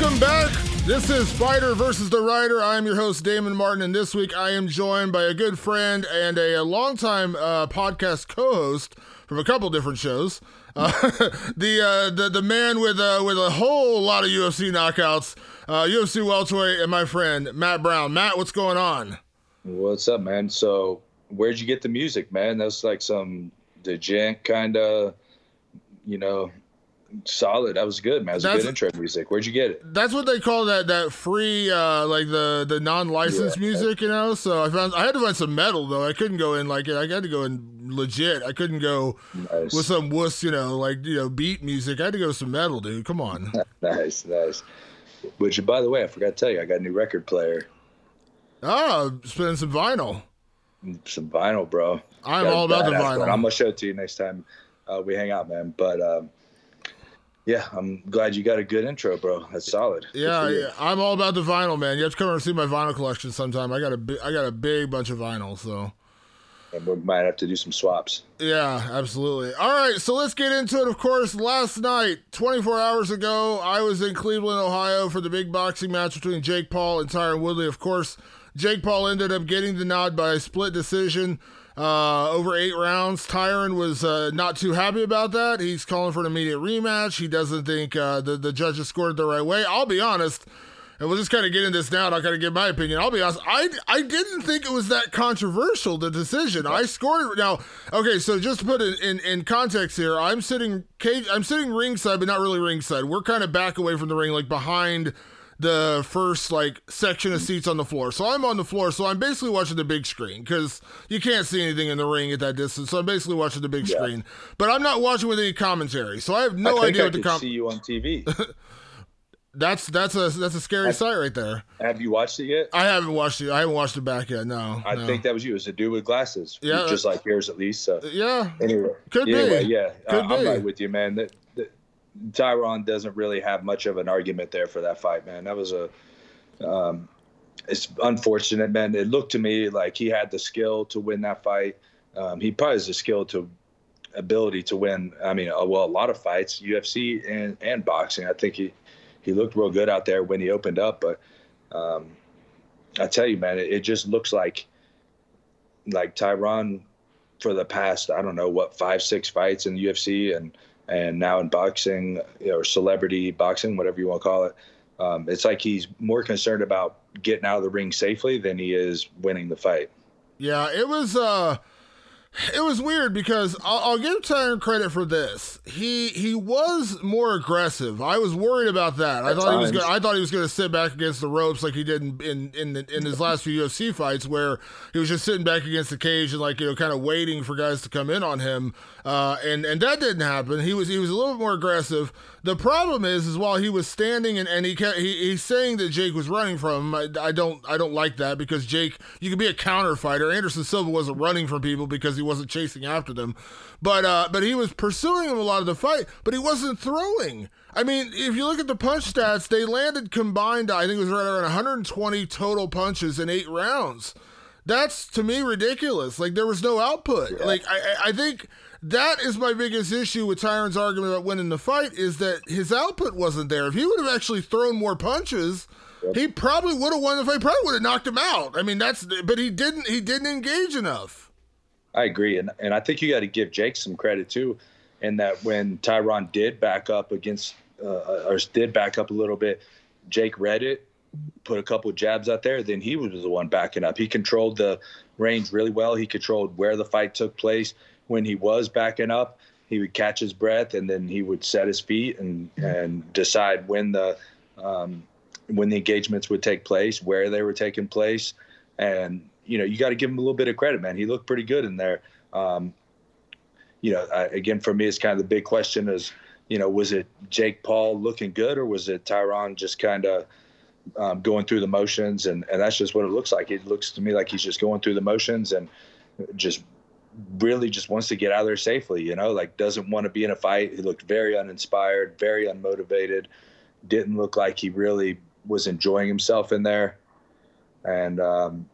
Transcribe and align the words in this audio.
Welcome 0.00 0.18
back. 0.18 0.50
This 0.86 1.10
is 1.10 1.30
Fighter 1.30 1.74
versus 1.74 2.08
the 2.08 2.22
Writer. 2.22 2.62
I 2.62 2.78
am 2.78 2.86
your 2.86 2.96
host, 2.96 3.22
Damon 3.22 3.54
Martin, 3.54 3.82
and 3.82 3.94
this 3.94 4.14
week 4.14 4.34
I 4.34 4.48
am 4.52 4.66
joined 4.66 5.12
by 5.12 5.24
a 5.24 5.34
good 5.34 5.58
friend 5.58 6.06
and 6.10 6.38
a, 6.38 6.54
a 6.54 6.64
longtime 6.64 7.36
uh, 7.36 7.66
podcast 7.66 8.26
co 8.26 8.54
host 8.54 8.94
from 9.26 9.38
a 9.38 9.44
couple 9.44 9.68
different 9.68 9.98
shows. 9.98 10.40
Uh, 10.74 10.90
the, 11.54 11.82
uh, 11.84 12.14
the 12.14 12.30
the 12.32 12.40
man 12.40 12.80
with 12.80 12.98
uh, 12.98 13.22
with 13.26 13.36
a 13.36 13.50
whole 13.50 14.00
lot 14.00 14.24
of 14.24 14.30
UFC 14.30 14.72
knockouts, 14.72 15.36
uh, 15.68 15.82
UFC 15.82 16.26
welterweight, 16.26 16.80
and 16.80 16.90
my 16.90 17.04
friend 17.04 17.52
Matt 17.52 17.82
Brown. 17.82 18.14
Matt, 18.14 18.38
what's 18.38 18.52
going 18.52 18.78
on? 18.78 19.18
What's 19.64 20.08
up, 20.08 20.22
man? 20.22 20.48
So, 20.48 21.02
where'd 21.28 21.60
you 21.60 21.66
get 21.66 21.82
the 21.82 21.90
music, 21.90 22.32
man? 22.32 22.56
That's 22.56 22.82
like 22.84 23.02
some 23.02 23.52
dejant 23.82 24.44
kind 24.44 24.78
of, 24.78 25.14
you 26.06 26.16
know, 26.16 26.50
solid. 27.24 27.76
That 27.76 27.86
was 27.86 28.00
good, 28.00 28.24
man. 28.24 28.32
That 28.32 28.34
was 28.34 28.42
That's- 28.44 28.60
a 28.60 28.62
good 28.64 28.68
intro 28.68 28.98
music. 29.00 29.30
Where'd 29.30 29.44
you 29.46 29.52
get 29.52 29.70
it? 29.72 29.94
That's 29.94 30.12
what 30.14 30.26
they 30.26 30.40
call 30.40 30.64
that 30.66 30.86
that 30.88 31.12
free 31.12 31.70
uh 31.70 32.06
like 32.06 32.28
the 32.28 32.64
the 32.68 32.80
non-licensed 32.80 33.56
Yeah. 33.56 33.60
music, 33.60 34.00
you 34.00 34.08
know. 34.08 34.34
So 34.34 34.62
I 34.64 34.70
found 34.70 34.94
I 34.94 35.04
had 35.04 35.12
to 35.14 35.20
find 35.20 35.36
some 35.36 35.54
metal 35.54 35.86
though. 35.86 36.06
I 36.06 36.12
couldn't 36.12 36.36
go 36.38 36.54
in 36.54 36.68
like 36.68 36.88
it. 36.88 36.96
I 36.96 37.06
had 37.12 37.22
to 37.22 37.28
go 37.28 37.44
in 37.44 37.88
legit. 37.90 38.42
I 38.42 38.52
couldn't 38.52 38.78
go 38.80 39.16
Nice, 39.34 39.72
with 39.74 39.86
some 39.86 40.10
wuss, 40.10 40.42
you 40.42 40.50
know, 40.50 40.76
like 40.78 41.04
you 41.04 41.16
know 41.16 41.28
beat 41.28 41.62
music. 41.62 42.00
I 42.00 42.04
had 42.04 42.12
to 42.12 42.18
go 42.18 42.28
with 42.28 42.36
some 42.36 42.50
metal, 42.52 42.80
dude. 42.80 43.04
Come 43.04 43.20
on. 43.20 43.52
nice, 43.82 44.24
nice. 44.24 44.62
Which, 45.38 45.64
by 45.66 45.82
the 45.82 45.90
way, 45.90 46.02
I 46.02 46.06
forgot 46.06 46.28
to 46.28 46.32
tell 46.32 46.50
you, 46.50 46.60
I 46.62 46.64
got 46.64 46.78
a 46.78 46.82
new 46.82 46.92
record 46.92 47.26
player, 47.26 47.66
Oh, 48.62 49.18
spinning 49.24 49.56
some 49.56 49.72
vinyl. 49.72 50.22
some 51.04 51.28
vinyl, 51.28 51.68
bro. 51.68 52.00
I'm 52.24 52.46
all 52.46 52.64
about 52.66 52.84
the 52.86 52.92
badass 52.92 53.02
one. 53.02 53.18
vinyl. 53.20 53.22
I'm 53.32 53.42
gonna 53.42 53.50
show 53.50 53.68
it 53.68 53.76
to 53.78 53.86
you 53.86 53.94
next 53.94 54.16
time 54.16 54.44
uh, 54.88 55.00
we 55.04 55.14
hang 55.14 55.30
out, 55.30 55.48
man. 55.48 55.74
But 55.76 56.00
um, 56.00 56.30
yeah, 57.50 57.66
I'm 57.72 58.00
glad 58.08 58.36
you 58.36 58.44
got 58.44 58.60
a 58.60 58.64
good 58.64 58.84
intro, 58.84 59.16
bro. 59.16 59.44
That's 59.52 59.68
solid. 59.68 60.06
Yeah, 60.14 60.48
yeah, 60.48 60.70
I'm 60.78 61.00
all 61.00 61.14
about 61.14 61.34
the 61.34 61.42
vinyl, 61.42 61.76
man. 61.76 61.98
You 61.98 62.04
have 62.04 62.12
to 62.12 62.18
come 62.18 62.28
over 62.28 62.34
and 62.34 62.42
see 62.42 62.52
my 62.52 62.66
vinyl 62.66 62.94
collection 62.94 63.32
sometime. 63.32 63.72
I 63.72 63.80
got 63.80 63.92
a 63.92 64.18
I 64.24 64.30
got 64.30 64.44
a 64.44 64.52
big 64.52 64.88
bunch 64.88 65.10
of 65.10 65.18
vinyl, 65.18 65.58
so 65.58 65.92
And 66.72 66.86
we 66.86 66.94
might 66.94 67.24
have 67.24 67.34
to 67.38 67.48
do 67.48 67.56
some 67.56 67.72
swaps. 67.72 68.22
Yeah, 68.38 68.88
absolutely. 68.92 69.52
All 69.54 69.68
right, 69.68 70.00
so 70.00 70.14
let's 70.14 70.34
get 70.34 70.52
into 70.52 70.80
it. 70.80 70.86
Of 70.86 70.98
course, 70.98 71.34
last 71.34 71.78
night, 71.78 72.18
24 72.30 72.80
hours 72.80 73.10
ago, 73.10 73.58
I 73.58 73.80
was 73.80 74.00
in 74.00 74.14
Cleveland, 74.14 74.60
Ohio 74.60 75.08
for 75.08 75.20
the 75.20 75.30
big 75.30 75.50
boxing 75.50 75.90
match 75.90 76.14
between 76.14 76.42
Jake 76.42 76.70
Paul 76.70 77.00
and 77.00 77.10
Tyron 77.10 77.40
Woodley. 77.40 77.66
Of 77.66 77.80
course, 77.80 78.16
Jake 78.54 78.84
Paul 78.84 79.08
ended 79.08 79.32
up 79.32 79.46
getting 79.46 79.76
the 79.76 79.84
nod 79.84 80.14
by 80.14 80.34
a 80.34 80.40
split 80.40 80.72
decision 80.72 81.40
uh, 81.80 82.30
over 82.30 82.54
eight 82.56 82.76
rounds. 82.76 83.26
Tyron 83.26 83.74
was 83.74 84.04
uh, 84.04 84.30
not 84.34 84.54
too 84.54 84.72
happy 84.72 85.02
about 85.02 85.32
that. 85.32 85.60
He's 85.60 85.86
calling 85.86 86.12
for 86.12 86.20
an 86.20 86.26
immediate 86.26 86.58
rematch. 86.58 87.18
He 87.18 87.26
doesn't 87.26 87.64
think 87.64 87.96
uh, 87.96 88.20
the, 88.20 88.36
the 88.36 88.52
judges 88.52 88.88
scored 88.88 89.12
it 89.12 89.16
the 89.16 89.24
right 89.24 89.40
way. 89.40 89.64
I'll 89.66 89.86
be 89.86 89.98
honest. 89.98 90.44
And 90.98 91.08
we'll 91.08 91.16
just 91.16 91.30
kind 91.30 91.46
of 91.46 91.52
get 91.52 91.62
into 91.64 91.78
this 91.78 91.90
now. 91.90 92.04
And 92.04 92.14
I'll 92.14 92.20
kind 92.20 92.34
of 92.34 92.42
give 92.42 92.52
my 92.52 92.68
opinion. 92.68 93.00
I'll 93.00 93.10
be 93.10 93.22
honest. 93.22 93.40
I, 93.46 93.70
I 93.88 94.02
didn't 94.02 94.42
think 94.42 94.66
it 94.66 94.70
was 94.70 94.88
that 94.88 95.10
controversial, 95.12 95.96
the 95.96 96.10
decision. 96.10 96.66
I 96.66 96.82
scored 96.82 97.32
it. 97.32 97.38
Now, 97.38 97.60
okay, 97.94 98.18
so 98.18 98.38
just 98.38 98.60
to 98.60 98.66
put 98.66 98.82
it 98.82 99.00
in, 99.00 99.18
in 99.20 99.44
context 99.44 99.96
here, 99.96 100.20
I'm 100.20 100.42
sitting 100.42 100.84
cage, 100.98 101.24
I'm 101.32 101.44
sitting 101.44 101.72
ringside, 101.72 102.18
but 102.18 102.26
not 102.26 102.40
really 102.40 102.60
ringside. 102.60 103.04
We're 103.04 103.22
kind 103.22 103.42
of 103.42 103.52
back 103.52 103.78
away 103.78 103.96
from 103.96 104.08
the 104.08 104.14
ring, 104.14 104.32
like 104.32 104.50
behind 104.50 105.14
the 105.60 106.04
first 106.08 106.50
like 106.50 106.80
section 106.88 107.32
of 107.32 107.42
seats 107.42 107.68
on 107.68 107.76
the 107.76 107.84
floor. 107.84 108.10
So 108.12 108.26
I'm 108.26 108.44
on 108.44 108.56
the 108.56 108.64
floor. 108.64 108.90
So 108.90 109.04
I'm 109.06 109.18
basically 109.18 109.50
watching 109.50 109.76
the 109.76 109.84
big 109.84 110.06
screen 110.06 110.42
because 110.42 110.80
you 111.08 111.20
can't 111.20 111.46
see 111.46 111.62
anything 111.62 111.88
in 111.88 111.98
the 111.98 112.06
ring 112.06 112.32
at 112.32 112.40
that 112.40 112.56
distance. 112.56 112.90
So 112.90 112.98
I'm 112.98 113.06
basically 113.06 113.36
watching 113.36 113.60
the 113.62 113.68
big 113.68 113.86
Yeah. 113.88 113.96
screen. 113.98 114.24
But 114.58 114.70
I'm 114.70 114.82
not 114.82 115.00
watching 115.02 115.28
with 115.28 115.38
any 115.38 115.52
commentary. 115.52 116.20
So 116.20 116.34
I 116.34 116.42
have 116.42 116.56
no 116.58 116.78
I 116.82 116.86
idea 116.86 117.02
I 117.02 117.04
what 117.06 117.12
the 117.12 117.22
com- 117.22 117.40
see 117.40 117.48
you 117.48 117.68
on 117.68 117.78
TV. 117.80 118.24
that's 119.54 119.86
that's 119.88 120.14
a 120.14 120.30
that's 120.30 120.54
a 120.54 120.60
scary 120.60 120.92
sight 120.92 121.16
right 121.16 121.34
there. 121.34 121.64
have 121.80 122.00
you 122.00 122.10
watched 122.10 122.38
it 122.40 122.44
yet? 122.44 122.68
I 122.72 122.84
haven't 122.84 123.12
watched 123.12 123.40
it. 123.40 123.50
I 123.50 123.60
haven't 123.60 123.74
watched 123.74 123.96
it 123.96 124.02
back 124.02 124.30
yet. 124.30 124.46
No. 124.46 124.80
I 124.86 124.94
no. 124.94 125.06
think 125.06 125.24
that 125.24 125.34
was 125.34 125.44
you. 125.44 125.50
It 125.50 125.54
was 125.54 125.66
a 125.66 125.72
dude 125.72 125.90
with 125.92 126.04
glasses. 126.04 126.58
Yeah. 126.62 126.86
just 126.88 127.04
like 127.04 127.24
yours 127.24 127.48
at 127.50 127.58
least. 127.58 127.82
So 127.84 128.00
Yeah. 128.12 128.52
anyway, 128.60 128.90
Could 129.10 129.26
be. 129.26 129.34
anyway, 129.34 129.64
yeah, 129.64 129.90
Could 130.08 130.24
uh, 130.30 130.34
I'm 130.36 130.46
right 130.46 130.62
with 130.62 130.80
you, 130.80 130.88
man. 130.88 131.16
That 131.16 131.32
Tyron 132.32 132.84
doesn't 132.84 133.16
really 133.16 133.40
have 133.40 133.64
much 133.64 133.86
of 133.86 133.96
an 133.96 134.08
argument 134.08 134.50
there 134.50 134.66
for 134.66 134.80
that 134.80 135.00
fight, 135.00 135.26
man. 135.26 135.44
That 135.44 135.56
was 135.56 135.72
a, 135.72 135.88
um, 136.66 137.08
it's 137.68 137.88
unfortunate, 138.02 138.70
man. 138.70 138.94
It 138.94 139.08
looked 139.08 139.32
to 139.32 139.38
me 139.38 139.68
like 139.68 139.96
he 139.96 140.06
had 140.06 140.30
the 140.30 140.38
skill 140.38 140.84
to 140.86 141.00
win 141.00 141.20
that 141.22 141.42
fight. 141.42 141.76
Um, 142.16 142.40
he 142.40 142.50
probably 142.50 142.74
has 142.76 142.86
the 142.86 142.94
skill 142.94 143.24
to 143.26 143.48
ability 144.14 144.62
to 144.64 144.76
win. 144.76 145.12
I 145.24 145.34
mean, 145.34 145.50
uh, 145.50 145.64
well, 145.64 145.84
a 145.84 145.86
lot 145.86 146.10
of 146.10 146.20
fights, 146.20 146.60
UFC 146.60 147.22
and 147.30 147.56
and 147.60 147.84
boxing. 147.84 148.26
I 148.26 148.32
think 148.32 148.54
he 148.56 148.72
he 149.22 149.32
looked 149.32 149.54
real 149.54 149.70
good 149.70 149.88
out 149.88 150.04
there 150.04 150.22
when 150.22 150.40
he 150.40 150.50
opened 150.50 150.78
up, 150.78 151.00
but. 151.00 151.20
Um, 151.72 152.06
I 152.98 153.06
tell 153.06 153.26
you, 153.26 153.36
man, 153.36 153.58
it, 153.58 153.72
it 153.72 153.80
just 153.80 154.08
looks 154.08 154.32
like 154.32 154.66
like 155.86 156.16
Tyron 156.16 156.80
for 157.40 157.54
the 157.54 157.64
past 157.64 158.10
I 158.10 158.20
don't 158.22 158.34
know 158.34 158.48
what 158.48 158.76
five 158.76 159.02
six 159.02 159.28
fights 159.28 159.66
in 159.66 159.74
the 159.74 159.84
UFC 159.86 160.36
and 160.36 160.56
and 160.90 161.18
now 161.18 161.40
in 161.40 161.48
boxing 161.48 162.20
you 162.40 162.48
know, 162.48 162.58
or 162.58 162.64
celebrity 162.64 163.30
boxing 163.30 163.76
whatever 163.76 164.00
you 164.00 164.08
want 164.08 164.20
to 164.20 164.28
call 164.28 164.44
it. 164.44 164.54
Um, 164.98 165.26
it's 165.28 165.46
like 165.46 165.62
he's 165.62 165.88
more 165.98 166.22
concerned 166.22 166.62
about 166.62 166.98
getting 167.22 167.46
out 167.46 167.56
of 167.56 167.62
the 167.62 167.70
ring 167.70 167.90
safely 167.90 168.38
than 168.38 168.58
he 168.58 168.74
is 168.74 169.08
winning 169.22 169.48
the 169.48 169.56
fight. 169.56 169.88
Yeah, 170.36 170.70
it 170.72 170.86
was 170.88 171.16
uh 171.16 171.56
it 172.54 172.60
was 172.60 172.80
weird 172.80 173.12
because 173.12 173.56
I'll, 173.64 173.78
I'll 173.78 173.98
give 173.98 174.18
Tyron 174.22 174.60
credit 174.60 174.90
for 174.90 175.04
this. 175.04 175.58
He 175.64 176.08
he 176.08 176.34
was 176.34 177.02
more 177.02 177.34
aggressive. 177.34 178.00
I 178.00 178.18
was 178.18 178.34
worried 178.34 178.68
about 178.68 178.96
that. 178.98 179.24
I 179.24 179.32
At 179.32 179.36
thought 179.36 179.52
he 179.52 179.58
was 179.58 179.72
gonna, 179.72 179.86
I 179.92 179.98
thought 179.98 180.14
he 180.14 180.20
was 180.20 180.30
going 180.30 180.44
to 180.44 180.48
sit 180.48 180.70
back 180.70 180.94
against 180.94 181.20
the 181.20 181.28
ropes 181.28 181.62
like 181.62 181.74
he 181.74 181.82
did 181.82 182.02
in 182.02 182.20
in 182.20 182.54
in, 182.54 182.76
in 182.76 183.04
his 183.04 183.18
last 183.18 183.42
few 183.42 183.60
UFC 183.60 183.92
fights, 183.92 184.28
where 184.28 184.58
he 184.92 185.00
was 185.00 185.08
just 185.08 185.24
sitting 185.24 185.44
back 185.44 185.64
against 185.64 185.90
the 185.90 185.98
cage 185.98 186.32
and 186.32 186.40
like 186.40 186.60
you 186.60 186.66
know 186.66 186.76
kind 186.76 186.92
of 186.92 187.00
waiting 187.00 187.42
for 187.42 187.56
guys 187.56 187.82
to 187.82 187.88
come 187.88 188.08
in 188.08 188.22
on 188.22 188.38
him. 188.38 188.74
Uh, 189.04 189.36
and 189.44 189.64
and 189.64 189.80
that 189.80 189.98
didn't 189.98 190.20
happen. 190.22 190.60
He 190.60 190.72
was 190.72 190.86
he 190.86 190.98
was 190.98 191.10
a 191.10 191.14
little 191.14 191.34
bit 191.34 191.40
more 191.40 191.54
aggressive. 191.54 192.12
The 192.42 192.56
problem 192.56 193.04
is 193.04 193.26
is 193.26 193.36
while 193.36 193.56
he 193.56 193.68
was 193.68 193.86
standing 193.86 194.38
and, 194.38 194.48
and 194.48 194.64
he, 194.64 194.74
kept, 194.74 194.96
he 194.96 195.30
he's 195.30 195.42
saying 195.42 195.76
that 195.78 195.90
Jake 195.90 196.14
was 196.14 196.28
running 196.28 196.58
from 196.58 196.94
him. 196.94 196.94
I, 196.94 197.26
I 197.28 197.32
don't 197.32 197.62
I 197.68 197.76
don't 197.76 197.92
like 197.92 198.16
that 198.18 198.38
because 198.38 198.66
Jake 198.66 198.98
you 199.20 199.30
can 199.30 199.38
be 199.38 199.46
a 199.46 199.54
counter 199.54 199.96
fighter. 199.96 200.30
Anderson 200.30 200.64
Silva 200.64 200.90
wasn't 200.90 201.18
running 201.18 201.46
from 201.46 201.60
people 201.60 201.86
because 201.86 202.19
he 202.20 202.26
wasn't 202.26 202.50
chasing 202.50 202.84
after 202.84 203.12
them. 203.12 203.34
But 203.82 204.04
uh, 204.04 204.28
but 204.30 204.42
he 204.42 204.54
was 204.54 204.72
pursuing 204.72 205.28
him 205.28 205.38
a 205.38 205.42
lot 205.42 205.60
of 205.60 205.66
the 205.66 205.74
fight, 205.74 206.06
but 206.22 206.34
he 206.34 206.38
wasn't 206.38 206.78
throwing. 206.78 207.48
I 207.72 207.82
mean, 207.82 208.10
if 208.12 208.36
you 208.36 208.46
look 208.46 208.58
at 208.58 208.66
the 208.66 208.76
punch 208.76 209.12
stats, 209.12 209.48
they 209.48 209.64
landed 209.64 210.10
combined, 210.10 210.70
I 210.70 210.86
think 210.86 210.96
it 210.96 211.04
was 211.04 211.08
right 211.08 211.24
around 211.24 211.42
120 211.42 212.26
total 212.26 212.68
punches 212.68 213.18
in 213.18 213.28
eight 213.28 213.48
rounds. 213.48 214.14
That's 214.66 215.06
to 215.08 215.22
me 215.22 215.40
ridiculous. 215.40 216.18
Like 216.18 216.34
there 216.34 216.46
was 216.46 216.62
no 216.62 216.78
output. 216.78 217.30
Yeah. 217.38 217.46
Like 217.46 217.62
I, 217.68 217.94
I 218.06 218.12
think 218.12 218.46
that 218.82 219.20
is 219.20 219.36
my 219.36 219.52
biggest 219.52 219.92
issue 219.92 220.26
with 220.26 220.40
Tyron's 220.40 220.76
argument 220.76 221.12
about 221.12 221.24
winning 221.24 221.48
the 221.48 221.58
fight 221.58 221.92
is 221.94 222.18
that 222.18 222.40
his 222.46 222.72
output 222.72 223.14
wasn't 223.14 223.48
there. 223.48 223.66
If 223.66 223.74
he 223.74 223.84
would 223.84 224.00
have 224.00 224.14
actually 224.14 224.42
thrown 224.42 224.76
more 224.76 224.96
punches, 224.96 225.66
yep. 226.02 226.16
he 226.16 226.28
probably 226.28 226.74
would 226.74 226.92
have 226.92 227.02
won 227.02 227.16
the 227.16 227.24
fight. 227.24 227.40
Probably 227.40 227.60
would 227.64 227.74
have 227.74 227.82
knocked 227.82 228.06
him 228.06 228.18
out. 228.18 228.58
I 228.58 228.62
mean, 228.62 228.78
that's 228.78 229.04
but 229.24 229.38
he 229.38 229.50
didn't. 229.50 229.86
He 229.86 230.00
didn't 230.00 230.28
engage 230.28 230.74
enough. 230.74 231.29
I 231.94 232.04
agree, 232.04 232.38
and 232.38 232.50
and 232.58 232.72
I 232.72 232.80
think 232.80 233.02
you 233.02 233.10
got 233.10 233.20
to 233.20 233.26
give 233.26 233.50
Jake 233.50 233.76
some 233.76 233.96
credit 233.96 234.28
too, 234.28 234.58
in 235.02 235.16
that 235.16 235.42
when 235.44 235.78
Tyron 235.78 236.30
did 236.32 236.60
back 236.60 236.90
up 236.90 237.12
against 237.12 237.54
uh, 237.82 238.26
or 238.28 238.38
did 238.52 238.72
back 238.72 238.98
up 238.98 239.10
a 239.10 239.14
little 239.14 239.36
bit, 239.36 239.62
Jake 240.08 240.38
read 240.38 240.62
it, 240.62 240.86
put 241.44 241.58
a 241.58 241.62
couple 241.62 241.90
of 241.90 241.96
jabs 241.96 242.28
out 242.28 242.42
there. 242.42 242.62
Then 242.62 242.80
he 242.80 242.96
was 242.96 243.22
the 243.22 243.28
one 243.28 243.48
backing 243.48 243.84
up. 243.84 243.98
He 243.98 244.06
controlled 244.06 244.56
the 244.56 244.78
range 245.18 245.52
really 245.52 245.70
well. 245.70 245.94
He 245.94 246.06
controlled 246.06 246.56
where 246.56 246.76
the 246.76 246.84
fight 246.84 247.14
took 247.14 247.36
place. 247.36 247.74
When 248.06 248.24
he 248.24 248.34
was 248.34 248.68
backing 248.68 249.10
up, 249.10 249.38
he 249.68 249.78
would 249.78 249.94
catch 249.94 250.20
his 250.20 250.32
breath 250.32 250.74
and 250.74 250.90
then 250.90 251.06
he 251.08 251.22
would 251.22 251.44
set 251.44 251.66
his 251.68 251.80
feet 251.80 252.18
and 252.18 252.50
and 252.56 253.12
decide 253.12 253.68
when 253.68 253.92
the 253.92 254.18
um, 254.58 255.02
when 255.46 255.68
the 255.68 255.76
engagements 255.76 256.28
would 256.30 256.42
take 256.42 256.64
place, 256.64 257.02
where 257.02 257.30
they 257.30 257.42
were 257.42 257.52
taking 257.52 257.88
place, 257.88 258.34
and 258.78 259.28
you 259.46 259.58
know 259.58 259.64
you 259.64 259.76
got 259.76 259.90
to 259.90 259.94
give 259.94 260.10
him 260.10 260.18
a 260.18 260.20
little 260.20 260.34
bit 260.34 260.48
of 260.48 260.56
credit, 260.56 260.80
man. 260.80 260.96
He 260.96 261.06
looked 261.06 261.26
pretty 261.26 261.42
good 261.42 261.64
in 261.64 261.76
there. 261.76 262.02
Um, 262.32 262.74
you 263.80 263.92
know, 263.92 264.06
I, 264.14 264.24
again 264.26 264.60
for 264.60 264.74
me, 264.74 264.86
it's 264.86 264.98
kind 264.98 265.12
of 265.12 265.18
the 265.18 265.28
big 265.28 265.44
question 265.44 265.88
is, 265.88 266.12
you 266.48 266.58
know, 266.58 266.68
was 266.68 266.92
it 266.92 267.06
Jake 267.30 267.62
Paul 267.62 268.00
looking 268.00 268.32
good 268.32 268.58
or 268.58 268.66
was 268.66 268.88
it 268.88 269.04
Tyron 269.04 269.56
just 269.56 269.78
kind 269.78 270.04
of 270.04 270.26
um, 270.96 271.20
going 271.22 271.46
through 271.46 271.60
the 271.60 271.68
motions? 271.68 272.26
And 272.26 272.44
and 272.50 272.60
that's 272.60 272.76
just 272.76 272.94
what 272.94 273.04
it 273.04 273.10
looks 273.10 273.32
like. 273.32 273.50
It 273.50 273.66
looks 273.66 273.90
to 273.92 274.00
me 274.00 274.12
like 274.12 274.28
he's 274.28 274.42
just 274.42 274.60
going 274.60 274.80
through 274.80 274.94
the 274.94 275.00
motions 275.00 275.52
and 275.52 275.68
just 276.36 276.62
really 277.38 277.70
just 277.70 277.88
wants 277.88 278.08
to 278.08 278.16
get 278.16 278.32
out 278.32 278.40
of 278.40 278.46
there 278.46 278.56
safely, 278.56 279.02
you 279.02 279.16
know, 279.16 279.32
like 279.32 279.56
doesn't 279.56 279.90
want 279.90 280.04
to 280.04 280.10
be 280.10 280.24
in 280.24 280.30
a 280.30 280.36
fight. 280.36 280.74
He 280.74 280.82
looked 280.82 281.02
very 281.02 281.36
uninspired, 281.36 282.16
very 282.18 282.46
unmotivated, 282.46 283.26
didn't 283.88 284.16
look 284.16 284.36
like 284.36 284.58
he 284.58 284.70
really 284.70 285.18
was 285.46 285.66
enjoying 285.66 286.08
himself 286.08 286.52
in 286.52 286.62
there. 286.62 286.98
And, 287.84 288.20
um, 288.20 288.68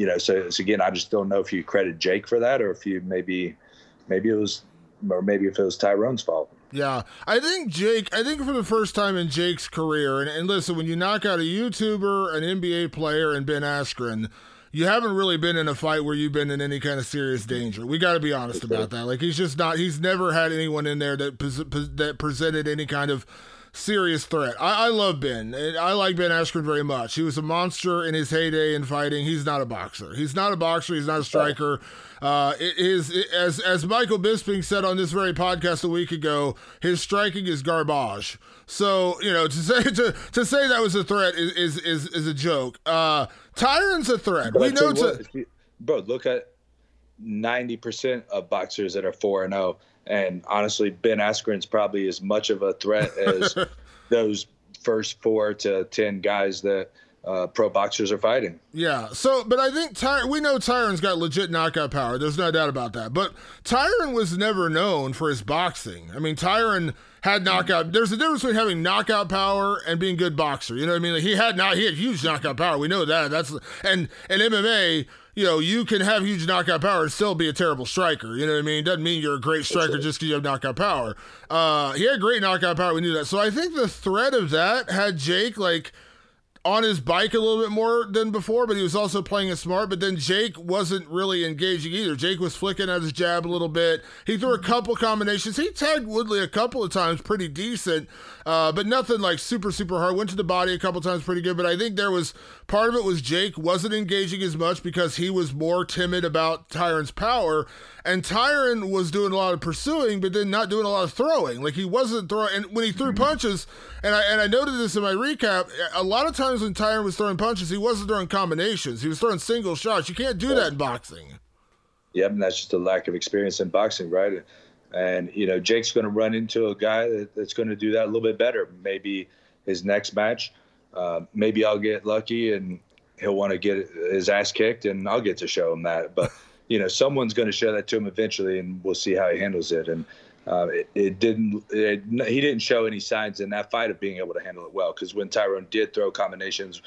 you 0.00 0.06
know, 0.06 0.16
so, 0.16 0.48
so 0.48 0.62
again, 0.62 0.80
I 0.80 0.90
just 0.90 1.10
don't 1.10 1.28
know 1.28 1.40
if 1.40 1.52
you 1.52 1.62
credit 1.62 1.98
Jake 1.98 2.26
for 2.26 2.40
that 2.40 2.62
or 2.62 2.70
if 2.70 2.86
you 2.86 3.02
maybe, 3.04 3.54
maybe 4.08 4.30
it 4.30 4.34
was, 4.34 4.62
or 5.10 5.20
maybe 5.20 5.44
if 5.46 5.58
it 5.58 5.62
was 5.62 5.76
Tyrone's 5.76 6.22
fault. 6.22 6.50
Yeah, 6.72 7.02
I 7.26 7.38
think 7.38 7.68
Jake. 7.68 8.08
I 8.14 8.22
think 8.22 8.42
for 8.42 8.52
the 8.52 8.64
first 8.64 8.94
time 8.94 9.18
in 9.18 9.28
Jake's 9.28 9.68
career, 9.68 10.20
and, 10.20 10.30
and 10.30 10.46
listen, 10.46 10.74
when 10.74 10.86
you 10.86 10.96
knock 10.96 11.26
out 11.26 11.38
a 11.38 11.42
YouTuber, 11.42 12.34
an 12.34 12.42
NBA 12.42 12.92
player, 12.92 13.34
and 13.34 13.44
Ben 13.44 13.60
Askren, 13.60 14.30
you 14.72 14.86
haven't 14.86 15.14
really 15.14 15.36
been 15.36 15.56
in 15.56 15.68
a 15.68 15.74
fight 15.74 16.02
where 16.02 16.14
you've 16.14 16.32
been 16.32 16.50
in 16.50 16.62
any 16.62 16.80
kind 16.80 16.98
of 16.98 17.04
serious 17.04 17.44
danger. 17.44 17.84
We 17.84 17.98
got 17.98 18.14
to 18.14 18.20
be 18.20 18.32
honest 18.32 18.64
about 18.64 18.88
that. 18.90 19.04
Like 19.04 19.20
he's 19.20 19.36
just 19.36 19.58
not. 19.58 19.76
He's 19.76 20.00
never 20.00 20.32
had 20.32 20.50
anyone 20.50 20.86
in 20.86 20.98
there 20.98 21.16
that 21.18 21.38
that 21.96 22.16
presented 22.18 22.66
any 22.66 22.86
kind 22.86 23.10
of 23.10 23.26
serious 23.72 24.26
threat. 24.26 24.54
I, 24.60 24.86
I 24.86 24.88
love 24.88 25.20
Ben. 25.20 25.54
I 25.54 25.92
like 25.92 26.16
Ben 26.16 26.30
Askren 26.30 26.64
very 26.64 26.82
much. 26.82 27.14
He 27.14 27.22
was 27.22 27.38
a 27.38 27.42
monster 27.42 28.04
in 28.04 28.14
his 28.14 28.30
heyday 28.30 28.74
in 28.74 28.84
fighting. 28.84 29.24
He's 29.24 29.44
not 29.44 29.60
a 29.60 29.66
boxer. 29.66 30.14
He's 30.14 30.34
not 30.34 30.52
a 30.52 30.56
boxer. 30.56 30.94
He's 30.94 31.06
not 31.06 31.20
a 31.20 31.24
striker. 31.24 31.80
Uh, 32.20 32.54
his 32.56 33.10
as 33.32 33.60
as 33.60 33.86
Michael 33.86 34.18
Bisping 34.18 34.62
said 34.62 34.84
on 34.84 34.96
this 34.96 35.10
very 35.10 35.32
podcast 35.32 35.84
a 35.84 35.88
week 35.88 36.12
ago, 36.12 36.56
his 36.80 37.00
striking 37.00 37.46
is 37.46 37.62
garbage. 37.62 38.38
So 38.66 39.20
you 39.22 39.32
know 39.32 39.48
to 39.48 39.56
say 39.56 39.82
to, 39.82 40.14
to 40.32 40.44
say 40.44 40.68
that 40.68 40.80
was 40.80 40.94
a 40.94 41.04
threat 41.04 41.34
is 41.34 41.52
is 41.52 41.78
is, 41.78 42.08
is 42.08 42.26
a 42.26 42.34
joke. 42.34 42.78
Uh, 42.84 43.26
Tyron's 43.56 44.08
a 44.08 44.18
threat. 44.18 44.52
But 44.52 44.62
we 44.62 44.70
know 44.70 44.92
to. 44.92 45.46
Bro, 45.80 46.00
look 46.00 46.26
at 46.26 46.49
ninety 47.22 47.76
percent 47.76 48.24
of 48.30 48.50
boxers 48.50 48.94
that 48.94 49.04
are 49.04 49.12
four 49.12 49.44
and 49.44 49.52
zero, 49.52 49.64
oh, 49.64 49.76
and 50.06 50.42
honestly, 50.46 50.90
Ben 50.90 51.18
Askren's 51.18 51.66
probably 51.66 52.08
as 52.08 52.20
much 52.20 52.50
of 52.50 52.62
a 52.62 52.72
threat 52.74 53.16
as 53.16 53.54
those 54.08 54.46
first 54.82 55.22
four 55.22 55.54
to 55.54 55.84
ten 55.84 56.20
guys 56.20 56.62
that 56.62 56.90
uh, 57.24 57.46
pro 57.46 57.68
boxers 57.68 58.10
are 58.10 58.18
fighting. 58.18 58.58
Yeah. 58.72 59.08
So, 59.08 59.44
but 59.44 59.58
I 59.58 59.70
think 59.70 59.94
Ty- 59.94 60.24
we 60.24 60.40
know 60.40 60.56
Tyron's 60.56 61.00
got 61.00 61.18
legit 61.18 61.50
knockout 61.50 61.90
power. 61.90 62.18
There's 62.18 62.38
no 62.38 62.50
doubt 62.50 62.68
about 62.68 62.94
that. 62.94 63.12
But 63.12 63.34
Tyron 63.64 64.14
was 64.14 64.36
never 64.36 64.70
known 64.70 65.12
for 65.12 65.28
his 65.28 65.42
boxing. 65.42 66.10
I 66.14 66.18
mean, 66.18 66.36
Tyron 66.36 66.94
had 67.22 67.44
knockout. 67.44 67.92
There's 67.92 68.12
a 68.12 68.16
difference 68.16 68.40
between 68.40 68.56
having 68.56 68.82
knockout 68.82 69.28
power 69.28 69.80
and 69.86 70.00
being 70.00 70.16
good 70.16 70.36
boxer. 70.36 70.74
You 70.74 70.86
know 70.86 70.92
what 70.92 70.96
I 70.96 71.00
mean? 71.00 71.14
Like 71.14 71.22
he 71.22 71.36
had 71.36 71.56
not. 71.56 71.76
He 71.76 71.84
had 71.84 71.94
huge 71.94 72.24
knockout 72.24 72.56
power. 72.56 72.78
We 72.78 72.88
know 72.88 73.04
that. 73.04 73.30
That's 73.30 73.50
and 73.84 74.08
and 74.28 74.40
MMA. 74.40 75.06
You 75.34 75.44
know, 75.44 75.58
you 75.58 75.84
can 75.84 76.00
have 76.00 76.24
huge 76.24 76.46
knockout 76.46 76.80
power 76.80 77.02
and 77.02 77.12
still 77.12 77.34
be 77.34 77.48
a 77.48 77.52
terrible 77.52 77.86
striker. 77.86 78.36
You 78.36 78.46
know 78.46 78.52
what 78.52 78.58
I 78.58 78.62
mean? 78.62 78.84
Doesn't 78.84 79.02
mean 79.02 79.22
you're 79.22 79.36
a 79.36 79.40
great 79.40 79.64
striker 79.64 79.98
just 79.98 80.18
because 80.18 80.28
you 80.28 80.34
have 80.34 80.42
knockout 80.42 80.76
power. 80.76 81.16
Uh, 81.48 81.92
he 81.92 82.08
had 82.08 82.20
great 82.20 82.42
knockout 82.42 82.76
power. 82.76 82.94
We 82.94 83.00
knew 83.00 83.12
that. 83.14 83.26
So 83.26 83.38
I 83.38 83.50
think 83.50 83.74
the 83.74 83.88
threat 83.88 84.34
of 84.34 84.50
that 84.50 84.90
had 84.90 85.16
Jake 85.16 85.56
like 85.56 85.92
on 86.62 86.82
his 86.82 87.00
bike 87.00 87.32
a 87.32 87.38
little 87.38 87.62
bit 87.62 87.70
more 87.70 88.06
than 88.10 88.30
before, 88.30 88.66
but 88.66 88.76
he 88.76 88.82
was 88.82 88.94
also 88.94 89.22
playing 89.22 89.48
it 89.48 89.56
smart. 89.56 89.88
But 89.88 90.00
then 90.00 90.16
Jake 90.16 90.58
wasn't 90.58 91.08
really 91.08 91.44
engaging 91.44 91.92
either. 91.92 92.14
Jake 92.14 92.38
was 92.38 92.54
flicking 92.54 92.90
at 92.90 93.00
his 93.00 93.12
jab 93.12 93.46
a 93.46 93.48
little 93.48 93.68
bit. 93.68 94.02
He 94.26 94.36
threw 94.36 94.52
a 94.52 94.58
couple 94.58 94.94
combinations. 94.94 95.56
He 95.56 95.70
tagged 95.70 96.06
Woodley 96.06 96.40
a 96.40 96.48
couple 96.48 96.84
of 96.84 96.92
times, 96.92 97.22
pretty 97.22 97.48
decent, 97.48 98.08
uh, 98.44 98.72
but 98.72 98.86
nothing 98.86 99.20
like 99.20 99.38
super, 99.38 99.72
super 99.72 99.98
hard. 99.98 100.16
Went 100.16 100.30
to 100.30 100.36
the 100.36 100.44
body 100.44 100.74
a 100.74 100.78
couple 100.78 101.00
times, 101.00 101.22
pretty 101.22 101.40
good. 101.40 101.56
But 101.56 101.66
I 101.66 101.78
think 101.78 101.96
there 101.96 102.10
was 102.10 102.34
part 102.70 102.88
of 102.88 102.94
it 102.94 103.04
was 103.04 103.20
Jake 103.20 103.58
wasn't 103.58 103.92
engaging 103.92 104.42
as 104.42 104.56
much 104.56 104.82
because 104.82 105.16
he 105.16 105.28
was 105.28 105.52
more 105.52 105.84
timid 105.84 106.24
about 106.24 106.68
Tyron's 106.68 107.10
power. 107.10 107.66
And 108.04 108.22
Tyron 108.22 108.90
was 108.90 109.10
doing 109.10 109.32
a 109.32 109.36
lot 109.36 109.52
of 109.52 109.60
pursuing, 109.60 110.20
but 110.20 110.32
then 110.32 110.48
not 110.48 110.70
doing 110.70 110.86
a 110.86 110.88
lot 110.88 111.02
of 111.02 111.12
throwing. 111.12 111.62
Like 111.62 111.74
he 111.74 111.84
wasn't 111.84 112.28
throwing. 112.28 112.54
And 112.54 112.66
when 112.66 112.84
he 112.84 112.92
threw 112.92 113.08
mm-hmm. 113.08 113.22
punches, 113.22 113.66
and 114.02 114.14
I 114.14 114.22
and 114.22 114.40
I 114.40 114.46
noted 114.46 114.78
this 114.78 114.96
in 114.96 115.02
my 115.02 115.12
recap, 115.12 115.68
a 115.94 116.02
lot 116.02 116.26
of 116.26 116.36
times 116.36 116.62
when 116.62 116.72
Tyron 116.72 117.04
was 117.04 117.16
throwing 117.16 117.36
punches, 117.36 117.68
he 117.68 117.76
wasn't 117.76 118.08
throwing 118.08 118.28
combinations. 118.28 119.02
He 119.02 119.08
was 119.08 119.18
throwing 119.18 119.40
single 119.40 119.74
shots. 119.74 120.08
You 120.08 120.14
can't 120.14 120.38
do 120.38 120.48
yeah. 120.48 120.54
that 120.54 120.72
in 120.72 120.78
boxing. 120.78 121.38
Yep, 122.14 122.30
and 122.30 122.42
that's 122.42 122.56
just 122.56 122.72
a 122.72 122.78
lack 122.78 123.08
of 123.08 123.14
experience 123.14 123.60
in 123.60 123.68
boxing, 123.68 124.10
right? 124.10 124.44
And 124.94 125.30
you 125.34 125.46
know, 125.46 125.60
Jake's 125.60 125.92
going 125.92 126.04
to 126.04 126.10
run 126.10 126.34
into 126.34 126.68
a 126.68 126.74
guy 126.74 127.08
that, 127.08 127.34
that's 127.34 127.52
going 127.52 127.68
to 127.68 127.76
do 127.76 127.92
that 127.92 128.04
a 128.04 128.06
little 128.06 128.22
bit 128.22 128.38
better. 128.38 128.68
Maybe 128.82 129.28
his 129.66 129.84
next 129.84 130.14
match, 130.14 130.52
uh, 130.94 131.20
maybe 131.34 131.64
I'll 131.64 131.78
get 131.78 132.04
lucky 132.04 132.52
and 132.52 132.80
he'll 133.20 133.36
want 133.36 133.52
to 133.52 133.58
get 133.58 133.88
his 134.12 134.28
ass 134.28 134.50
kicked, 134.50 134.86
and 134.86 135.08
I'll 135.08 135.20
get 135.20 135.36
to 135.38 135.46
show 135.46 135.72
him 135.72 135.82
that. 135.82 136.14
But 136.14 136.32
you 136.68 136.78
know, 136.78 136.88
someone's 136.88 137.34
going 137.34 137.46
to 137.46 137.52
show 137.52 137.72
that 137.72 137.86
to 137.88 137.96
him 137.96 138.06
eventually, 138.06 138.58
and 138.58 138.82
we'll 138.82 138.94
see 138.94 139.14
how 139.14 139.30
he 139.30 139.38
handles 139.38 139.72
it. 139.72 139.88
And 139.88 140.04
uh, 140.46 140.68
it, 140.68 140.88
it, 140.94 141.18
didn't. 141.18 141.64
It, 141.70 142.02
he 142.08 142.40
didn't 142.40 142.62
show 142.62 142.86
any 142.86 143.00
signs 143.00 143.40
in 143.40 143.50
that 143.50 143.70
fight 143.70 143.90
of 143.90 144.00
being 144.00 144.18
able 144.18 144.34
to 144.34 144.40
handle 144.40 144.64
it 144.64 144.72
well. 144.72 144.92
Because 144.92 145.14
when 145.14 145.28
Tyrone 145.28 145.66
did 145.70 145.92
throw 145.92 146.10
combinations, 146.10 146.82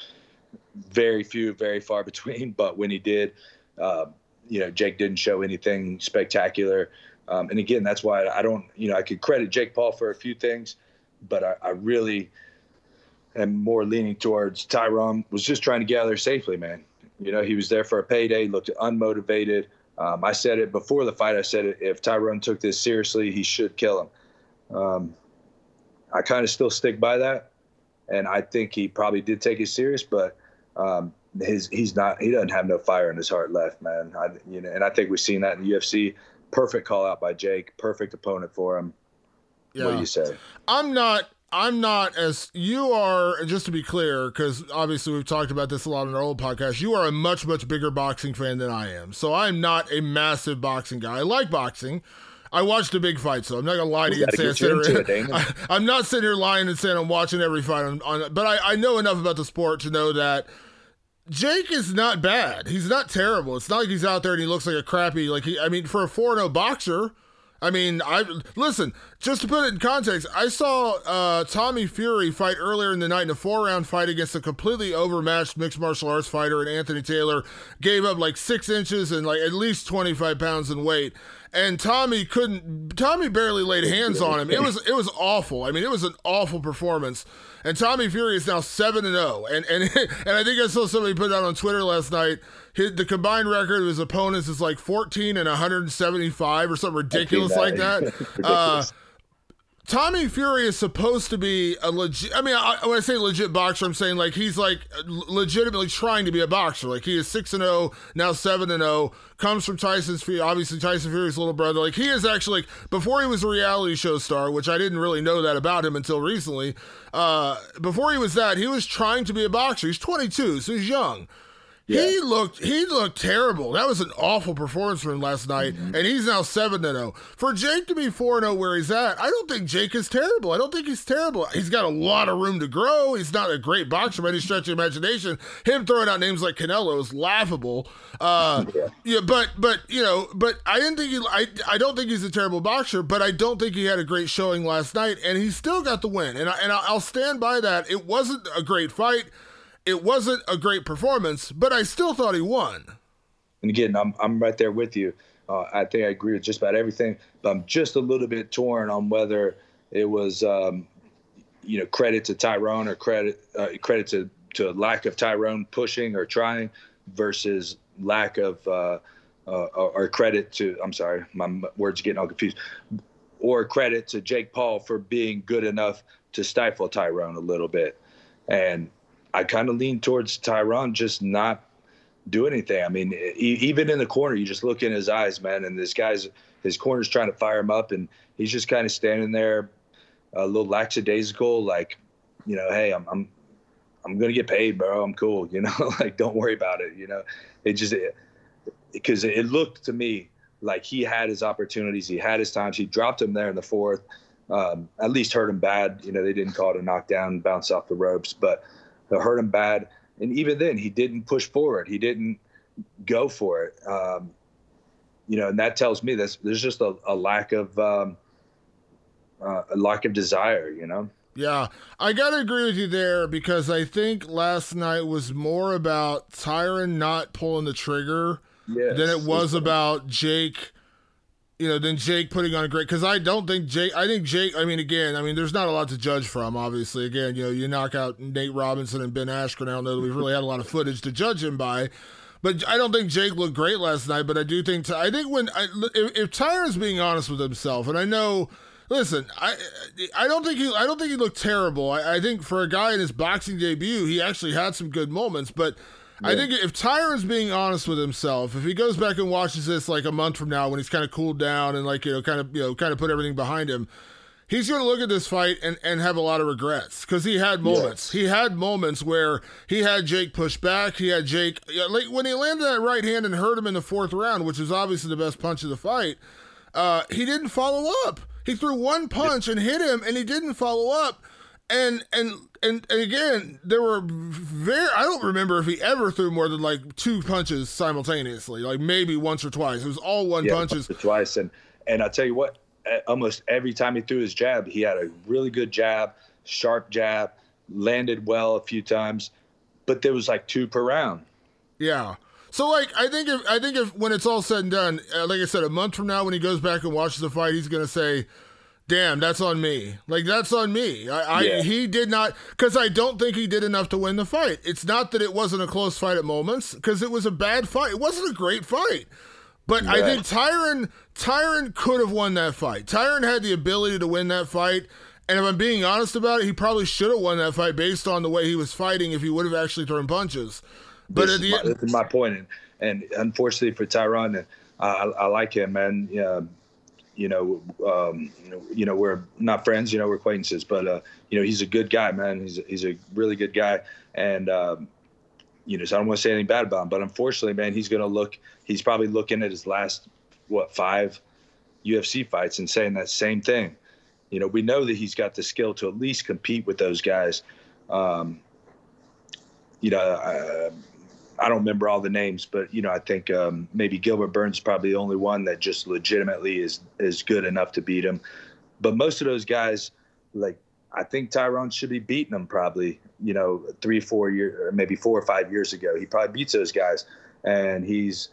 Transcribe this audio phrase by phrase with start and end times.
[0.74, 2.52] very few, very far between.
[2.52, 3.32] But when he did,
[3.80, 4.06] uh,
[4.48, 6.90] you know, Jake didn't show anything spectacular.
[7.26, 8.66] Um, and again, that's why I don't.
[8.76, 10.76] You know, I could credit Jake Paul for a few things,
[11.28, 12.30] but I, I really
[13.36, 16.84] am more leaning towards Tyrone was just trying to get out there safely, man.
[17.20, 19.66] You know, he was there for a payday, looked unmotivated.
[19.98, 21.36] Um, I said it before the fight.
[21.36, 24.76] I said it, if Tyrone took this seriously, he should kill him.
[24.76, 25.14] Um,
[26.12, 27.50] I kind of still stick by that,
[28.08, 30.36] and I think he probably did take it serious, but
[30.76, 34.12] um, his he's not he doesn't have no fire in his heart left, man.
[34.16, 36.14] I, you know, and I think we've seen that in the UFC.
[36.50, 37.76] Perfect call out by Jake.
[37.76, 38.92] Perfect opponent for him.
[39.72, 39.86] Yeah.
[39.86, 40.36] What do you say?
[40.68, 43.44] I'm not I'm not as you are.
[43.44, 46.40] Just to be clear, because obviously we've talked about this a lot in our old
[46.40, 46.80] podcast.
[46.80, 49.12] You are a much much bigger boxing fan than I am.
[49.12, 51.18] So I'm not a massive boxing guy.
[51.18, 52.02] I like boxing.
[52.52, 54.70] I watched a big fight, so I'm not gonna lie to you, and say
[55.32, 58.34] I'm, I, am not sitting here lying and saying I'm watching every fight on, on
[58.34, 60.46] but I, I know enough about the sport to know that
[61.30, 62.66] Jake is not bad.
[62.66, 63.56] He's not terrible.
[63.56, 65.58] It's not like he's out there and he looks like a crappy like he.
[65.58, 67.12] I mean, for a four zero oh boxer,
[67.64, 68.24] I mean, I
[68.56, 68.92] listen.
[69.18, 73.08] Just to put it in context, I saw uh, Tommy Fury fight earlier in the
[73.08, 77.00] night in a four-round fight against a completely overmatched mixed martial arts fighter, and Anthony
[77.00, 77.42] Taylor
[77.80, 81.14] gave up like six inches and like at least twenty-five pounds in weight
[81.54, 82.96] and Tommy couldn't.
[82.96, 84.50] Tommy barely laid hands on him.
[84.50, 85.62] It was it was awful.
[85.62, 87.24] I mean, it was an awful performance.
[87.62, 89.46] And Tommy Fury is now seven and zero.
[89.46, 89.84] And and
[90.26, 92.40] and I think I saw somebody put out on Twitter last night.
[92.74, 97.56] His, the combined record of his opponents is like 14 and 175 or something ridiculous
[97.56, 98.12] like that.
[98.44, 98.84] Uh,
[99.86, 102.34] Tommy Fury is supposed to be a legit.
[102.34, 106.24] I mean, I, when I say legit boxer, I'm saying like he's like legitimately trying
[106.24, 106.88] to be a boxer.
[106.88, 109.12] Like he is six and zero now, seven and zero.
[109.36, 111.80] Comes from Tyson's Fury, obviously Tyson Fury's little brother.
[111.80, 114.98] Like he is actually like, before he was a reality show star, which I didn't
[114.98, 116.74] really know that about him until recently.
[117.12, 119.88] Uh, before he was that, he was trying to be a boxer.
[119.88, 121.28] He's 22, so he's young.
[121.86, 122.06] Yeah.
[122.06, 123.72] He looked he looked terrible.
[123.72, 125.94] That was an awful performance from him last night, mm-hmm.
[125.94, 127.12] and he's now seven to zero.
[127.36, 130.52] For Jake to be four zero where he's at, I don't think Jake is terrible.
[130.52, 131.44] I don't think he's terrible.
[131.46, 133.12] He's got a lot of room to grow.
[133.12, 135.38] He's not a great boxer by any stretch of imagination.
[135.66, 137.86] Him throwing out names like Canelo is laughable.
[138.18, 138.88] Uh, yeah.
[139.04, 141.18] yeah, but but you know, but I didn't think he.
[141.18, 144.04] I I don't think he's a terrible boxer, but I don't think he had a
[144.04, 146.38] great showing last night, and he still got the win.
[146.38, 147.90] And I, and I'll stand by that.
[147.90, 149.24] It wasn't a great fight.
[149.86, 152.86] It wasn't a great performance, but I still thought he won.
[153.60, 155.12] And again, I'm I'm right there with you.
[155.48, 158.50] Uh, I think I agree with just about everything, but I'm just a little bit
[158.50, 159.56] torn on whether
[159.90, 160.86] it was, um,
[161.62, 166.16] you know, credit to Tyrone or credit uh, credit to to lack of Tyrone pushing
[166.16, 166.70] or trying
[167.14, 168.98] versus lack of uh,
[169.46, 172.58] uh, or credit to I'm sorry, my words are getting all confused.
[173.40, 178.00] Or credit to Jake Paul for being good enough to stifle Tyrone a little bit.
[178.48, 178.88] And
[179.34, 181.64] I kind of lean towards Tyron just not
[182.30, 182.82] do anything.
[182.82, 185.92] I mean, even in the corner, you just look in his eyes, man, and this
[185.92, 186.28] guy's
[186.62, 189.68] his corner's trying to fire him up, and he's just kind of standing there,
[190.32, 191.98] a little lackadaisical, like,
[192.46, 193.28] you know, hey, I'm I'm
[194.04, 195.02] I'm gonna get paid, bro.
[195.02, 197.22] I'm cool, you know, like don't worry about it, you know.
[197.64, 197.94] It just
[198.92, 200.28] because it, it, looked to me
[200.62, 202.76] like he had his opportunities, he had his times.
[202.76, 204.02] He dropped him there in the fourth.
[204.50, 206.00] Um, at least hurt him bad.
[206.02, 208.62] You know, they didn't call it a knockdown, bounce off the ropes, but
[209.14, 209.88] that hurt him bad.
[210.20, 211.88] And even then, he didn't push forward.
[211.88, 212.38] He didn't
[213.04, 213.80] go for it.
[213.86, 214.30] Um,
[215.28, 218.16] you know, and that tells me that there's just a, a lack of um,
[219.40, 220.70] uh, a lack of desire.
[220.70, 221.08] You know.
[221.34, 221.68] Yeah,
[221.98, 226.90] I gotta agree with you there because I think last night was more about Tyron
[226.90, 228.96] not pulling the trigger yes.
[228.96, 230.70] than it was about Jake
[231.64, 232.86] you know, than Jake putting on a great.
[232.86, 233.94] Because I don't think Jake.
[233.96, 234.54] I think Jake.
[234.54, 236.58] I mean, again, I mean, there's not a lot to judge from.
[236.58, 239.62] Obviously, again, you know, you knock out Nate Robinson and Ben Askren.
[239.62, 241.88] I don't know that we've really had a lot of footage to judge him by.
[242.42, 244.26] But I don't think Jake looked great last night.
[244.26, 247.88] But I do think I think when I, if, if Tyron's being honest with himself,
[247.88, 248.50] and I know,
[248.90, 249.56] listen, I
[250.14, 251.90] I don't think he I don't think he looked terrible.
[251.90, 255.10] I, I think for a guy in his boxing debut, he actually had some good
[255.10, 255.76] moments, but.
[256.22, 256.28] Yeah.
[256.28, 259.88] I think if Tyron's being honest with himself, if he goes back and watches this
[259.88, 262.22] like a month from now when he's kind of cooled down and like you know
[262.22, 263.88] kind of you know kind of put everything behind him,
[264.46, 267.24] he's going to look at this fight and, and have a lot of regrets because
[267.24, 268.12] he had moments.
[268.14, 268.22] Yes.
[268.22, 270.96] He had moments where he had Jake push back.
[270.96, 273.82] He had Jake like when he landed that right hand and hurt him in the
[273.82, 276.16] fourth round, which was obviously the best punch of the fight.
[276.72, 278.20] Uh, he didn't follow up.
[278.44, 281.22] He threw one punch and hit him, and he didn't follow up
[281.70, 284.88] and and and, and again, there were very.
[284.96, 288.62] I don't remember if he ever threw more than like two punches simultaneously.
[288.62, 289.84] Like maybe once or twice.
[289.84, 290.88] It was all one yeah, punches.
[290.98, 291.50] Twice, and
[291.86, 292.58] and I tell you what,
[293.06, 296.12] almost every time he threw his jab, he had a really good jab,
[296.44, 297.32] sharp jab,
[297.72, 299.30] landed well a few times,
[299.86, 301.24] but there was like two per round.
[301.78, 302.16] Yeah.
[302.50, 305.26] So like I think if I think if when it's all said and done, uh,
[305.26, 307.54] like I said, a month from now when he goes back and watches the fight,
[307.54, 308.26] he's gonna say,
[308.88, 309.96] damn, that's on me.
[310.06, 311.08] Like that's on me.
[311.08, 311.56] I, yeah.
[311.58, 314.58] I he did not because I don't think he did enough to win the fight.
[314.64, 317.68] It's not that it wasn't a close fight at moments because it was a bad
[317.68, 317.92] fight.
[317.92, 319.06] It wasn't a great fight.
[319.66, 319.92] But yeah.
[319.92, 322.86] I think Tyron Tyron could have won that fight.
[322.86, 324.86] Tyron had the ability to win that fight.
[325.26, 328.06] And if I'm being honest about it, he probably should have won that fight based
[328.06, 330.60] on the way he was fighting if he would have actually thrown punches.
[331.08, 332.36] But this, the, is, my, this is my point.
[332.36, 332.46] And,
[332.80, 334.44] and unfortunately for Tyron,
[334.78, 336.10] I, I like him, man.
[336.12, 336.40] Yeah,
[337.16, 338.32] you know, um,
[338.74, 341.66] you know, we're not friends, you know, we're acquaintances, but, uh, you know, he's a
[341.66, 342.40] good guy, man.
[342.40, 343.80] He's, he's a really good guy.
[344.14, 344.88] And, um,
[345.64, 347.72] you know, so I don't want to say anything bad about him, but unfortunately, man,
[347.72, 350.08] he's going to look, he's probably looking at his last,
[350.48, 351.20] what, five
[351.84, 353.76] UFC fights and saying that same thing.
[354.30, 357.00] You know, we know that he's got the skill to at least compete with those
[357.00, 357.42] guys.
[357.88, 358.40] Um,
[359.80, 360.70] you know, uh,
[361.38, 364.56] I don't remember all the names, but you know, I think um, maybe Gilbert Burns
[364.56, 368.20] is probably the only one that just legitimately is is good enough to beat him.
[368.80, 369.90] But most of those guys,
[370.32, 370.58] like
[370.92, 375.18] I think Tyrone should be beating them probably, you know, three, four years, maybe four
[375.18, 375.98] or five years ago.
[375.98, 377.04] He probably beats those guys,
[377.42, 378.28] and he's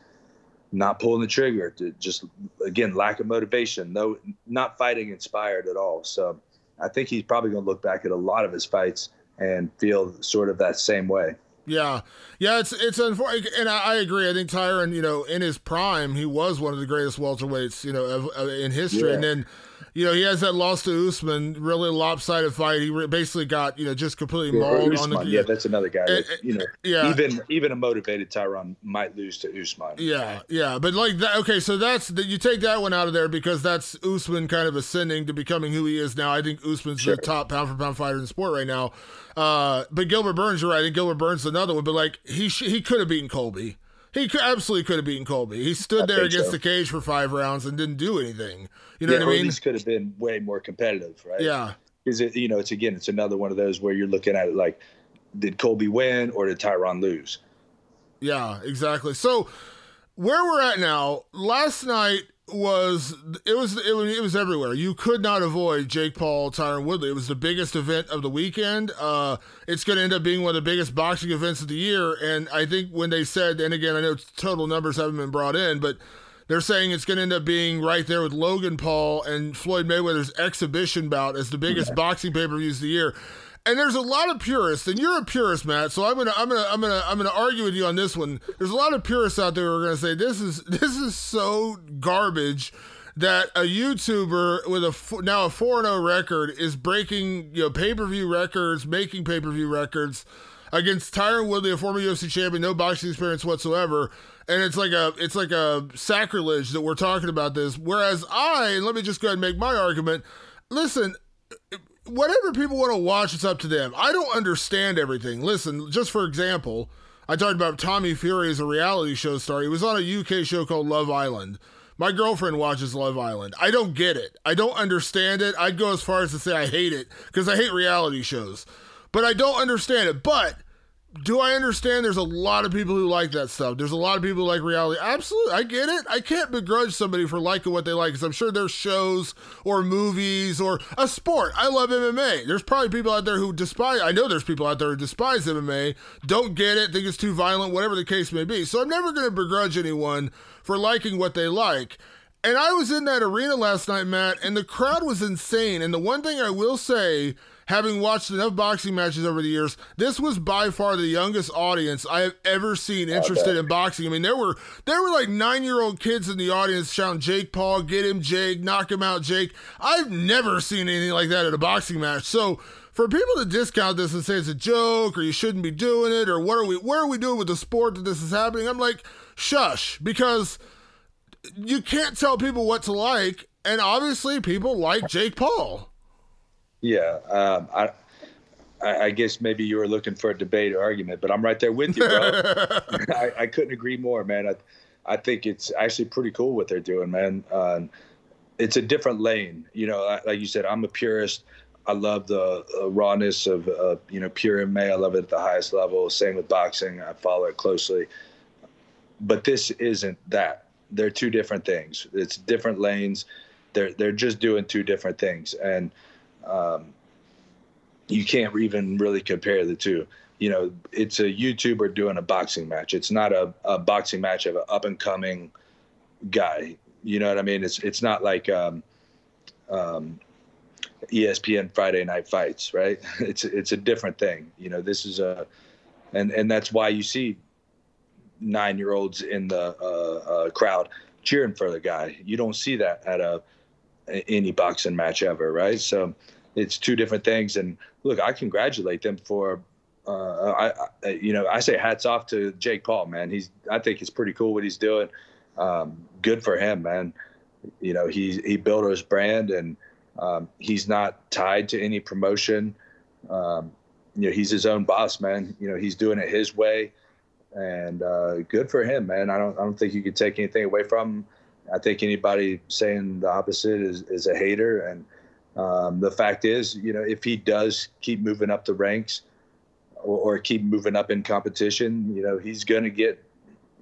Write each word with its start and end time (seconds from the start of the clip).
not 0.72 1.00
pulling 1.00 1.22
the 1.22 1.28
trigger. 1.28 1.72
To 1.72 1.92
just 2.00 2.26
again, 2.66 2.94
lack 2.94 3.20
of 3.20 3.28
motivation. 3.28 3.94
No, 3.94 4.18
not 4.46 4.78
fighting 4.78 5.10
inspired 5.10 5.68
at 5.68 5.76
all. 5.76 6.04
So 6.04 6.40
I 6.80 6.88
think 6.88 7.10
he's 7.10 7.24
probably 7.24 7.50
going 7.50 7.64
to 7.64 7.70
look 7.70 7.82
back 7.82 8.06
at 8.06 8.12
a 8.12 8.16
lot 8.16 8.46
of 8.46 8.54
his 8.54 8.66
fights 8.66 9.10
and 9.40 9.72
feel 9.80 10.14
sort 10.22 10.50
of 10.50 10.58
that 10.60 10.78
same 10.78 11.08
way. 11.08 11.36
Yeah, 11.72 12.02
yeah, 12.38 12.60
it's 12.60 12.74
it's 12.74 13.00
unfortunate, 13.00 13.54
and 13.58 13.70
I, 13.70 13.94
I, 13.94 13.96
agree. 13.96 14.30
I 14.30 14.34
think 14.34 14.50
Tyron, 14.50 14.94
you 14.94 15.02
know, 15.02 15.24
in 15.24 15.42
his 15.42 15.58
prime, 15.58 16.16
he 16.16 16.26
was 16.26 16.60
one 16.60 16.74
of 16.74 16.80
the 16.80 16.86
greatest 16.86 17.18
welterweights, 17.18 17.86
you 17.86 17.94
know, 17.94 18.04
of, 18.04 18.28
of, 18.36 18.50
in 18.50 18.72
history, 18.72 19.08
yeah. 19.08 19.16
and 19.16 19.24
then 19.24 19.46
you 19.94 20.06
know, 20.06 20.14
he 20.14 20.22
has 20.22 20.40
that 20.40 20.54
loss 20.54 20.84
to 20.84 21.08
Usman, 21.08 21.56
really 21.60 21.90
lopsided 21.90 22.54
fight. 22.54 22.82
He 22.82 22.90
re- 22.90 23.08
basically 23.08 23.46
got, 23.46 23.78
you 23.78 23.86
know, 23.86 23.94
just 23.94 24.18
completely 24.18 24.58
yeah, 24.58 24.66
mauled 24.66 24.94
Usman, 24.94 25.18
on 25.18 25.26
the. 25.26 25.32
Yeah, 25.32 25.42
that's 25.42 25.66
another 25.66 25.90
guy. 25.90 26.06
That, 26.06 26.40
you 26.42 26.54
know, 26.54 26.66
yeah. 26.84 27.10
even 27.10 27.42
even 27.50 27.72
a 27.74 27.76
motivated 27.76 28.32
Tyron 28.32 28.76
might 28.84 29.18
lose 29.18 29.38
to 29.40 29.62
Usman. 29.62 29.96
Yeah, 29.98 30.42
yeah, 30.48 30.80
but 30.80 30.94
like 30.94 31.18
that. 31.18 31.36
Okay, 31.38 31.60
so 31.60 31.78
that's 31.78 32.08
that. 32.08 32.26
You 32.26 32.38
take 32.38 32.62
that 32.62 32.82
one 32.82 32.94
out 32.94 33.08
of 33.08 33.14
there 33.14 33.28
because 33.28 33.62
that's 33.62 33.98
Usman 34.04 34.48
kind 34.48 34.68
of 34.68 34.78
ascending 34.78 35.26
to 35.26 35.34
becoming 35.34 35.74
who 35.74 35.86
he 35.86 35.98
is 35.98 36.16
now. 36.16 36.32
I 36.32 36.42
think 36.42 36.66
Usman's 36.66 37.02
sure. 37.02 37.18
the 37.18 37.22
top 37.22 37.50
pound 37.50 37.70
for 37.70 37.76
pound 37.76 37.98
fighter 37.98 38.16
in 38.16 38.22
the 38.22 38.28
sport 38.28 38.54
right 38.54 38.68
now. 38.68 38.94
Uh, 39.36 39.84
but 39.92 40.08
Gilbert 40.08 40.34
Burns, 40.34 40.62
you're 40.62 40.72
right. 40.72 40.80
I 40.80 40.84
think 40.84 40.96
Gilbert 40.96 41.16
Burns 41.16 41.42
is 41.42 41.48
another 41.48 41.74
one. 41.74 41.84
But 41.84 41.96
like 41.96 42.20
he 42.26 42.48
sh- 42.48 42.64
he 42.68 42.82
could 42.82 43.00
have 43.00 43.10
beaten 43.10 43.28
Colby. 43.28 43.78
He 44.14 44.28
could, 44.28 44.42
absolutely 44.42 44.84
could 44.84 44.98
have 44.98 45.06
beaten 45.06 45.26
Colby. 45.26 45.64
He 45.64 45.74
stood 45.74 46.08
there 46.08 46.24
against 46.24 46.48
so. 46.48 46.52
the 46.52 46.60
cage 46.60 46.90
for 46.90 47.00
five 47.00 47.32
rounds 47.32 47.66
and 47.66 47.78
didn't 47.78 47.96
do 47.96 48.20
anything. 48.20 48.68
You 49.00 49.08
know 49.08 49.14
yeah, 49.14 49.20
what 49.20 49.30
I 49.30 49.36
mean? 49.36 49.46
This 49.46 49.60
could 49.60 49.74
have 49.74 49.86
been 49.86 50.14
way 50.18 50.40
more 50.40 50.60
competitive, 50.60 51.24
right? 51.26 51.40
Yeah. 51.40 51.74
Is 52.04 52.20
it 52.20 52.36
you 52.36 52.48
know 52.48 52.60
it's 52.60 52.72
again 52.72 52.96
it's 52.96 53.08
another 53.08 53.38
one 53.38 53.52
of 53.52 53.58
those 53.58 53.80
where 53.80 53.94
you're 53.94 54.08
looking 54.08 54.36
at 54.36 54.50
it 54.50 54.56
like 54.56 54.82
did 55.38 55.58
Colby 55.58 55.88
win 55.88 56.32
or 56.32 56.48
did 56.48 56.60
Tyron 56.60 57.02
lose? 57.02 57.38
Yeah, 58.20 58.60
exactly. 58.64 59.14
So 59.14 59.48
where 60.16 60.44
we're 60.44 60.62
at 60.62 60.80
now, 60.80 61.24
last 61.32 61.86
night 61.86 62.24
was 62.54 63.16
it 63.46 63.56
was 63.56 63.78
it 63.78 63.96
was, 63.96 64.18
it 64.18 64.22
was 64.22 64.36
everywhere. 64.36 64.74
You 64.74 64.94
could 64.94 65.22
not 65.22 65.42
avoid 65.42 65.90
Jake 65.90 66.16
Paul, 66.16 66.52
Tyron 66.52 66.86
Woodley. 66.86 67.10
It 67.10 67.16
was 67.16 67.28
the 67.28 67.36
biggest 67.36 67.76
event 67.76 68.08
of 68.10 68.22
the 68.22 68.30
weekend. 68.30 68.92
Uh, 69.00 69.38
it's 69.68 69.84
going 69.84 69.98
to 69.98 70.04
end 70.04 70.14
up 70.14 70.24
being 70.24 70.42
one 70.42 70.50
of 70.50 70.64
the 70.64 70.70
biggest 70.70 70.94
boxing 70.96 71.32
events 71.32 71.62
of 71.62 71.68
the 71.68 71.76
year. 71.76 72.16
And 72.22 72.48
I 72.50 72.66
think 72.66 72.90
when 72.92 73.10
they 73.10 73.24
said, 73.24 73.60
and 73.60 73.74
again, 73.74 73.96
I 73.96 74.02
know 74.02 74.16
total 74.36 74.68
numbers 74.68 74.98
haven't 74.98 75.18
been 75.18 75.32
brought 75.32 75.56
in, 75.56 75.80
but 75.80 75.98
they're 76.48 76.62
saying 76.62 76.92
it's 76.92 77.06
going 77.06 77.18
to 77.18 77.24
end 77.24 77.34
up 77.34 77.46
being 77.46 77.82
right 77.82 78.06
there 78.06 78.22
with 78.22 78.34
Logan 78.34 78.78
Paul 78.78 79.24
and 79.24 79.56
Floyd 79.56 79.88
Mayweather's 79.88 80.34
exhibition 80.38 81.08
bout 81.08 81.38
as 81.38 81.50
the 81.50 81.58
biggest 81.58 81.90
yeah. 81.90 81.96
boxing 81.96 82.34
pay 82.34 82.48
per 82.48 82.58
views 82.58 82.78
of 82.78 82.82
the 82.82 82.88
year. 82.90 83.16
And 83.66 83.78
there's 83.78 83.96
a 83.96 84.02
lot 84.02 84.30
of 84.30 84.40
purists, 84.40 84.88
and 84.88 84.98
you're 84.98 85.20
a 85.20 85.26
purist, 85.26 85.66
Matt. 85.66 85.92
So 85.92 86.04
I'm 86.04 86.18
gonna, 86.18 86.34
I'm 86.36 86.50
gonna, 86.50 86.66
I'm 86.70 86.82
gonna, 86.82 87.04
I'm 87.06 87.18
gonna 87.18 87.30
argue 87.30 87.64
with 87.64 87.76
you 87.76 87.86
on 87.86 87.96
this 87.96 88.18
one. 88.18 88.42
There's 88.58 88.72
a 88.72 88.76
lot 88.76 88.94
of 88.94 89.04
purists 89.04 89.38
out 89.38 89.54
there 89.54 89.66
who 89.66 89.76
are 89.76 89.84
gonna 89.84 89.98
say 89.98 90.16
this 90.16 90.42
is, 90.42 90.64
this 90.68 90.98
is 90.98 91.16
so 91.16 91.78
garbage 92.00 92.74
that 93.18 93.50
a 93.56 93.62
YouTuber 93.62 94.68
with 94.68 94.84
a 94.84 95.22
now 95.22 95.46
a 95.46 95.50
4 95.50 95.84
0 95.84 96.02
record 96.02 96.52
is 96.58 96.76
breaking 96.76 97.54
you 97.54 97.64
know 97.64 97.70
pay 97.70 97.94
per 97.94 98.06
view 98.06 98.32
records, 98.32 98.88
making 98.88 99.26
pay 99.26 99.40
per 99.40 99.52
view 99.52 99.72
records 99.72 100.26
against 100.74 101.14
Tyron 101.14 101.48
Woodley, 101.48 101.72
a 101.72 101.78
former 101.78 102.00
UFC 102.00 102.30
champion, 102.30 102.62
no 102.62 102.74
boxing 102.74 103.10
experience 103.10 103.44
whatsoever. 103.46 104.12
And 104.48 104.62
it's 104.62 104.78
like 104.78 104.92
a 104.92 105.14
it's 105.18 105.36
like 105.36 105.52
a 105.52 105.88
sacrilege 105.96 106.72
that 106.72 106.82
we're 106.82 106.96
talking 106.96 107.30
about 107.30 107.54
this. 107.54 107.78
Whereas 107.78 108.26
I, 108.32 108.72
and 108.72 108.86
let 108.86 108.96
me 108.96 109.02
just 109.02 109.22
go 109.22 109.28
ahead 109.28 109.34
and 109.34 109.42
make 109.42 109.58
my 109.58 109.76
argument. 109.76 110.24
Listen, 110.70 111.16
whatever 112.06 112.52
people 112.54 112.78
want 112.78 112.92
to 112.94 112.98
watch, 112.98 113.34
it's 113.34 113.46
up 113.46 113.60
to 113.60 113.68
them. 113.68 113.94
I 113.96 114.12
don't 114.12 114.36
understand 114.36 114.98
everything. 114.98 115.42
Listen, 115.42 115.92
just 115.92 116.12
for 116.12 116.26
example, 116.26 116.90
I 117.28 117.36
talked 117.36 117.56
about 117.56 117.78
Tommy 117.78 118.14
Fury 118.14 118.50
as 118.50 118.60
a 118.60 118.66
reality 118.66 119.16
show 119.16 119.38
star. 119.38 119.62
He 119.62 119.68
was 119.68 119.84
on 119.84 119.98
a 120.02 120.20
UK 120.20 120.46
show 120.46 120.66
called 120.66 120.88
Love 120.88 121.10
Island. 121.10 121.60
My 121.98 122.12
girlfriend 122.12 122.58
watches 122.58 122.96
Love 122.96 123.18
Island. 123.18 123.54
I 123.62 123.70
don't 123.70 123.94
get 123.94 124.18
it. 124.18 124.36
I 124.44 124.56
don't 124.56 124.76
understand 124.76 125.42
it. 125.42 125.54
I'd 125.60 125.78
go 125.78 125.94
as 125.94 126.02
far 126.02 126.24
as 126.24 126.32
to 126.32 126.40
say 126.40 126.56
I 126.56 126.66
hate 126.66 126.94
it 126.94 127.08
because 127.28 127.48
I 127.48 127.56
hate 127.56 127.72
reality 127.72 128.24
shows. 128.24 128.66
But 129.12 129.24
I 129.24 129.34
don't 129.34 129.62
understand 129.62 130.10
it. 130.10 130.24
But 130.24 130.56
do 131.24 131.42
I 131.42 131.54
understand 131.54 132.06
there's 132.06 132.16
a 132.16 132.24
lot 132.24 132.64
of 132.64 132.72
people 132.72 132.96
who 132.96 133.08
like 133.08 133.32
that 133.32 133.50
stuff? 133.50 133.78
There's 133.78 133.92
a 133.92 133.98
lot 133.98 134.16
of 134.16 134.24
people 134.24 134.44
who 134.44 134.48
like 134.48 134.62
reality. 134.62 135.00
Absolutely. 135.02 135.54
I 135.54 135.64
get 135.64 135.90
it. 135.90 136.06
I 136.10 136.22
can't 136.22 136.52
begrudge 136.52 136.94
somebody 136.94 137.28
for 137.28 137.38
liking 137.38 137.74
what 137.74 137.84
they 137.84 137.92
like 137.92 138.10
because 138.10 138.24
I'm 138.24 138.32
sure 138.32 138.50
there's 138.50 138.72
shows 138.72 139.36
or 139.66 139.84
movies 139.84 140.62
or 140.62 140.80
a 140.98 141.10
sport. 141.10 141.52
I 141.56 141.68
love 141.68 141.90
MMA. 141.90 142.48
There's 142.48 142.64
probably 142.64 142.90
people 142.90 143.12
out 143.12 143.26
there 143.26 143.38
who 143.38 143.52
despise, 143.52 144.00
I 144.00 144.14
know 144.14 144.30
there's 144.30 144.46
people 144.46 144.66
out 144.66 144.80
there 144.80 144.90
who 144.90 144.96
despise 144.96 145.46
MMA, 145.46 145.96
don't 146.26 146.56
get 146.56 146.78
it, 146.78 146.94
think 146.94 147.06
it's 147.06 147.18
too 147.18 147.34
violent, 147.34 147.74
whatever 147.74 147.96
the 147.96 148.06
case 148.06 148.32
may 148.32 148.46
be. 148.46 148.64
So 148.64 148.82
I'm 148.82 148.90
never 148.90 149.12
going 149.12 149.26
to 149.26 149.32
begrudge 149.32 149.78
anyone 149.78 150.32
for 150.64 150.78
liking 150.78 151.18
what 151.18 151.34
they 151.34 151.50
like. 151.50 151.98
And 152.44 152.58
I 152.58 152.72
was 152.72 152.90
in 152.90 153.04
that 153.06 153.22
arena 153.22 153.56
last 153.56 153.88
night, 153.88 154.06
Matt, 154.06 154.38
and 154.44 154.56
the 154.56 154.64
crowd 154.64 155.04
was 155.04 155.22
insane. 155.22 155.82
And 155.82 155.94
the 155.94 156.00
one 156.00 156.22
thing 156.22 156.40
I 156.40 156.50
will 156.50 156.78
say 156.78 157.36
having 157.72 158.02
watched 158.02 158.30
enough 158.30 158.54
boxing 158.54 158.94
matches 158.94 159.26
over 159.26 159.42
the 159.42 159.48
years, 159.48 159.78
this 159.96 160.20
was 160.20 160.38
by 160.38 160.70
far 160.70 160.98
the 160.98 161.08
youngest 161.08 161.50
audience 161.56 162.06
I 162.06 162.20
have 162.20 162.36
ever 162.44 162.76
seen 162.76 163.08
interested 163.08 163.56
in 163.56 163.66
boxing. 163.66 164.06
I 164.06 164.10
mean, 164.10 164.22
there 164.22 164.36
were 164.36 164.58
there 164.86 165.02
were 165.02 165.10
like 165.10 165.30
nine 165.30 165.64
year 165.64 165.82
old 165.82 166.00
kids 166.00 166.28
in 166.28 166.38
the 166.38 166.50
audience 166.50 166.92
shouting 166.92 167.22
Jake 167.22 167.54
Paul, 167.54 167.82
get 167.82 168.06
him 168.06 168.22
Jake, 168.22 168.60
knock 168.60 168.92
him 168.92 169.02
out 169.02 169.22
Jake. 169.22 169.54
I've 169.80 170.12
never 170.12 170.60
seen 170.60 170.90
anything 170.90 171.12
like 171.12 171.30
that 171.30 171.46
at 171.46 171.54
a 171.54 171.58
boxing 171.58 172.02
match. 172.02 172.24
So 172.24 172.58
for 172.92 173.08
people 173.08 173.36
to 173.38 173.46
discount 173.46 173.96
this 173.96 174.14
and 174.14 174.24
say 174.24 174.36
it's 174.36 174.50
a 174.50 174.54
joke 174.54 175.18
or 175.18 175.22
you 175.22 175.32
shouldn't 175.32 175.64
be 175.64 175.72
doing 175.72 176.12
it 176.12 176.28
or 176.28 176.40
what 176.42 176.58
are 176.58 176.66
we 176.66 176.76
where 176.76 177.00
are 177.00 177.08
we 177.08 177.18
doing 177.18 177.38
with 177.38 177.48
the 177.48 177.56
sport 177.56 177.96
that 177.96 178.04
this 178.04 178.22
is 178.22 178.32
happening? 178.32 178.68
I'm 178.68 178.80
like, 178.80 179.04
shush, 179.36 179.98
because 180.00 180.60
you 181.56 181.82
can't 181.82 182.20
tell 182.20 182.38
people 182.38 182.66
what 182.66 182.84
to 182.84 182.92
like, 182.92 183.48
and 183.64 183.80
obviously 183.80 184.42
people 184.42 184.78
like 184.78 185.08
Jake 185.08 185.38
Paul. 185.38 185.91
Yeah, 186.82 187.20
um, 187.30 187.68
I, 187.74 187.92
I 188.84 189.12
guess 189.12 189.40
maybe 189.40 189.64
you 189.64 189.78
were 189.78 189.88
looking 189.88 190.16
for 190.16 190.32
a 190.32 190.38
debate 190.38 190.74
or 190.74 190.82
argument, 190.82 191.22
but 191.22 191.32
I'm 191.32 191.44
right 191.44 191.60
there 191.60 191.72
with 191.72 191.96
you, 191.96 192.08
bro. 192.08 192.20
I, 193.16 193.32
I, 193.40 193.48
couldn't 193.48 193.72
agree 193.72 193.98
more, 193.98 194.24
man. 194.24 194.48
I, 194.48 194.56
I 195.06 195.18
think 195.18 195.46
it's 195.46 195.72
actually 195.78 196.06
pretty 196.06 196.32
cool 196.32 196.56
what 196.56 196.68
they're 196.68 196.80
doing, 196.80 197.12
man. 197.12 197.44
Uh, 197.52 197.82
it's 198.58 198.78
a 198.78 198.82
different 198.82 199.20
lane, 199.20 199.66
you 199.74 199.88
know. 199.88 200.20
Like 200.26 200.40
you 200.40 200.46
said, 200.46 200.66
I'm 200.66 200.84
a 200.84 200.88
purist. 200.88 201.44
I 201.88 201.94
love 201.94 202.28
the 202.28 202.64
uh, 202.80 202.90
rawness 202.90 203.48
of, 203.48 203.68
uh, 203.68 203.96
you 204.10 204.20
know, 204.20 204.30
pure 204.30 204.66
MMA. 204.66 204.92
I 204.92 204.96
love 204.96 205.16
it 205.16 205.20
at 205.20 205.30
the 205.30 205.40
highest 205.40 205.74
level. 205.74 206.10
Same 206.10 206.36
with 206.36 206.48
boxing. 206.48 207.02
I 207.02 207.14
follow 207.14 207.46
it 207.46 207.58
closely. 207.58 208.06
But 209.22 209.44
this 209.44 209.72
isn't 209.72 210.18
that. 210.30 210.66
They're 210.92 211.10
two 211.10 211.30
different 211.30 211.66
things. 211.66 212.06
It's 212.14 212.38
different 212.38 212.80
lanes. 212.80 213.26
They're 213.74 213.94
they're 213.94 214.12
just 214.12 214.40
doing 214.40 214.66
two 214.66 214.84
different 214.84 215.18
things, 215.18 215.54
and 215.54 215.92
um, 216.46 216.94
you 218.08 218.26
can't 218.26 218.56
even 218.58 218.98
really 218.98 219.22
compare 219.22 219.66
the 219.66 219.76
two. 219.76 220.08
You 220.40 220.50
know, 220.50 220.72
it's 220.92 221.20
a 221.20 221.32
YouTuber 221.32 221.94
doing 221.94 222.18
a 222.18 222.22
boxing 222.22 222.68
match. 222.68 222.94
It's 222.94 223.12
not 223.12 223.32
a, 223.32 223.54
a 223.64 223.78
boxing 223.78 224.22
match 224.22 224.46
of 224.46 224.56
an 224.56 224.64
up 224.70 224.86
and 224.86 225.00
coming 225.00 225.52
guy. 226.30 226.76
You 227.04 227.20
know 227.20 227.28
what 227.28 227.38
I 227.38 227.44
mean? 227.44 227.64
It's 227.64 227.80
it's 227.80 228.02
not 228.02 228.24
like 228.24 228.50
um, 228.50 228.84
um, 229.70 230.20
ESPN 231.12 231.72
Friday 231.74 232.04
Night 232.04 232.28
Fights, 232.28 232.74
right? 232.74 233.00
It's 233.20 233.44
it's 233.44 233.72
a 233.72 233.78
different 233.78 234.18
thing. 234.18 234.52
You 234.58 234.70
know, 234.70 234.82
this 234.82 235.06
is 235.06 235.20
a, 235.20 235.46
and 236.14 236.32
and 236.32 236.50
that's 236.50 236.72
why 236.72 236.90
you 236.90 237.04
see 237.04 237.38
nine 238.40 238.78
year 238.78 238.94
olds 238.94 239.22
in 239.22 239.48
the 239.48 239.76
uh, 239.82 240.32
uh, 240.32 240.50
crowd 240.50 240.90
cheering 241.24 241.54
for 241.54 241.72
the 241.72 241.80
guy. 241.80 242.18
You 242.26 242.38
don't 242.38 242.56
see 242.56 242.76
that 242.78 243.06
at 243.06 243.22
a 243.22 243.42
any 244.08 244.52
boxing 244.52 244.96
match 244.96 245.24
ever, 245.24 245.52
right? 245.52 245.80
So 245.80 246.14
it's 246.56 246.78
two 246.78 246.96
different 246.96 247.24
things. 247.24 247.58
And 247.58 247.78
look, 248.04 248.20
I 248.20 248.34
congratulate 248.34 249.02
them 249.02 249.18
for. 249.18 249.62
Uh, 250.08 250.52
I, 250.52 250.74
I, 251.04 251.10
you 251.10 251.32
know, 251.32 251.46
I 251.48 251.60
say 251.60 251.78
hats 251.78 252.06
off 252.06 252.26
to 252.28 252.52
Jake 252.54 252.84
Paul, 252.84 253.06
man. 253.06 253.30
He's, 253.30 253.52
I 253.70 253.78
think 253.78 254.02
it's 254.02 254.10
pretty 254.10 254.34
cool 254.34 254.54
what 254.54 254.64
he's 254.64 254.78
doing. 254.78 255.10
Um, 255.58 255.98
good 256.22 256.44
for 256.44 256.58
him, 256.58 256.82
man. 256.82 257.14
You 257.80 257.94
know, 257.94 258.08
he 258.08 258.42
he 258.42 258.58
built 258.58 258.90
his 258.90 259.04
brand, 259.04 259.52
and 259.52 259.78
um, 260.18 260.50
he's 260.58 260.88
not 260.88 261.30
tied 261.30 261.70
to 261.70 261.82
any 261.82 262.00
promotion. 262.00 262.76
Um, 263.30 263.72
you 264.16 264.30
know, 264.30 264.34
he's 264.34 264.50
his 264.50 264.66
own 264.66 264.84
boss, 264.84 265.22
man. 265.22 265.56
You 265.60 265.70
know, 265.70 265.78
he's 265.78 265.96
doing 265.96 266.18
it 266.18 266.30
his 266.30 266.56
way, 266.56 266.92
and 267.54 268.02
uh, 268.02 268.40
good 268.42 268.72
for 268.72 268.84
him, 268.84 269.06
man. 269.06 269.30
I 269.30 269.38
don't 269.38 269.58
I 269.60 269.64
don't 269.64 269.78
think 269.78 269.94
you 269.94 270.02
could 270.02 270.16
take 270.16 270.40
anything 270.40 270.66
away 270.66 270.84
from 270.84 271.10
him. 271.10 271.26
I 271.74 271.80
think 271.80 272.04
anybody 272.04 272.60
saying 272.68 273.22
the 273.22 273.32
opposite 273.32 273.82
is, 273.82 274.04
is 274.04 274.28
a 274.28 274.36
hater. 274.36 274.88
And 274.88 275.06
um, 275.56 276.00
the 276.00 276.12
fact 276.12 276.46
is, 276.46 276.76
you 276.76 276.94
know, 276.94 277.02
if 277.02 277.24
he 277.24 277.38
does 277.38 277.88
keep 278.02 278.20
moving 278.20 278.50
up 278.50 278.66
the 278.66 278.74
ranks, 278.74 279.22
or, 279.96 280.18
or 280.18 280.40
keep 280.40 280.64
moving 280.64 280.96
up 280.96 281.12
in 281.12 281.24
competition, 281.24 282.14
you 282.16 282.24
know, 282.24 282.38
he's 282.38 282.64
going 282.64 282.84
to 282.84 282.90
get 282.90 283.24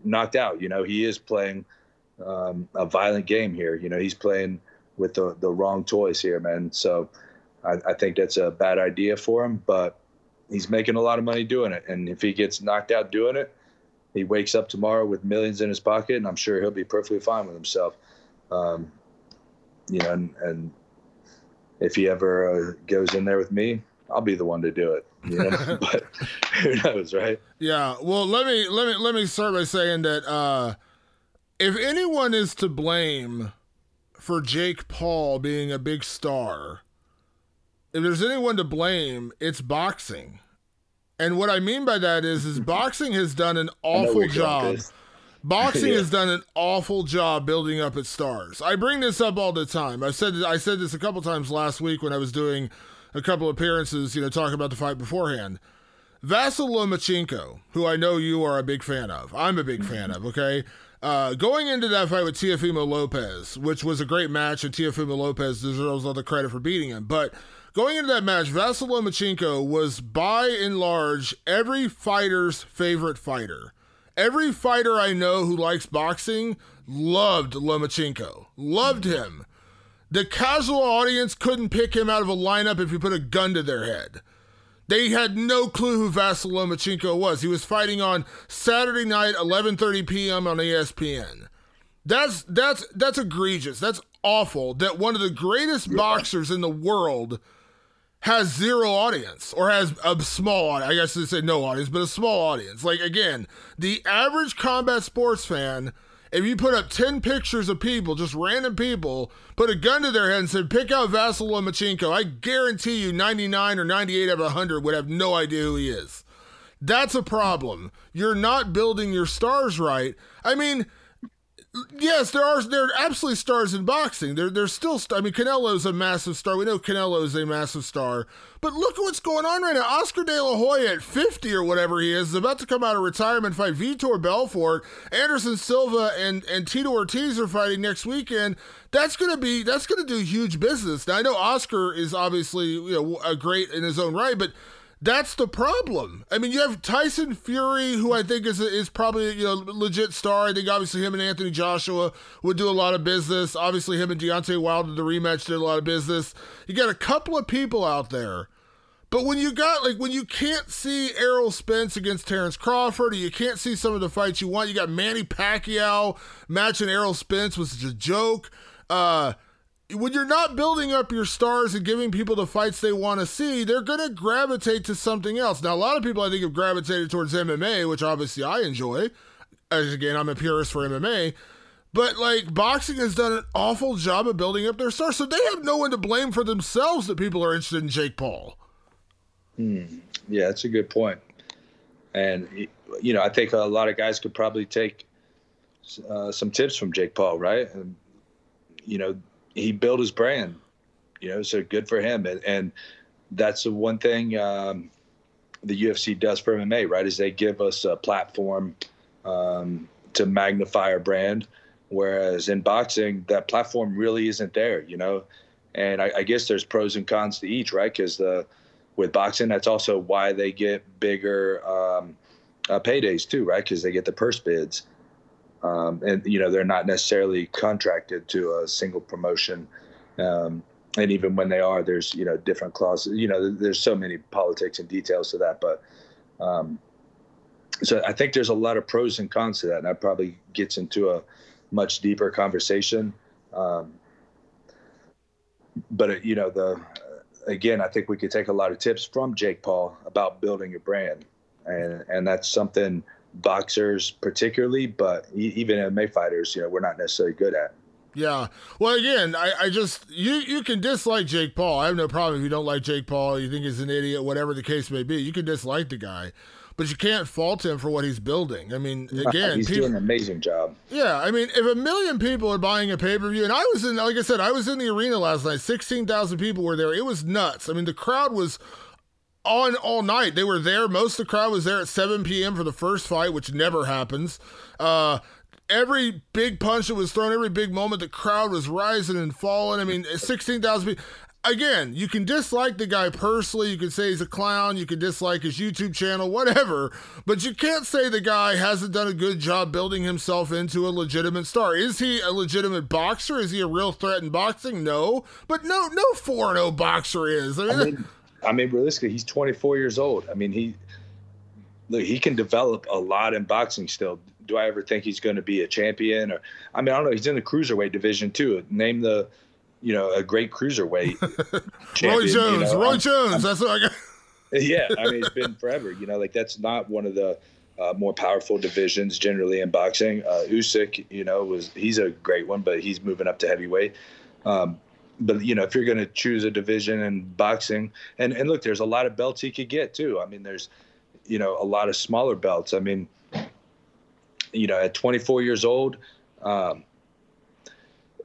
knocked 0.03 0.35
out. 0.35 0.61
You 0.61 0.69
know, 0.69 0.83
he 0.83 1.05
is 1.05 1.17
playing 1.17 1.65
um, 2.25 2.67
a 2.75 2.85
violent 2.85 3.25
game 3.25 3.53
here. 3.53 3.75
You 3.75 3.89
know, 3.89 3.99
he's 3.99 4.13
playing 4.13 4.59
with 4.97 5.13
the, 5.13 5.35
the 5.39 5.49
wrong 5.49 5.83
toys 5.83 6.21
here, 6.21 6.39
man. 6.39 6.71
So 6.71 7.09
I, 7.63 7.77
I 7.87 7.93
think 7.93 8.17
that's 8.17 8.37
a 8.37 8.51
bad 8.51 8.77
idea 8.77 9.17
for 9.17 9.45
him, 9.45 9.61
but 9.65 9.97
he's 10.49 10.69
making 10.69 10.95
a 10.95 11.01
lot 11.01 11.19
of 11.19 11.25
money 11.25 11.43
doing 11.43 11.71
it. 11.71 11.85
And 11.87 12.09
if 12.09 12.21
he 12.21 12.33
gets 12.33 12.61
knocked 12.61 12.91
out 12.91 13.11
doing 13.11 13.35
it, 13.35 13.53
he 14.13 14.23
wakes 14.23 14.55
up 14.55 14.69
tomorrow 14.69 15.05
with 15.05 15.23
millions 15.23 15.61
in 15.61 15.69
his 15.69 15.79
pocket, 15.79 16.17
and 16.17 16.27
I'm 16.27 16.35
sure 16.35 16.59
he'll 16.59 16.71
be 16.71 16.83
perfectly 16.83 17.19
fine 17.19 17.45
with 17.45 17.55
himself. 17.55 17.95
Um, 18.51 18.91
you 19.89 19.99
know, 19.99 20.13
and, 20.13 20.33
and, 20.41 20.71
if 21.79 21.95
he 21.95 22.09
ever 22.09 22.49
uh, 22.49 22.73
goes 22.87 23.13
in 23.15 23.23
there 23.23 23.37
with 23.37 23.53
me, 23.53 23.81
I'll 24.11 24.19
be 24.19 24.35
the 24.35 24.43
one 24.43 24.61
to 24.63 24.71
do 24.71 24.93
it. 24.95 25.07
You 25.23 25.49
know, 25.49 25.49
but 25.79 26.03
who 26.61 26.75
knows, 26.75 27.13
right? 27.13 27.39
Yeah. 27.59 27.95
Well, 28.01 28.25
let 28.25 28.45
me 28.45 28.67
let 28.67 28.87
me 28.87 28.95
let 28.95 29.15
me 29.15 29.25
start 29.25 29.53
by 29.53 29.63
saying 29.63 30.01
that 30.01 30.27
uh, 30.27 30.75
if 31.57 31.77
anyone 31.77 32.33
is 32.33 32.53
to 32.55 32.67
blame 32.67 33.53
for 34.13 34.41
Jake 34.41 34.89
Paul 34.89 35.39
being 35.39 35.71
a 35.71 35.79
big 35.79 36.03
star, 36.03 36.81
if 37.93 38.03
there's 38.03 38.23
anyone 38.23 38.57
to 38.57 38.65
blame, 38.65 39.31
it's 39.39 39.61
boxing. 39.61 40.39
And 41.19 41.37
what 41.37 41.49
I 41.49 41.59
mean 41.59 41.83
by 41.83 41.97
that 41.97 42.23
is, 42.23 42.45
is 42.45 42.61
boxing 42.61 43.11
has 43.11 43.35
done 43.35 43.57
an 43.57 43.69
awful 43.83 44.25
job. 44.27 44.77
Boxing 45.43 45.89
yeah. 45.91 45.97
has 45.97 46.09
done 46.09 46.29
an 46.29 46.41
awful 46.55 47.03
job 47.03 47.45
building 47.45 47.81
up 47.81 47.97
its 47.97 48.09
stars. 48.09 48.61
I 48.61 48.77
bring 48.77 49.01
this 49.01 49.19
up 49.19 49.37
all 49.37 49.51
the 49.51 49.65
time. 49.65 50.01
I 50.01 50.11
said 50.11 50.35
I 50.45 50.57
said 50.57 50.79
this 50.79 50.93
a 50.93 50.99
couple 50.99 51.21
times 51.21 51.51
last 51.51 51.81
week 51.81 52.01
when 52.01 52.13
I 52.13 52.17
was 52.17 52.31
doing 52.31 52.69
a 53.13 53.21
couple 53.21 53.49
appearances, 53.49 54.15
you 54.15 54.21
know, 54.21 54.29
talking 54.29 54.53
about 54.53 54.69
the 54.69 54.77
fight 54.77 54.97
beforehand. 54.97 55.59
Vasyl 56.23 56.69
Lomachenko, 56.69 57.59
who 57.71 57.85
I 57.85 57.95
know 57.95 58.17
you 58.17 58.43
are 58.43 58.57
a 58.57 58.63
big 58.63 58.83
fan 58.83 59.09
of, 59.09 59.33
I'm 59.33 59.57
a 59.57 59.63
big 59.63 59.83
fan 59.85 60.11
of. 60.11 60.25
Okay, 60.25 60.63
uh, 61.01 61.33
going 61.33 61.67
into 61.67 61.87
that 61.89 62.09
fight 62.09 62.23
with 62.23 62.35
Teofimo 62.35 62.87
Lopez, 62.87 63.57
which 63.57 63.83
was 63.83 64.01
a 64.01 64.05
great 64.05 64.29
match, 64.29 64.63
and 64.63 64.73
Teofimo 64.73 65.17
Lopez 65.17 65.61
deserves 65.61 66.05
all 66.05 66.13
the 66.13 66.23
credit 66.23 66.51
for 66.51 66.59
beating 66.59 66.89
him. 66.89 67.05
But 67.05 67.33
going 67.79 67.95
into 67.95 68.11
that 68.11 68.25
match, 68.25 68.47
Vasyl 68.47 68.89
Lomachenko 68.89 69.65
was 69.65 70.01
by 70.01 70.49
and 70.49 70.77
large 70.77 71.33
every 71.47 71.87
fighter's 71.87 72.63
favorite 72.63 73.17
fighter. 73.17 73.73
Every 74.17 74.51
fighter 74.51 74.99
I 74.99 75.13
know 75.13 75.45
who 75.45 75.55
likes 75.55 75.85
boxing 75.85 76.57
loved 76.85 77.53
Lomachenko, 77.53 78.47
loved 78.57 79.05
mm-hmm. 79.05 79.23
him. 79.23 79.45
The 80.11 80.25
casual 80.25 80.81
audience 80.81 81.33
couldn't 81.35 81.69
pick 81.69 81.95
him 81.95 82.09
out 82.09 82.21
of 82.21 82.27
a 82.27 82.35
lineup 82.35 82.81
if 82.81 82.91
you 82.91 82.99
put 82.99 83.13
a 83.13 83.19
gun 83.19 83.53
to 83.53 83.63
their 83.63 83.85
head. 83.85 84.19
They 84.89 85.07
had 85.11 85.37
no 85.37 85.69
clue 85.69 85.99
who 85.99 86.11
Vasyl 86.11 86.51
Lomachenko 86.51 87.17
was. 87.17 87.43
He 87.43 87.47
was 87.47 87.63
fighting 87.63 88.01
on 88.01 88.25
Saturday 88.49 89.05
night, 89.05 89.35
11:30 89.35 90.05
p.m. 90.05 90.47
on 90.47 90.57
ESPN. 90.57 91.47
That's 92.05 92.43
that's 92.43 92.85
that's 92.93 93.17
egregious. 93.17 93.79
That's 93.79 94.01
awful. 94.21 94.73
That 94.73 94.99
one 94.99 95.15
of 95.15 95.21
the 95.21 95.29
greatest 95.29 95.95
boxers 95.95 96.51
in 96.51 96.59
the 96.59 96.69
world 96.69 97.39
has 98.21 98.53
zero 98.53 98.89
audience 98.91 99.53
or 99.53 99.69
has 99.69 99.93
a 100.03 100.19
small 100.21 100.69
audience. 100.69 100.91
I 100.91 100.95
guess 100.95 101.13
they 101.13 101.25
say 101.25 101.41
no 101.41 101.63
audience, 101.63 101.89
but 101.89 102.01
a 102.01 102.07
small 102.07 102.41
audience. 102.41 102.83
Like 102.83 102.99
again, 102.99 103.47
the 103.77 104.01
average 104.05 104.55
combat 104.55 105.03
sports 105.03 105.45
fan 105.45 105.93
if 106.31 106.45
you 106.45 106.55
put 106.55 106.73
up 106.73 106.89
10 106.89 107.21
pictures 107.21 107.69
of 107.69 107.79
people, 107.79 108.15
just 108.15 108.35
random 108.35 108.75
people, 108.75 109.31
put 109.55 109.69
a 109.69 109.75
gun 109.75 110.03
to 110.03 110.11
their 110.11 110.29
head 110.29 110.39
and 110.39 110.49
said, 110.49 110.69
pick 110.69 110.91
out 110.91 111.09
Vasyl 111.09 111.49
Lomachenko, 111.49 112.11
I 112.11 112.23
guarantee 112.23 113.01
you 113.01 113.11
99 113.11 113.79
or 113.79 113.85
98 113.85 114.29
out 114.29 114.33
of 114.33 114.39
100 114.39 114.83
would 114.83 114.93
have 114.93 115.09
no 115.09 115.33
idea 115.33 115.63
who 115.63 115.75
he 115.75 115.89
is. 115.89 116.23
That's 116.81 117.15
a 117.15 117.23
problem. 117.23 117.91
You're 118.13 118.35
not 118.35 118.73
building 118.73 119.11
your 119.11 119.25
stars 119.25 119.79
right. 119.79 120.15
I 120.43 120.55
mean, 120.55 120.85
yes, 121.99 122.31
there 122.31 122.43
are 122.43 122.63
there 122.63 122.85
are 122.85 122.91
absolutely 122.99 123.35
stars 123.35 123.73
in 123.73 123.85
boxing. 123.85 124.35
There 124.35 124.49
there's 124.49 124.73
still 124.73 124.99
I 125.11 125.21
mean 125.21 125.33
Canelo's 125.33 125.85
a 125.85 125.93
massive 125.93 126.35
star. 126.35 126.57
We 126.57 126.65
know 126.65 126.79
Canelo 126.79 127.23
is 127.23 127.35
a 127.35 127.45
massive 127.45 127.85
star. 127.85 128.27
But 128.61 128.73
look 128.73 128.97
at 128.97 129.01
what's 129.01 129.19
going 129.19 129.45
on 129.45 129.61
right 129.61 129.75
now. 129.75 129.83
Oscar 129.83 130.23
De 130.23 130.41
La 130.41 130.57
Hoya 130.57 130.95
at 130.95 131.01
50 131.01 131.53
or 131.53 131.63
whatever 131.63 132.01
he 132.01 132.11
is, 132.11 132.29
is 132.29 132.35
about 132.35 132.59
to 132.59 132.65
come 132.65 132.83
out 132.83 132.95
of 132.95 133.01
retirement 133.01 133.55
fight 133.55 133.75
Vitor 133.75 134.21
Belfort. 134.21 134.83
Anderson 135.11 135.57
Silva 135.57 136.11
and 136.17 136.43
and 136.45 136.67
Tito 136.67 136.89
Ortiz 136.89 137.39
are 137.39 137.47
fighting 137.47 137.81
next 137.81 138.05
weekend. 138.05 138.55
That's 138.91 139.15
gonna 139.15 139.37
be 139.37 139.63
that's 139.63 139.85
gonna 139.85 140.05
do 140.05 140.17
huge 140.19 140.59
business. 140.59 141.07
Now 141.07 141.17
I 141.17 141.21
know 141.21 141.35
Oscar 141.35 141.93
is 141.93 142.13
obviously 142.13 142.67
you 142.67 142.91
know 142.91 143.19
a 143.23 143.35
great 143.35 143.69
in 143.69 143.83
his 143.83 143.99
own 143.99 144.13
right, 144.13 144.37
but 144.37 144.51
that's 145.01 145.35
the 145.35 145.47
problem. 145.47 146.25
I 146.29 146.37
mean, 146.37 146.51
you 146.51 146.59
have 146.59 146.81
Tyson 146.81 147.33
Fury, 147.33 147.93
who 147.93 148.11
I 148.11 148.21
think 148.21 148.45
is 148.45 148.59
is 148.59 148.89
probably 148.89 149.31
you 149.33 149.45
know 149.45 149.53
legit 149.65 150.13
star. 150.13 150.47
I 150.47 150.53
think 150.53 150.67
obviously 150.67 151.03
him 151.03 151.13
and 151.13 151.23
Anthony 151.23 151.51
Joshua 151.51 152.11
would 152.43 152.57
do 152.57 152.69
a 152.69 152.71
lot 152.71 152.93
of 152.93 153.03
business. 153.03 153.55
Obviously, 153.55 153.97
him 153.97 154.11
and 154.11 154.19
Deontay 154.19 154.61
Wilder 154.61 154.93
the 154.93 155.03
rematch 155.03 155.45
did 155.45 155.55
a 155.55 155.63
lot 155.63 155.77
of 155.77 155.85
business. 155.85 156.33
You 156.67 156.75
got 156.75 156.89
a 156.89 156.95
couple 156.95 157.37
of 157.37 157.47
people 157.47 157.85
out 157.85 158.09
there, 158.09 158.49
but 159.09 159.23
when 159.23 159.37
you 159.37 159.53
got 159.53 159.83
like 159.83 159.97
when 159.97 160.11
you 160.11 160.25
can't 160.25 160.69
see 160.69 161.11
Errol 161.17 161.51
Spence 161.51 161.95
against 161.95 162.27
Terrence 162.27 162.57
Crawford, 162.57 163.13
or 163.13 163.17
you 163.17 163.31
can't 163.31 163.57
see 163.57 163.77
some 163.77 163.93
of 163.93 164.01
the 164.01 164.09
fights 164.09 164.41
you 164.41 164.49
want, 164.49 164.67
you 164.67 164.75
got 164.75 164.89
Manny 164.89 165.23
Pacquiao 165.23 166.17
matching 166.49 166.89
Errol 166.89 167.13
Spence 167.13 167.57
was 167.57 167.81
a 167.83 167.93
joke. 167.93 168.51
Uh, 168.89 169.33
when 169.91 170.13
you're 170.13 170.25
not 170.25 170.55
building 170.55 170.91
up 170.91 171.11
your 171.11 171.25
stars 171.25 171.73
and 171.73 171.83
giving 171.83 172.11
people 172.11 172.35
the 172.35 172.45
fights 172.45 172.79
they 172.79 172.91
want 172.91 173.19
to 173.19 173.25
see, 173.25 173.63
they're 173.63 173.81
going 173.81 174.07
to 174.07 174.13
gravitate 174.13 174.85
to 174.85 174.95
something 174.95 175.37
else. 175.37 175.63
Now, 175.63 175.73
a 175.73 175.77
lot 175.77 175.97
of 175.97 176.03
people 176.03 176.21
I 176.21 176.29
think 176.29 176.43
have 176.43 176.53
gravitated 176.53 177.09
towards 177.09 177.33
MMA, 177.33 177.89
which 177.89 178.03
obviously 178.03 178.43
I 178.43 178.59
enjoy. 178.59 179.09
As 179.71 179.93
again, 179.93 180.15
I'm 180.15 180.29
a 180.29 180.35
purist 180.35 180.71
for 180.71 180.87
MMA. 180.87 181.33
But 181.91 182.17
like 182.17 182.53
boxing 182.53 182.97
has 182.97 183.15
done 183.15 183.33
an 183.33 183.43
awful 183.55 183.95
job 183.95 184.27
of 184.27 184.37
building 184.37 184.67
up 184.67 184.77
their 184.77 184.91
stars, 184.91 185.15
so 185.15 185.25
they 185.25 185.43
have 185.51 185.63
no 185.63 185.77
one 185.77 185.89
to 185.91 185.97
blame 185.97 186.31
for 186.31 186.43
themselves 186.43 187.07
that 187.07 187.17
people 187.17 187.43
are 187.43 187.53
interested 187.53 187.81
in 187.81 187.89
Jake 187.89 188.15
Paul. 188.15 188.57
Hmm. 189.55 189.85
Yeah, 190.27 190.47
that's 190.47 190.65
a 190.65 190.69
good 190.69 190.89
point. 190.89 191.19
And 192.13 192.67
you 193.01 193.13
know, 193.13 193.23
I 193.23 193.29
think 193.29 193.53
a 193.53 193.57
lot 193.57 193.89
of 193.89 193.97
guys 193.97 194.19
could 194.19 194.35
probably 194.35 194.65
take 194.65 195.07
uh, 196.07 196.31
some 196.31 196.51
tips 196.51 196.75
from 196.75 196.93
Jake 196.93 197.15
Paul, 197.15 197.39
right? 197.39 197.73
And 197.73 197.95
you 198.85 198.99
know, 198.99 199.15
he 199.53 199.71
built 199.71 199.99
his 199.99 200.11
brand, 200.11 200.55
you 201.21 201.29
know, 201.29 201.41
so 201.41 201.63
good 201.63 201.87
for 201.87 202.01
him. 202.01 202.25
And, 202.25 202.43
and 202.43 202.71
that's 203.31 203.63
the 203.63 203.71
one 203.71 203.97
thing 203.97 204.37
um, 204.37 204.89
the 205.63 205.83
UFC 205.83 206.17
does 206.17 206.39
for 206.39 206.57
MMA, 206.57 206.89
right? 206.89 207.05
Is 207.05 207.17
they 207.17 207.31
give 207.31 207.61
us 207.61 207.85
a 207.85 207.95
platform 207.95 208.75
um, 209.25 209.89
to 210.13 210.25
magnify 210.25 210.91
our 210.91 210.99
brand. 210.99 211.47
Whereas 211.89 212.49
in 212.49 212.61
boxing, 212.61 213.25
that 213.27 213.47
platform 213.47 213.97
really 213.97 214.27
isn't 214.27 214.53
there, 214.53 214.81
you 214.83 214.97
know. 214.97 215.23
And 215.75 216.01
I, 216.01 216.11
I 216.17 216.23
guess 216.23 216.47
there's 216.47 216.63
pros 216.63 216.95
and 216.95 217.07
cons 217.07 217.39
to 217.39 217.47
each, 217.47 217.73
right? 217.73 217.91
Because 217.91 218.17
the 218.17 218.45
with 218.95 219.11
boxing, 219.11 219.47
that's 219.47 219.67
also 219.67 219.97
why 219.97 220.33
they 220.33 220.51
get 220.51 220.83
bigger 220.99 221.65
um, 221.65 222.17
uh, 222.69 222.79
paydays 222.79 223.27
too, 223.27 223.43
right? 223.43 223.63
Because 223.63 223.81
they 223.81 223.91
get 223.91 224.05
the 224.05 224.11
purse 224.11 224.39
bids 224.39 224.83
um, 225.63 226.01
and 226.05 226.25
you 226.25 226.39
know 226.39 226.49
they're 226.49 226.63
not 226.63 226.85
necessarily 226.85 227.47
contracted 227.47 228.27
to 228.29 228.59
a 228.63 228.67
single 228.67 229.01
promotion. 229.01 229.67
Um, 230.17 230.63
and 230.97 231.11
even 231.11 231.35
when 231.35 231.49
they 231.49 231.59
are, 231.59 231.83
there's 231.83 232.13
you 232.15 232.25
know 232.25 232.37
different 232.37 232.73
clauses. 232.73 233.17
You 233.17 233.27
know, 233.27 233.51
there's 233.51 233.79
so 233.79 233.95
many 233.95 234.17
politics 234.17 234.79
and 234.79 234.87
details 234.87 235.31
to 235.31 235.37
that, 235.39 235.61
but 235.61 235.83
um, 236.39 236.79
so 237.83 238.01
I 238.05 238.13
think 238.13 238.33
there's 238.33 238.49
a 238.49 238.53
lot 238.53 238.77
of 238.77 238.87
pros 238.87 239.19
and 239.19 239.29
cons 239.29 239.61
to 239.61 239.67
that, 239.67 239.77
and 239.77 239.85
that 239.85 240.01
probably 240.01 240.37
gets 240.53 240.77
into 240.77 241.11
a 241.11 241.21
much 241.71 241.99
deeper 241.99 242.29
conversation. 242.29 243.13
Um, 243.53 243.93
but 245.91 246.09
uh, 246.09 246.15
you 246.23 246.35
know, 246.35 246.49
the 246.49 246.81
again, 247.47 247.81
I 247.81 247.87
think 247.87 248.09
we 248.09 248.17
could 248.17 248.31
take 248.31 248.47
a 248.47 248.53
lot 248.53 248.71
of 248.71 248.79
tips 248.79 249.05
from 249.05 249.35
Jake 249.35 249.61
Paul 249.61 249.97
about 250.05 250.41
building 250.41 250.75
a 250.75 250.79
brand, 250.79 251.25
and 251.65 252.03
and 252.09 252.27
that's 252.27 252.47
something 252.49 253.03
boxers 253.35 254.11
particularly, 254.11 254.87
but 254.87 255.27
even 255.33 255.77
MMA 255.77 256.11
fighters, 256.11 256.55
you 256.55 256.61
know, 256.61 256.69
we're 256.69 256.79
not 256.79 256.97
necessarily 256.97 257.35
good 257.35 257.53
at. 257.53 257.73
Yeah. 258.13 258.47
Well, 258.79 258.95
again, 258.95 259.35
I, 259.35 259.51
I 259.61 259.69
just 259.69 260.09
you 260.09 260.33
you 260.33 260.63
can 260.63 260.81
dislike 260.81 261.27
Jake 261.27 261.55
Paul. 261.55 261.79
I 261.79 261.87
have 261.87 261.95
no 261.95 262.07
problem 262.07 262.41
if 262.41 262.43
you 262.43 262.49
don't 262.49 262.65
like 262.65 262.83
Jake 262.83 263.07
Paul. 263.07 263.39
You 263.39 263.49
think 263.49 263.65
he's 263.65 263.79
an 263.79 263.89
idiot, 263.89 264.23
whatever 264.23 264.53
the 264.53 264.63
case 264.63 264.89
may 264.89 265.03
be. 265.03 265.21
You 265.21 265.31
can 265.31 265.45
dislike 265.45 265.89
the 265.89 265.97
guy, 265.97 266.31
but 266.75 266.89
you 266.89 266.95
can't 266.95 267.27
fault 267.27 267.63
him 267.63 267.77
for 267.77 267.89
what 267.89 268.03
he's 268.03 268.19
building. 268.19 268.73
I 268.73 268.77
mean, 268.77 269.09
again, 269.27 269.57
he's 269.57 269.67
people, 269.67 269.87
doing 269.87 269.95
an 269.95 270.03
amazing 270.03 270.41
job. 270.41 270.75
Yeah, 270.89 271.19
I 271.19 271.29
mean, 271.29 271.49
if 271.55 271.65
a 271.65 271.75
million 271.75 272.19
people 272.19 272.51
are 272.51 272.57
buying 272.57 272.89
a 272.91 272.97
pay 272.97 273.17
per 273.17 273.29
view, 273.29 273.43
and 273.43 273.53
I 273.53 273.63
was 273.73 273.85
in, 273.85 273.95
like 273.97 274.17
I 274.17 274.21
said, 274.21 274.39
I 274.39 274.51
was 274.51 274.67
in 274.67 274.79
the 274.79 274.87
arena 274.87 275.17
last 275.17 275.45
night. 275.45 275.59
Sixteen 275.59 276.05
thousand 276.05 276.39
people 276.39 276.63
were 276.63 276.75
there. 276.75 276.93
It 276.93 277.05
was 277.05 277.23
nuts. 277.23 277.69
I 277.69 277.73
mean, 277.73 277.85
the 277.85 277.93
crowd 277.93 278.33
was 278.33 278.57
on 279.45 279.75
all 279.77 280.03
night. 280.03 280.35
They 280.35 280.43
were 280.43 280.59
there. 280.59 280.87
Most 280.87 281.19
of 281.19 281.25
the 281.25 281.29
crowd 281.29 281.51
was 281.51 281.65
there 281.65 281.81
at 281.81 281.87
7 281.87 282.23
p.m. 282.23 282.55
for 282.55 282.63
the 282.63 282.73
first 282.73 283.07
fight, 283.07 283.33
which 283.33 283.53
never 283.53 283.85
happens. 283.85 284.39
Uh, 284.79 285.19
every 285.69 286.21
big 286.33 286.59
punch 286.59 286.87
that 286.87 286.95
was 286.95 287.11
thrown, 287.11 287.31
every 287.31 287.49
big 287.49 287.71
moment, 287.73 288.01
the 288.01 288.09
crowd 288.09 288.51
was 288.51 288.67
rising 288.67 289.17
and 289.17 289.35
falling. 289.35 289.79
I 289.79 289.83
mean, 289.83 290.03
16,000 290.03 290.87
people. 290.87 291.03
again, 291.43 291.93
you 291.93 292.07
can 292.07 292.25
dislike 292.25 292.77
the 292.77 292.87
guy 292.87 293.09
personally. 293.09 293.71
You 293.71 293.77
can 293.77 293.91
say 293.91 294.09
he's 294.09 294.21
a 294.21 294.25
clown. 294.25 294.77
You 294.77 294.85
can 294.85 294.99
dislike 294.99 295.43
his 295.43 295.57
YouTube 295.57 295.95
channel, 295.95 296.29
whatever. 296.29 296.91
But 297.25 297.45
you 297.45 297.53
can't 297.55 297.85
say 297.85 298.09
the 298.09 298.21
guy 298.21 298.55
hasn't 298.55 298.93
done 298.93 299.07
a 299.07 299.13
good 299.13 299.39
job 299.39 299.71
building 299.71 300.03
himself 300.03 300.51
into 300.51 300.87
a 300.87 300.89
legitimate 300.89 301.47
star. 301.47 301.75
Is 301.75 301.99
he 301.99 302.19
a 302.19 302.31
legitimate 302.31 302.89
boxer? 302.89 303.37
Is 303.39 303.51
he 303.51 303.61
a 303.61 303.67
real 303.67 303.91
threat 303.91 304.21
in 304.21 304.29
boxing? 304.29 304.83
No. 304.83 305.23
But 305.47 305.63
no, 305.63 305.87
no 305.87 306.03
4 306.13 306.55
0 306.55 306.71
boxer 306.71 307.27
is. 307.27 307.59
I 307.59 307.63
mean, 307.67 307.79
I 307.79 307.85
mean, 307.85 308.05
I 308.45 308.51
mean, 308.51 308.69
realistically, 308.69 309.09
he's 309.09 309.23
24 309.23 309.77
years 309.77 309.99
old. 309.99 310.27
I 310.29 310.33
mean, 310.33 310.51
he. 310.51 310.75
Look, 311.91 312.03
he 312.03 312.19
can 312.19 312.35
develop 312.35 312.85
a 312.91 312.99
lot 312.99 313.33
in 313.33 313.45
boxing 313.45 313.87
still. 313.87 314.19
Do 314.45 314.57
I 314.57 314.67
ever 314.67 314.83
think 314.83 315.03
he's 315.03 315.19
going 315.19 315.37
to 315.37 315.41
be 315.41 315.61
a 315.61 315.67
champion? 315.67 316.31
Or 316.31 316.39
I 316.75 316.81
mean, 316.81 316.93
I 316.93 316.97
don't 316.97 317.05
know. 317.05 317.11
He's 317.11 317.25
in 317.25 317.33
the 317.33 317.41
cruiserweight 317.41 317.91
division 317.91 318.29
too. 318.29 318.63
Name 318.69 319.01
the 319.01 319.27
you 319.81 319.93
know, 319.93 320.13
a 320.13 320.23
great 320.23 320.51
cruiserweight. 320.51 321.21
Roy 322.03 322.27
Jones, 322.27 322.33
you 322.33 322.59
know, 322.59 322.81
Roy 322.81 322.93
I'm, 322.93 322.99
Jones. 322.99 323.33
I'm, 323.33 323.41
that's 323.41 323.61
what 323.61 323.69
I 323.69 323.79
got. 323.79 323.91
yeah, 324.61 324.87
I 324.97 325.05
mean, 325.05 325.15
it's 325.23 325.29
been 325.29 325.55
forever. 325.55 325.91
You 325.91 326.07
know, 326.07 326.17
like 326.17 326.33
that's 326.33 326.59
not 326.59 326.89
one 326.89 327.05
of 327.05 327.15
the 327.15 327.37
uh, 327.79 327.93
more 327.97 328.13
powerful 328.13 328.57
divisions 328.57 329.17
generally 329.17 329.61
in 329.61 329.69
boxing. 329.69 330.23
Uh, 330.23 330.45
Usyk, 330.47 331.05
you 331.09 331.23
know, 331.23 331.43
was 331.43 331.69
he's 331.75 331.97
a 331.97 332.09
great 332.09 332.47
one, 332.47 332.61
but 332.61 332.79
he's 332.79 333.01
moving 333.01 333.27
up 333.27 333.39
to 333.39 333.47
heavyweight. 333.47 333.95
Um, 334.45 334.79
but 335.19 335.43
you 335.43 335.55
know, 335.55 335.63
if 335.63 335.75
you're 335.75 335.85
going 335.85 335.97
to 335.97 336.05
choose 336.05 336.43
a 336.43 336.51
division 336.51 337.01
in 337.01 337.21
boxing, 337.21 337.91
and 338.17 338.33
and 338.33 338.49
look, 338.49 338.61
there's 338.61 338.79
a 338.79 338.85
lot 338.85 339.05
of 339.05 339.15
belts 339.15 339.41
he 339.41 339.51
could 339.51 339.69
get 339.69 339.93
too. 339.93 340.19
I 340.19 340.25
mean, 340.25 340.43
there's 340.43 340.69
you 341.25 341.39
know 341.39 341.61
a 341.61 341.63
lot 341.63 341.89
of 341.89 341.95
smaller 341.95 342.35
belts. 342.35 342.73
I 342.73 342.79
mean, 342.79 343.07
you 344.53 344.67
know, 344.67 344.79
at 344.79 344.93
24 344.93 345.41
years 345.41 345.65
old. 345.65 345.97
Um, 346.41 346.83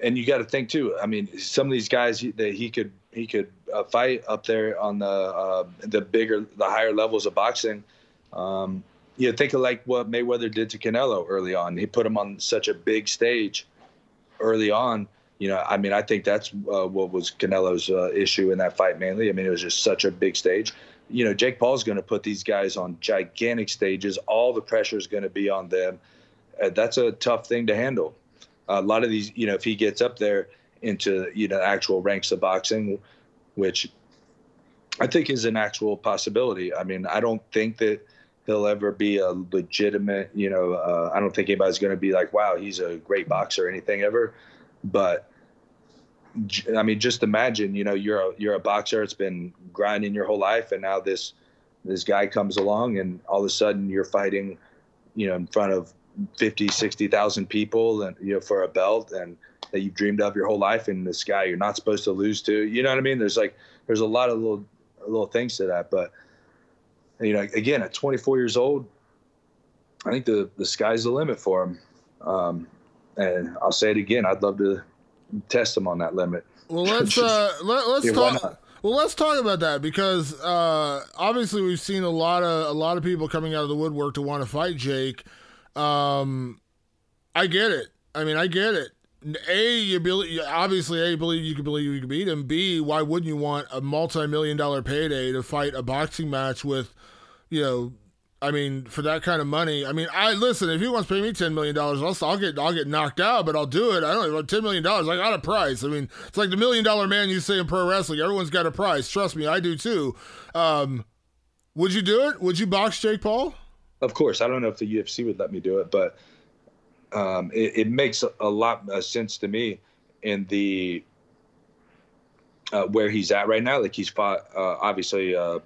and 0.00 0.18
you 0.18 0.26
got 0.26 0.38
to 0.38 0.44
think 0.44 0.68
too. 0.68 0.96
I 1.02 1.06
mean, 1.06 1.38
some 1.38 1.66
of 1.66 1.72
these 1.72 1.88
guys 1.88 2.20
that 2.20 2.54
he 2.54 2.70
could 2.70 2.92
he 3.12 3.26
could 3.26 3.50
uh, 3.72 3.84
fight 3.84 4.24
up 4.28 4.44
there 4.44 4.78
on 4.78 4.98
the 4.98 5.06
uh, 5.06 5.64
the 5.80 6.00
bigger 6.00 6.46
the 6.56 6.64
higher 6.64 6.92
levels 6.92 7.26
of 7.26 7.34
boxing. 7.34 7.82
Um, 8.32 8.82
you 9.16 9.30
know, 9.30 9.36
think 9.36 9.52
of 9.52 9.60
like 9.60 9.82
what 9.84 10.10
Mayweather 10.10 10.52
did 10.52 10.70
to 10.70 10.78
Canelo 10.78 11.24
early 11.28 11.54
on. 11.54 11.76
He 11.76 11.86
put 11.86 12.04
him 12.04 12.18
on 12.18 12.38
such 12.40 12.68
a 12.68 12.74
big 12.74 13.08
stage 13.08 13.66
early 14.40 14.70
on. 14.70 15.06
You 15.38 15.48
know, 15.48 15.62
I 15.66 15.76
mean, 15.76 15.92
I 15.92 16.02
think 16.02 16.24
that's 16.24 16.52
uh, 16.72 16.86
what 16.86 17.12
was 17.12 17.30
Canelo's 17.30 17.90
uh, 17.90 18.12
issue 18.12 18.52
in 18.52 18.58
that 18.58 18.76
fight 18.76 18.98
mainly. 18.98 19.28
I 19.28 19.32
mean, 19.32 19.46
it 19.46 19.50
was 19.50 19.62
just 19.62 19.82
such 19.82 20.04
a 20.04 20.10
big 20.10 20.36
stage. 20.36 20.72
You 21.10 21.24
know, 21.24 21.34
Jake 21.34 21.58
Paul's 21.58 21.84
going 21.84 21.96
to 21.96 22.02
put 22.02 22.22
these 22.22 22.42
guys 22.42 22.76
on 22.76 22.96
gigantic 23.00 23.68
stages. 23.68 24.16
All 24.26 24.52
the 24.52 24.62
pressure 24.62 24.96
is 24.96 25.06
going 25.06 25.24
to 25.24 25.28
be 25.28 25.50
on 25.50 25.68
them. 25.68 25.98
Uh, 26.62 26.70
that's 26.70 26.96
a 26.96 27.12
tough 27.12 27.46
thing 27.46 27.66
to 27.66 27.74
handle 27.74 28.14
a 28.68 28.80
lot 28.80 29.04
of 29.04 29.10
these, 29.10 29.32
you 29.34 29.46
know, 29.46 29.54
if 29.54 29.64
he 29.64 29.74
gets 29.74 30.00
up 30.00 30.18
there 30.18 30.48
into 30.82 31.30
you 31.34 31.48
know 31.48 31.60
actual 31.60 32.02
ranks 32.02 32.32
of 32.32 32.40
boxing, 32.40 32.98
which 33.54 33.90
I 35.00 35.06
think 35.06 35.30
is 35.30 35.44
an 35.44 35.56
actual 35.56 35.96
possibility. 35.96 36.74
I 36.74 36.84
mean, 36.84 37.06
I 37.06 37.20
don't 37.20 37.42
think 37.52 37.78
that 37.78 38.06
he'll 38.46 38.66
ever 38.66 38.92
be 38.92 39.18
a 39.18 39.30
legitimate, 39.52 40.30
you 40.34 40.50
know, 40.50 40.74
uh, 40.74 41.10
I 41.14 41.20
don't 41.20 41.34
think 41.34 41.48
anybody's 41.48 41.78
going 41.78 41.92
to 41.92 42.00
be 42.00 42.12
like, 42.12 42.32
wow, 42.32 42.56
he's 42.56 42.78
a 42.78 42.96
great 42.96 43.28
boxer 43.28 43.66
or 43.66 43.70
anything 43.70 44.02
ever. 44.02 44.34
But 44.84 45.28
I 46.76 46.82
mean, 46.82 46.98
just 46.98 47.22
imagine, 47.22 47.74
you 47.74 47.84
know, 47.84 47.94
you're 47.94 48.18
a, 48.18 48.32
you're 48.38 48.54
a 48.54 48.60
boxer. 48.60 49.02
It's 49.02 49.14
been 49.14 49.52
grinding 49.72 50.14
your 50.14 50.26
whole 50.26 50.38
life. 50.38 50.72
And 50.72 50.82
now 50.82 51.00
this, 51.00 51.34
this 51.84 52.02
guy 52.02 52.26
comes 52.26 52.56
along 52.56 52.98
and 52.98 53.20
all 53.28 53.40
of 53.40 53.46
a 53.46 53.50
sudden 53.50 53.88
you're 53.88 54.04
fighting, 54.04 54.58
you 55.14 55.28
know, 55.28 55.36
in 55.36 55.46
front 55.46 55.72
of 55.72 55.92
50, 56.38 56.68
60,000 56.68 57.48
people 57.48 58.02
and, 58.02 58.16
you 58.20 58.34
know, 58.34 58.40
for 58.40 58.62
a 58.62 58.68
belt 58.68 59.12
and 59.12 59.36
that 59.70 59.80
you've 59.80 59.94
dreamed 59.94 60.20
of 60.20 60.34
your 60.34 60.46
whole 60.46 60.58
life. 60.58 60.88
And 60.88 61.06
this 61.06 61.22
guy 61.22 61.44
you're 61.44 61.56
not 61.56 61.76
supposed 61.76 62.04
to 62.04 62.12
lose 62.12 62.42
to, 62.42 62.64
you 62.64 62.82
know 62.82 62.90
what 62.90 62.98
I 62.98 63.02
mean? 63.02 63.18
There's 63.18 63.36
like, 63.36 63.56
there's 63.86 64.00
a 64.00 64.06
lot 64.06 64.28
of 64.28 64.38
little, 64.38 64.64
little 65.00 65.26
things 65.26 65.56
to 65.58 65.66
that. 65.66 65.90
But, 65.90 66.12
you 67.20 67.32
know, 67.32 67.40
again, 67.54 67.82
at 67.82 67.94
24 67.94 68.38
years 68.38 68.56
old, 68.56 68.86
I 70.04 70.10
think 70.10 70.24
the, 70.24 70.50
the 70.56 70.66
sky's 70.66 71.04
the 71.04 71.10
limit 71.10 71.38
for 71.38 71.62
him. 71.62 71.78
Um, 72.22 72.66
and 73.16 73.56
I'll 73.62 73.72
say 73.72 73.90
it 73.90 73.96
again. 73.96 74.26
I'd 74.26 74.42
love 74.42 74.58
to 74.58 74.82
test 75.48 75.76
him 75.76 75.88
on 75.88 75.98
that 75.98 76.14
limit. 76.14 76.44
Well, 76.68 76.84
let's, 76.84 77.16
uh, 77.18 77.52
let, 77.62 77.84
us 77.84 78.04
yeah, 78.04 78.12
talk. 78.12 78.60
Well, 78.82 78.96
let's 78.96 79.14
talk 79.14 79.40
about 79.40 79.60
that 79.60 79.80
because 79.80 80.38
uh, 80.40 81.04
obviously 81.16 81.62
we've 81.62 81.80
seen 81.80 82.02
a 82.02 82.10
lot 82.10 82.42
of 82.42 82.68
a 82.68 82.72
lot 82.72 82.98
of 82.98 83.02
people 83.02 83.28
coming 83.28 83.54
out 83.54 83.62
of 83.62 83.68
the 83.70 83.76
woodwork 83.76 84.14
to 84.14 84.22
want 84.22 84.42
to 84.42 84.48
fight 84.48 84.76
Jake. 84.76 85.24
Um, 85.74 86.60
I 87.34 87.46
get 87.46 87.70
it. 87.70 87.88
I 88.14 88.24
mean, 88.24 88.36
I 88.36 88.46
get 88.46 88.74
it. 88.74 88.90
A, 89.48 89.78
you 89.78 90.00
believe 90.00 90.38
obviously 90.46 91.00
A, 91.00 91.10
you 91.10 91.16
believe 91.16 91.42
you 91.44 91.54
can 91.54 91.64
believe 91.64 91.90
you 91.90 92.00
can 92.00 92.08
beat 92.08 92.28
him. 92.28 92.46
B, 92.46 92.78
why 92.78 93.00
wouldn't 93.00 93.26
you 93.26 93.36
want 93.36 93.66
a 93.72 93.80
multi-million 93.80 94.58
dollar 94.58 94.82
payday 94.82 95.32
to 95.32 95.42
fight 95.42 95.74
a 95.74 95.82
boxing 95.82 96.28
match 96.28 96.62
with, 96.62 96.92
you 97.48 97.62
know, 97.62 97.92
I 98.44 98.50
mean, 98.50 98.84
for 98.84 99.02
that 99.02 99.22
kind 99.22 99.40
of 99.40 99.46
money. 99.46 99.84
I 99.86 99.92
mean, 99.92 100.08
I 100.12 100.32
listen. 100.32 100.70
If 100.70 100.80
he 100.80 100.88
wants 100.88 101.08
to 101.08 101.14
pay 101.14 101.20
me 101.20 101.32
ten 101.32 101.54
million 101.54 101.74
dollars, 101.74 102.02
I'll, 102.02 102.28
I'll 102.28 102.38
get 102.38 102.58
I'll 102.58 102.74
get 102.74 102.86
knocked 102.86 103.20
out, 103.20 103.46
but 103.46 103.56
I'll 103.56 103.66
do 103.66 103.92
it. 103.92 104.04
I 104.04 104.12
don't 104.12 104.48
ten 104.48 104.62
million 104.62 104.82
dollars. 104.82 105.08
I 105.08 105.16
got 105.16 105.34
a 105.34 105.38
price. 105.38 105.82
I 105.82 105.88
mean, 105.88 106.08
it's 106.28 106.36
like 106.36 106.50
the 106.50 106.56
million 106.56 106.84
dollar 106.84 107.08
man 107.08 107.28
you 107.28 107.40
say 107.40 107.58
in 107.58 107.66
pro 107.66 107.88
wrestling. 107.88 108.20
Everyone's 108.20 108.50
got 108.50 108.66
a 108.66 108.70
price. 108.70 109.08
Trust 109.08 109.36
me, 109.36 109.46
I 109.46 109.60
do 109.60 109.76
too. 109.76 110.14
Um, 110.54 111.04
would 111.74 111.92
you 111.92 112.02
do 112.02 112.28
it? 112.28 112.40
Would 112.40 112.58
you 112.58 112.66
box 112.66 113.00
Jake 113.00 113.20
Paul? 113.20 113.54
of 114.04 114.14
course, 114.14 114.40
I 114.40 114.46
don't 114.46 114.62
know 114.62 114.68
if 114.68 114.78
the 114.78 114.96
UFC 114.96 115.24
would 115.24 115.38
let 115.38 115.50
me 115.50 115.60
do 115.60 115.78
it, 115.78 115.90
but 115.90 116.16
um, 117.12 117.50
it, 117.52 117.72
it, 117.76 117.88
makes 117.88 118.22
a, 118.22 118.30
a 118.40 118.48
lot 118.48 118.88
of 118.88 119.04
sense 119.04 119.38
to 119.38 119.48
me 119.48 119.80
in 120.22 120.44
the 120.46 121.02
uh, 122.72 122.84
where 122.84 123.08
he's 123.08 123.30
at 123.30 123.48
right 123.48 123.62
now. 123.62 123.80
Like 123.80 123.94
he's 123.94 124.08
fought, 124.08 124.46
uh, 124.54 124.76
obviously, 124.80 125.34
uh, 125.34 125.60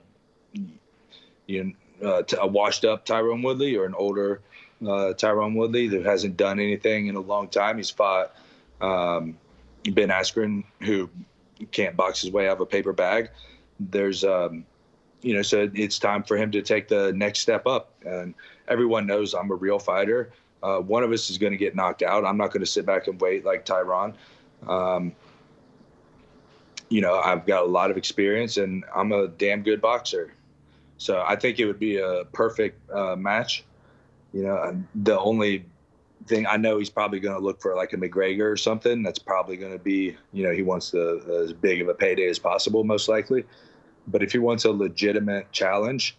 you 1.47 1.65
know, 1.65 1.73
uh, 2.05 2.23
a 2.41 2.47
washed 2.47 2.85
up 2.85 3.07
Tyron 3.07 3.43
Woodley 3.43 3.77
or 3.77 3.85
an 3.85 3.95
older 3.95 4.41
uh, 4.83 5.13
Tyron 5.15 5.55
Woodley 5.57 5.89
that 5.89 6.05
hasn't 6.05 6.37
done 6.37 6.61
anything 6.61 7.09
in 7.09 7.17
a 7.17 7.21
long 7.21 7.49
time. 7.49 7.77
He's 7.77 7.91
fought 7.91 8.35
um, 8.81 9.37
Ben 9.93 10.09
Askren, 10.09 10.65
who 10.81 11.09
can't 11.73 11.97
box 11.97 12.23
his 12.23 12.31
way 12.31 12.49
out 12.49 12.55
of 12.55 12.61
a 12.61 12.67
paper 12.67 12.93
bag. 12.93 13.31
There's 13.81 14.25
um, 14.25 14.65
you 15.23 15.35
know, 15.35 15.43
so 15.43 15.71
it's 15.75 15.99
time 15.99 16.23
for 16.23 16.37
him 16.37 16.51
to 16.53 16.63
take 16.63 16.89
the 16.89 17.13
next 17.13 17.41
step 17.41 17.67
up. 17.67 17.93
And 18.05 18.35
everyone 18.69 19.07
knows 19.07 19.35
I'm 19.35 19.51
a 19.51 19.55
real 19.55 19.79
fighter. 19.79 20.31
Uh, 20.63 20.79
one 20.79 21.03
of 21.03 21.13
us 21.13 21.31
is 21.31 21.39
going 21.39 21.53
to 21.53 21.57
get 21.57 21.75
knocked 21.75 22.03
out. 22.03 22.25
I'm 22.25 22.37
not 22.37 22.49
going 22.49 22.61
to 22.61 22.67
sit 22.67 22.87
back 22.87 23.07
and 23.07 23.21
wait 23.21 23.45
like 23.45 23.65
Tyron. 23.65 24.15
Um, 24.67 25.13
you 26.89 27.01
know, 27.01 27.19
I've 27.19 27.47
got 27.47 27.65
a 27.65 27.67
lot 27.67 27.91
of 27.91 27.97
experience 27.97 28.57
and 28.57 28.85
I'm 28.95 29.13
a 29.13 29.29
damn 29.29 29.63
good 29.63 29.81
boxer. 29.81 30.33
So 30.99 31.25
I 31.27 31.37
think 31.37 31.59
it 31.59 31.67
would 31.67 31.79
be 31.79 31.99
a 31.99 32.25
perfect 32.33 32.91
uh, 32.91 33.17
match. 33.17 33.65
You 34.33 34.43
know, 34.43 34.85
the 34.95 35.19
only 35.19 35.65
thing 36.27 36.47
I 36.47 36.57
know 36.57 36.79
he's 36.79 36.91
probably 36.91 37.21
going 37.21 37.37
to 37.37 37.43
look 37.43 37.63
for 37.63 37.75
like 37.75 37.93
a 37.93 37.97
McGregor 37.97 38.53
or 38.53 38.57
something. 38.57 39.03
That's 39.03 39.19
probably 39.19 39.57
going 39.57 39.73
to 39.73 39.79
be, 39.79 40.17
you 40.33 40.45
know, 40.45 40.53
he 40.53 40.63
wants 40.63 40.91
the, 40.91 41.43
as 41.45 41.53
big 41.53 41.81
of 41.81 41.89
a 41.89 41.95
payday 41.95 42.29
as 42.29 42.39
possible, 42.39 42.85
most 42.85 43.09
likely. 43.09 43.45
But 44.09 44.23
if 44.23 44.33
he 44.33 44.39
wants 44.39 44.65
a 44.65 44.71
legitimate 44.71 45.51
challenge, 45.53 46.17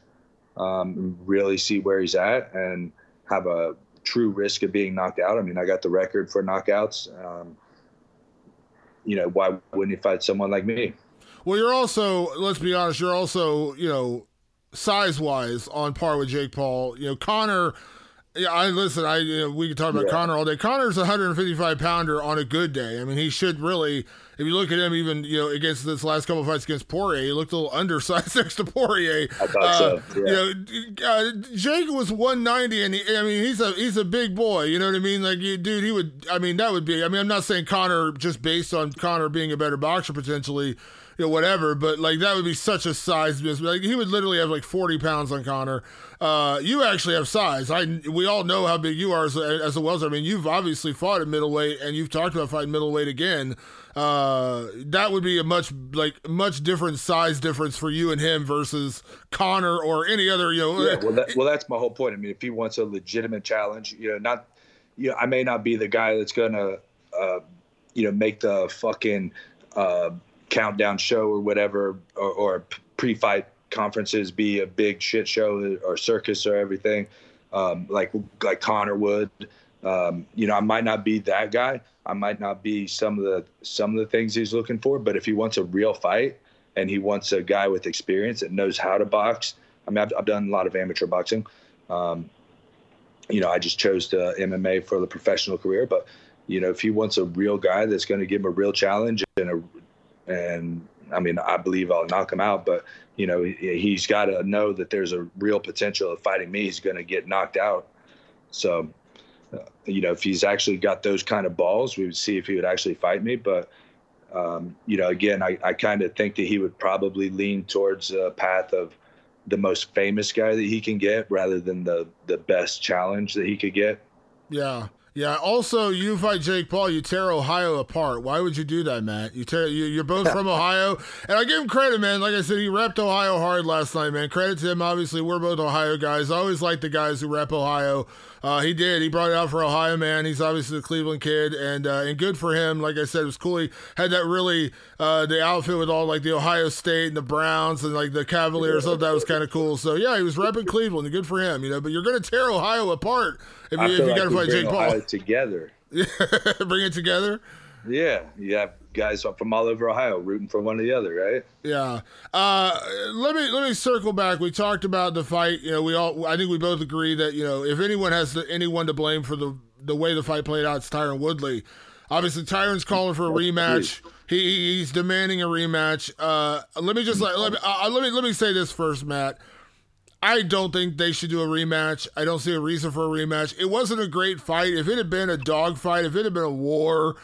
um, 0.57 1.17
really 1.25 1.57
see 1.57 1.79
where 1.79 1.99
he's 1.99 2.15
at 2.15 2.53
and 2.53 2.91
have 3.29 3.45
a 3.45 3.75
true 4.03 4.29
risk 4.29 4.63
of 4.63 4.71
being 4.71 4.95
knocked 4.95 5.19
out. 5.19 5.37
I 5.37 5.41
mean, 5.41 5.57
I 5.57 5.65
got 5.65 5.81
the 5.81 5.89
record 5.89 6.31
for 6.31 6.41
knockouts. 6.41 7.09
Um, 7.23 7.57
you 9.05 9.15
know, 9.15 9.27
why 9.29 9.57
wouldn't 9.73 9.95
he 9.95 10.01
fight 10.01 10.23
someone 10.23 10.51
like 10.51 10.65
me? 10.65 10.93
Well, 11.45 11.57
you're 11.57 11.73
also, 11.73 12.35
let's 12.35 12.59
be 12.59 12.73
honest, 12.73 12.99
you're 12.99 13.13
also, 13.13 13.73
you 13.75 13.89
know, 13.89 14.25
size 14.73 15.19
wise 15.19 15.67
on 15.69 15.93
par 15.93 16.17
with 16.17 16.29
Jake 16.29 16.51
Paul. 16.51 16.97
You 16.97 17.07
know, 17.07 17.15
Conor. 17.15 17.73
yeah, 18.35 18.51
I 18.51 18.67
listen. 18.67 19.05
I 19.05 19.17
you 19.17 19.39
know, 19.41 19.51
we 19.51 19.67
can 19.67 19.77
talk 19.77 19.91
about 19.91 20.05
yeah. 20.05 20.11
Conor 20.11 20.37
all 20.37 20.45
day. 20.45 20.57
Conor's 20.57 20.97
a 20.97 21.01
155 21.01 21.79
pounder 21.79 22.21
on 22.21 22.37
a 22.37 22.43
good 22.43 22.73
day. 22.73 23.01
I 23.01 23.03
mean, 23.03 23.17
he 23.17 23.29
should 23.29 23.59
really. 23.59 24.05
If 24.37 24.45
you 24.45 24.53
look 24.53 24.71
at 24.71 24.79
him, 24.79 24.93
even 24.93 25.25
you 25.25 25.37
know 25.37 25.49
against 25.49 25.85
this 25.85 26.01
last 26.01 26.25
couple 26.25 26.45
fights 26.45 26.63
against 26.63 26.87
Poirier, 26.87 27.23
he 27.23 27.31
looked 27.33 27.51
a 27.51 27.57
little 27.57 27.71
undersized 27.77 28.35
next 28.35 28.55
to 28.55 28.63
Poirier. 28.63 29.27
I 29.41 29.47
thought 29.47 29.63
uh, 29.63 29.77
so. 29.77 30.01
Yeah. 30.15 30.21
You 30.21 30.95
know, 30.95 31.05
uh, 31.05 31.31
Jake 31.55 31.89
was 31.89 32.11
190, 32.11 32.83
and 32.83 32.93
he, 32.93 33.17
I 33.17 33.23
mean, 33.23 33.43
he's 33.43 33.59
a 33.59 33.71
he's 33.73 33.97
a 33.97 34.05
big 34.05 34.35
boy. 34.35 34.63
You 34.63 34.79
know 34.79 34.85
what 34.85 34.95
I 34.95 34.99
mean? 34.99 35.23
Like, 35.23 35.39
you, 35.39 35.57
dude, 35.57 35.83
he 35.83 35.91
would. 35.91 36.25
I 36.31 36.39
mean, 36.39 36.57
that 36.57 36.71
would 36.71 36.85
be. 36.85 37.03
I 37.03 37.09
mean, 37.09 37.19
I'm 37.19 37.27
not 37.27 37.43
saying 37.43 37.65
Conor 37.65 38.13
just 38.13 38.41
based 38.41 38.73
on 38.73 38.93
Conor 38.93 39.27
being 39.27 39.51
a 39.51 39.57
better 39.57 39.77
boxer 39.77 40.13
potentially 40.13 40.77
you 41.19 41.25
know, 41.25 41.29
whatever. 41.29 41.75
But 41.75 41.99
like 41.99 42.19
that 42.19 42.35
would 42.35 42.45
be 42.45 42.53
such 42.53 42.85
a 42.85 42.93
size 42.93 43.43
miss. 43.43 43.59
Like 43.59 43.81
he 43.81 43.93
would 43.93 44.07
literally 44.07 44.39
have 44.39 44.49
like 44.49 44.63
forty 44.63 44.97
pounds 44.97 45.31
on 45.31 45.43
Conor. 45.43 45.83
Uh, 46.19 46.59
you 46.63 46.83
actually 46.83 47.15
have 47.15 47.27
size. 47.27 47.69
I 47.69 47.85
we 48.09 48.25
all 48.25 48.45
know 48.45 48.65
how 48.65 48.77
big 48.77 48.97
you 48.97 49.11
are 49.11 49.25
as 49.25 49.35
a, 49.35 49.61
as 49.63 49.75
a 49.75 49.81
welter. 49.81 50.05
I 50.05 50.09
mean, 50.09 50.23
you've 50.23 50.47
obviously 50.47 50.93
fought 50.93 51.21
at 51.21 51.27
middleweight, 51.27 51.81
and 51.81 51.95
you've 51.95 52.09
talked 52.09 52.35
about 52.35 52.49
fighting 52.49 52.71
middleweight 52.71 53.09
again. 53.09 53.55
Uh, 53.95 54.67
that 54.75 55.11
would 55.11 55.23
be 55.23 55.37
a 55.39 55.43
much 55.43 55.73
like 55.91 56.27
much 56.27 56.63
different 56.63 56.99
size 56.99 57.41
difference 57.41 57.77
for 57.77 57.89
you 57.89 58.13
and 58.13 58.21
him 58.21 58.45
versus 58.45 59.03
Conor 59.29 59.77
or 59.77 60.07
any 60.07 60.29
other. 60.29 60.53
You 60.53 60.61
know, 60.61 60.81
yeah, 60.81 60.95
well, 61.03 61.11
that, 61.11 61.35
well, 61.35 61.45
that's 61.45 61.67
my 61.67 61.77
whole 61.77 61.91
point. 61.91 62.13
I 62.13 62.17
mean, 62.17 62.31
if 62.31 62.41
he 62.41 62.49
wants 62.49 62.77
a 62.77 62.85
legitimate 62.85 63.43
challenge, 63.43 63.93
you 63.99 64.09
know, 64.09 64.19
not, 64.19 64.47
you 64.95 65.09
know, 65.09 65.15
I 65.15 65.25
may 65.25 65.43
not 65.43 65.65
be 65.65 65.75
the 65.75 65.89
guy 65.89 66.17
that's 66.17 66.31
gonna, 66.31 66.77
uh, 67.19 67.39
you 67.93 68.05
know, 68.05 68.11
make 68.11 68.39
the 68.39 68.69
fucking. 68.69 69.33
Uh, 69.75 70.11
countdown 70.49 70.97
show 70.97 71.27
or 71.27 71.39
whatever, 71.39 71.95
or, 72.15 72.31
or 72.31 72.63
pre-fight 72.97 73.47
conferences 73.69 74.31
be 74.31 74.59
a 74.59 74.67
big 74.67 75.01
shit 75.01 75.27
show 75.27 75.77
or 75.83 75.97
circus 75.97 76.45
or 76.45 76.55
everything, 76.55 77.07
um, 77.53 77.85
like 77.89 78.11
like 78.43 78.61
Conor 78.61 78.95
would. 78.95 79.29
Um, 79.83 80.25
you 80.35 80.47
know, 80.47 80.55
I 80.55 80.59
might 80.59 80.83
not 80.83 81.05
be 81.05 81.19
that 81.19 81.51
guy. 81.51 81.81
I 82.05 82.13
might 82.13 82.39
not 82.39 82.63
be 82.63 82.87
some 82.87 83.17
of 83.19 83.25
the 83.25 83.45
some 83.61 83.97
of 83.97 83.99
the 83.99 84.05
things 84.05 84.35
he's 84.35 84.53
looking 84.53 84.79
for. 84.79 84.99
But 84.99 85.15
if 85.15 85.25
he 85.25 85.33
wants 85.33 85.57
a 85.57 85.63
real 85.63 85.93
fight 85.93 86.37
and 86.75 86.89
he 86.89 86.97
wants 86.97 87.31
a 87.31 87.41
guy 87.41 87.67
with 87.67 87.85
experience 87.85 88.41
that 88.41 88.51
knows 88.51 88.77
how 88.77 88.97
to 88.97 89.05
box, 89.05 89.55
I 89.87 89.91
mean, 89.91 89.99
I've, 89.99 90.11
I've 90.17 90.25
done 90.25 90.47
a 90.47 90.51
lot 90.51 90.67
of 90.67 90.75
amateur 90.75 91.07
boxing. 91.07 91.45
Um, 91.89 92.29
you 93.29 93.41
know, 93.41 93.49
I 93.49 93.59
just 93.59 93.79
chose 93.79 94.07
to 94.09 94.33
MMA 94.39 94.85
for 94.85 94.99
the 94.99 95.07
professional 95.07 95.57
career. 95.57 95.85
But 95.85 96.07
you 96.47 96.59
know, 96.59 96.71
if 96.71 96.81
he 96.81 96.89
wants 96.89 97.17
a 97.17 97.25
real 97.25 97.57
guy 97.57 97.85
that's 97.85 98.05
going 98.05 98.19
to 98.19 98.25
give 98.25 98.41
him 98.41 98.47
a 98.47 98.49
real 98.49 98.73
challenge 98.73 99.23
and 99.37 99.49
a 99.49 99.61
and 100.29 100.87
I 101.11 101.19
mean, 101.19 101.39
I 101.39 101.57
believe 101.57 101.91
I'll 101.91 102.05
knock 102.05 102.31
him 102.31 102.39
out, 102.39 102.65
but 102.65 102.85
you 103.15 103.27
know, 103.27 103.43
he, 103.43 103.91
has 103.93 104.07
got 104.07 104.25
to 104.25 104.43
know 104.43 104.71
that 104.73 104.89
there's 104.89 105.11
a 105.11 105.27
real 105.37 105.59
potential 105.59 106.11
of 106.11 106.21
fighting 106.21 106.49
me. 106.51 106.63
He's 106.63 106.79
going 106.79 106.95
to 106.95 107.03
get 107.03 107.27
knocked 107.27 107.57
out. 107.57 107.87
So, 108.51 108.87
uh, 109.51 109.57
you 109.85 109.99
know, 109.99 110.11
if 110.11 110.23
he's 110.23 110.43
actually 110.43 110.77
got 110.77 111.03
those 111.03 111.21
kind 111.21 111.45
of 111.45 111.57
balls, 111.57 111.97
we 111.97 112.05
would 112.05 112.15
see 112.15 112.37
if 112.37 112.47
he 112.47 112.55
would 112.55 112.63
actually 112.63 112.93
fight 112.93 113.21
me. 113.21 113.35
But, 113.35 113.69
um, 114.33 114.73
you 114.85 114.95
know, 114.95 115.09
again, 115.09 115.43
I, 115.43 115.57
I 115.63 115.73
kind 115.73 116.01
of 116.01 116.15
think 116.15 116.35
that 116.35 116.47
he 116.47 116.59
would 116.59 116.77
probably 116.79 117.29
lean 117.29 117.65
towards 117.65 118.11
a 118.11 118.31
path 118.31 118.71
of 118.71 118.95
the 119.47 119.57
most 119.57 119.93
famous 119.93 120.31
guy 120.31 120.55
that 120.55 120.61
he 120.61 120.79
can 120.79 120.97
get 120.97 121.29
rather 121.29 121.59
than 121.59 121.83
the 121.83 122.07
the 122.27 122.37
best 122.37 122.81
challenge 122.81 123.33
that 123.33 123.45
he 123.45 123.57
could 123.57 123.73
get. 123.73 123.99
Yeah. 124.49 124.87
Yeah. 125.19 125.35
Also, 125.35 125.89
you 125.89 126.17
fight 126.17 126.39
Jake 126.39 126.69
Paul, 126.69 126.89
you 126.91 127.01
tear 127.01 127.29
Ohio 127.29 127.75
apart. 127.75 128.23
Why 128.23 128.39
would 128.39 128.55
you 128.55 128.63
do 128.63 128.83
that, 128.83 129.03
Matt? 129.03 129.35
You 129.35 129.43
tear. 129.43 129.67
You, 129.67 129.99
are 129.99 130.05
both 130.05 130.31
from 130.31 130.47
Ohio, 130.47 130.97
and 131.27 131.37
I 131.37 131.43
give 131.43 131.61
him 131.61 131.67
credit, 131.67 131.99
man. 131.99 132.21
Like 132.21 132.33
I 132.33 132.39
said, 132.39 132.57
he 132.59 132.67
repped 132.67 132.97
Ohio 132.99 133.37
hard 133.37 133.65
last 133.65 133.93
night, 133.93 134.11
man. 134.11 134.29
Credit 134.29 134.57
to 134.59 134.71
him. 134.71 134.81
Obviously, 134.81 135.19
we're 135.19 135.39
both 135.39 135.59
Ohio 135.59 135.97
guys. 135.97 136.31
I 136.31 136.37
always 136.37 136.61
like 136.61 136.79
the 136.79 136.87
guys 136.87 137.19
who 137.19 137.27
rep 137.27 137.51
Ohio. 137.51 138.07
Uh, 138.41 138.61
he 138.61 138.73
did. 138.73 139.01
He 139.01 139.09
brought 139.09 139.31
it 139.31 139.35
out 139.35 139.49
for 139.49 139.63
Ohio, 139.63 139.97
man. 139.97 140.25
He's 140.25 140.41
obviously 140.41 140.77
a 140.77 140.81
Cleveland 140.81 141.21
kid, 141.21 141.53
and 141.53 141.85
uh, 141.85 142.03
and 142.05 142.17
good 142.17 142.37
for 142.37 142.55
him. 142.55 142.79
Like 142.79 142.97
I 142.97 143.05
said, 143.05 143.23
it 143.23 143.25
was 143.25 143.37
cool. 143.37 143.57
He 143.57 143.69
had 143.97 144.11
that 144.11 144.25
really 144.25 144.71
uh, 144.99 145.25
the 145.25 145.43
outfit 145.43 145.77
with 145.77 145.89
all 145.89 146.05
like 146.05 146.23
the 146.23 146.35
Ohio 146.35 146.69
State 146.69 147.07
and 147.07 147.17
the 147.17 147.21
Browns 147.21 147.83
and 147.83 147.93
like 147.93 148.13
the 148.13 148.25
Cavaliers. 148.25 148.85
I 148.85 148.91
thought 148.91 148.99
that 149.01 149.13
was 149.13 149.25
kind 149.25 149.43
of 149.43 149.49
cool. 149.49 149.77
So 149.77 149.95
yeah, 149.95 150.15
he 150.17 150.23
was 150.23 150.37
repping 150.37 150.67
Cleveland. 150.67 151.11
Good 151.11 151.27
for 151.27 151.41
him, 151.41 151.63
you 151.63 151.69
know. 151.69 151.81
But 151.81 151.91
you're 151.91 152.03
gonna 152.03 152.19
tear 152.19 152.49
Ohio 152.49 152.91
apart 152.91 153.39
if 153.71 153.79
you, 153.79 153.85
if 153.85 153.99
you 153.99 154.05
like 154.05 154.15
got 154.15 154.29
to 154.29 154.35
fight 154.35 154.49
Jake 154.49 154.67
Paul 154.67 155.01
together. 155.01 155.71
bring 155.91 156.85
it 156.85 156.93
together. 156.93 157.41
Yeah, 157.87 158.23
have 158.51 158.73
guys 158.99 159.25
from 159.37 159.53
all 159.53 159.65
over 159.65 159.89
Ohio 159.89 160.19
rooting 160.19 160.47
for 160.47 160.61
one 160.61 160.79
or 160.79 160.83
the 160.83 160.93
other, 160.93 161.13
right? 161.13 161.43
Yeah. 161.63 162.01
Uh, 162.33 162.79
let 163.13 163.35
me 163.35 163.49
let 163.49 163.67
me 163.67 163.73
circle 163.73 164.13
back. 164.13 164.39
We 164.39 164.51
talked 164.51 164.85
about 164.85 165.13
the 165.13 165.23
fight. 165.23 165.61
You 165.61 165.71
know, 165.71 165.83
we 165.83 165.95
all 165.95 166.25
I 166.27 166.37
think 166.37 166.51
we 166.51 166.57
both 166.57 166.81
agree 166.81 167.15
that 167.15 167.33
you 167.33 167.43
know 167.43 167.63
if 167.63 167.79
anyone 167.79 168.11
has 168.11 168.33
to, 168.33 168.45
anyone 168.49 168.87
to 168.87 168.93
blame 168.93 169.23
for 169.23 169.35
the 169.35 169.57
the 169.81 169.95
way 169.95 170.13
the 170.13 170.23
fight 170.23 170.45
played 170.45 170.65
out, 170.65 170.77
it's 170.77 170.89
Tyron 170.89 171.19
Woodley. 171.19 171.63
Obviously, 172.11 172.43
Tyron's 172.43 172.83
calling 172.83 173.13
for 173.13 173.27
a 173.27 173.29
rematch. 173.29 174.01
He, 174.27 174.77
he's 174.77 174.91
demanding 174.91 175.41
a 175.41 175.45
rematch. 175.45 176.11
Uh, 176.19 176.61
let 176.79 176.95
me 176.95 177.03
just 177.03 177.21
let, 177.21 177.39
let 177.39 177.53
me 177.53 177.57
uh, 177.63 177.89
let 177.89 178.03
me 178.03 178.11
let 178.11 178.23
me 178.23 178.33
say 178.33 178.51
this 178.53 178.71
first, 178.71 179.05
Matt. 179.05 179.37
I 180.21 180.41
don't 180.41 180.73
think 180.73 180.97
they 180.97 181.13
should 181.13 181.29
do 181.29 181.41
a 181.41 181.47
rematch. 181.47 182.07
I 182.17 182.25
don't 182.25 182.39
see 182.39 182.53
a 182.53 182.59
reason 182.59 182.91
for 182.91 183.05
a 183.05 183.07
rematch. 183.07 183.57
It 183.57 183.69
wasn't 183.69 184.01
a 184.01 184.07
great 184.07 184.41
fight. 184.41 184.73
If 184.73 184.87
it 184.87 184.97
had 184.97 185.09
been 185.09 185.29
a 185.29 185.37
dog 185.37 185.77
fight, 185.77 186.03
if 186.03 186.15
it 186.15 186.25
had 186.25 186.33
been 186.33 186.43
a 186.43 186.49
war, 186.49 187.15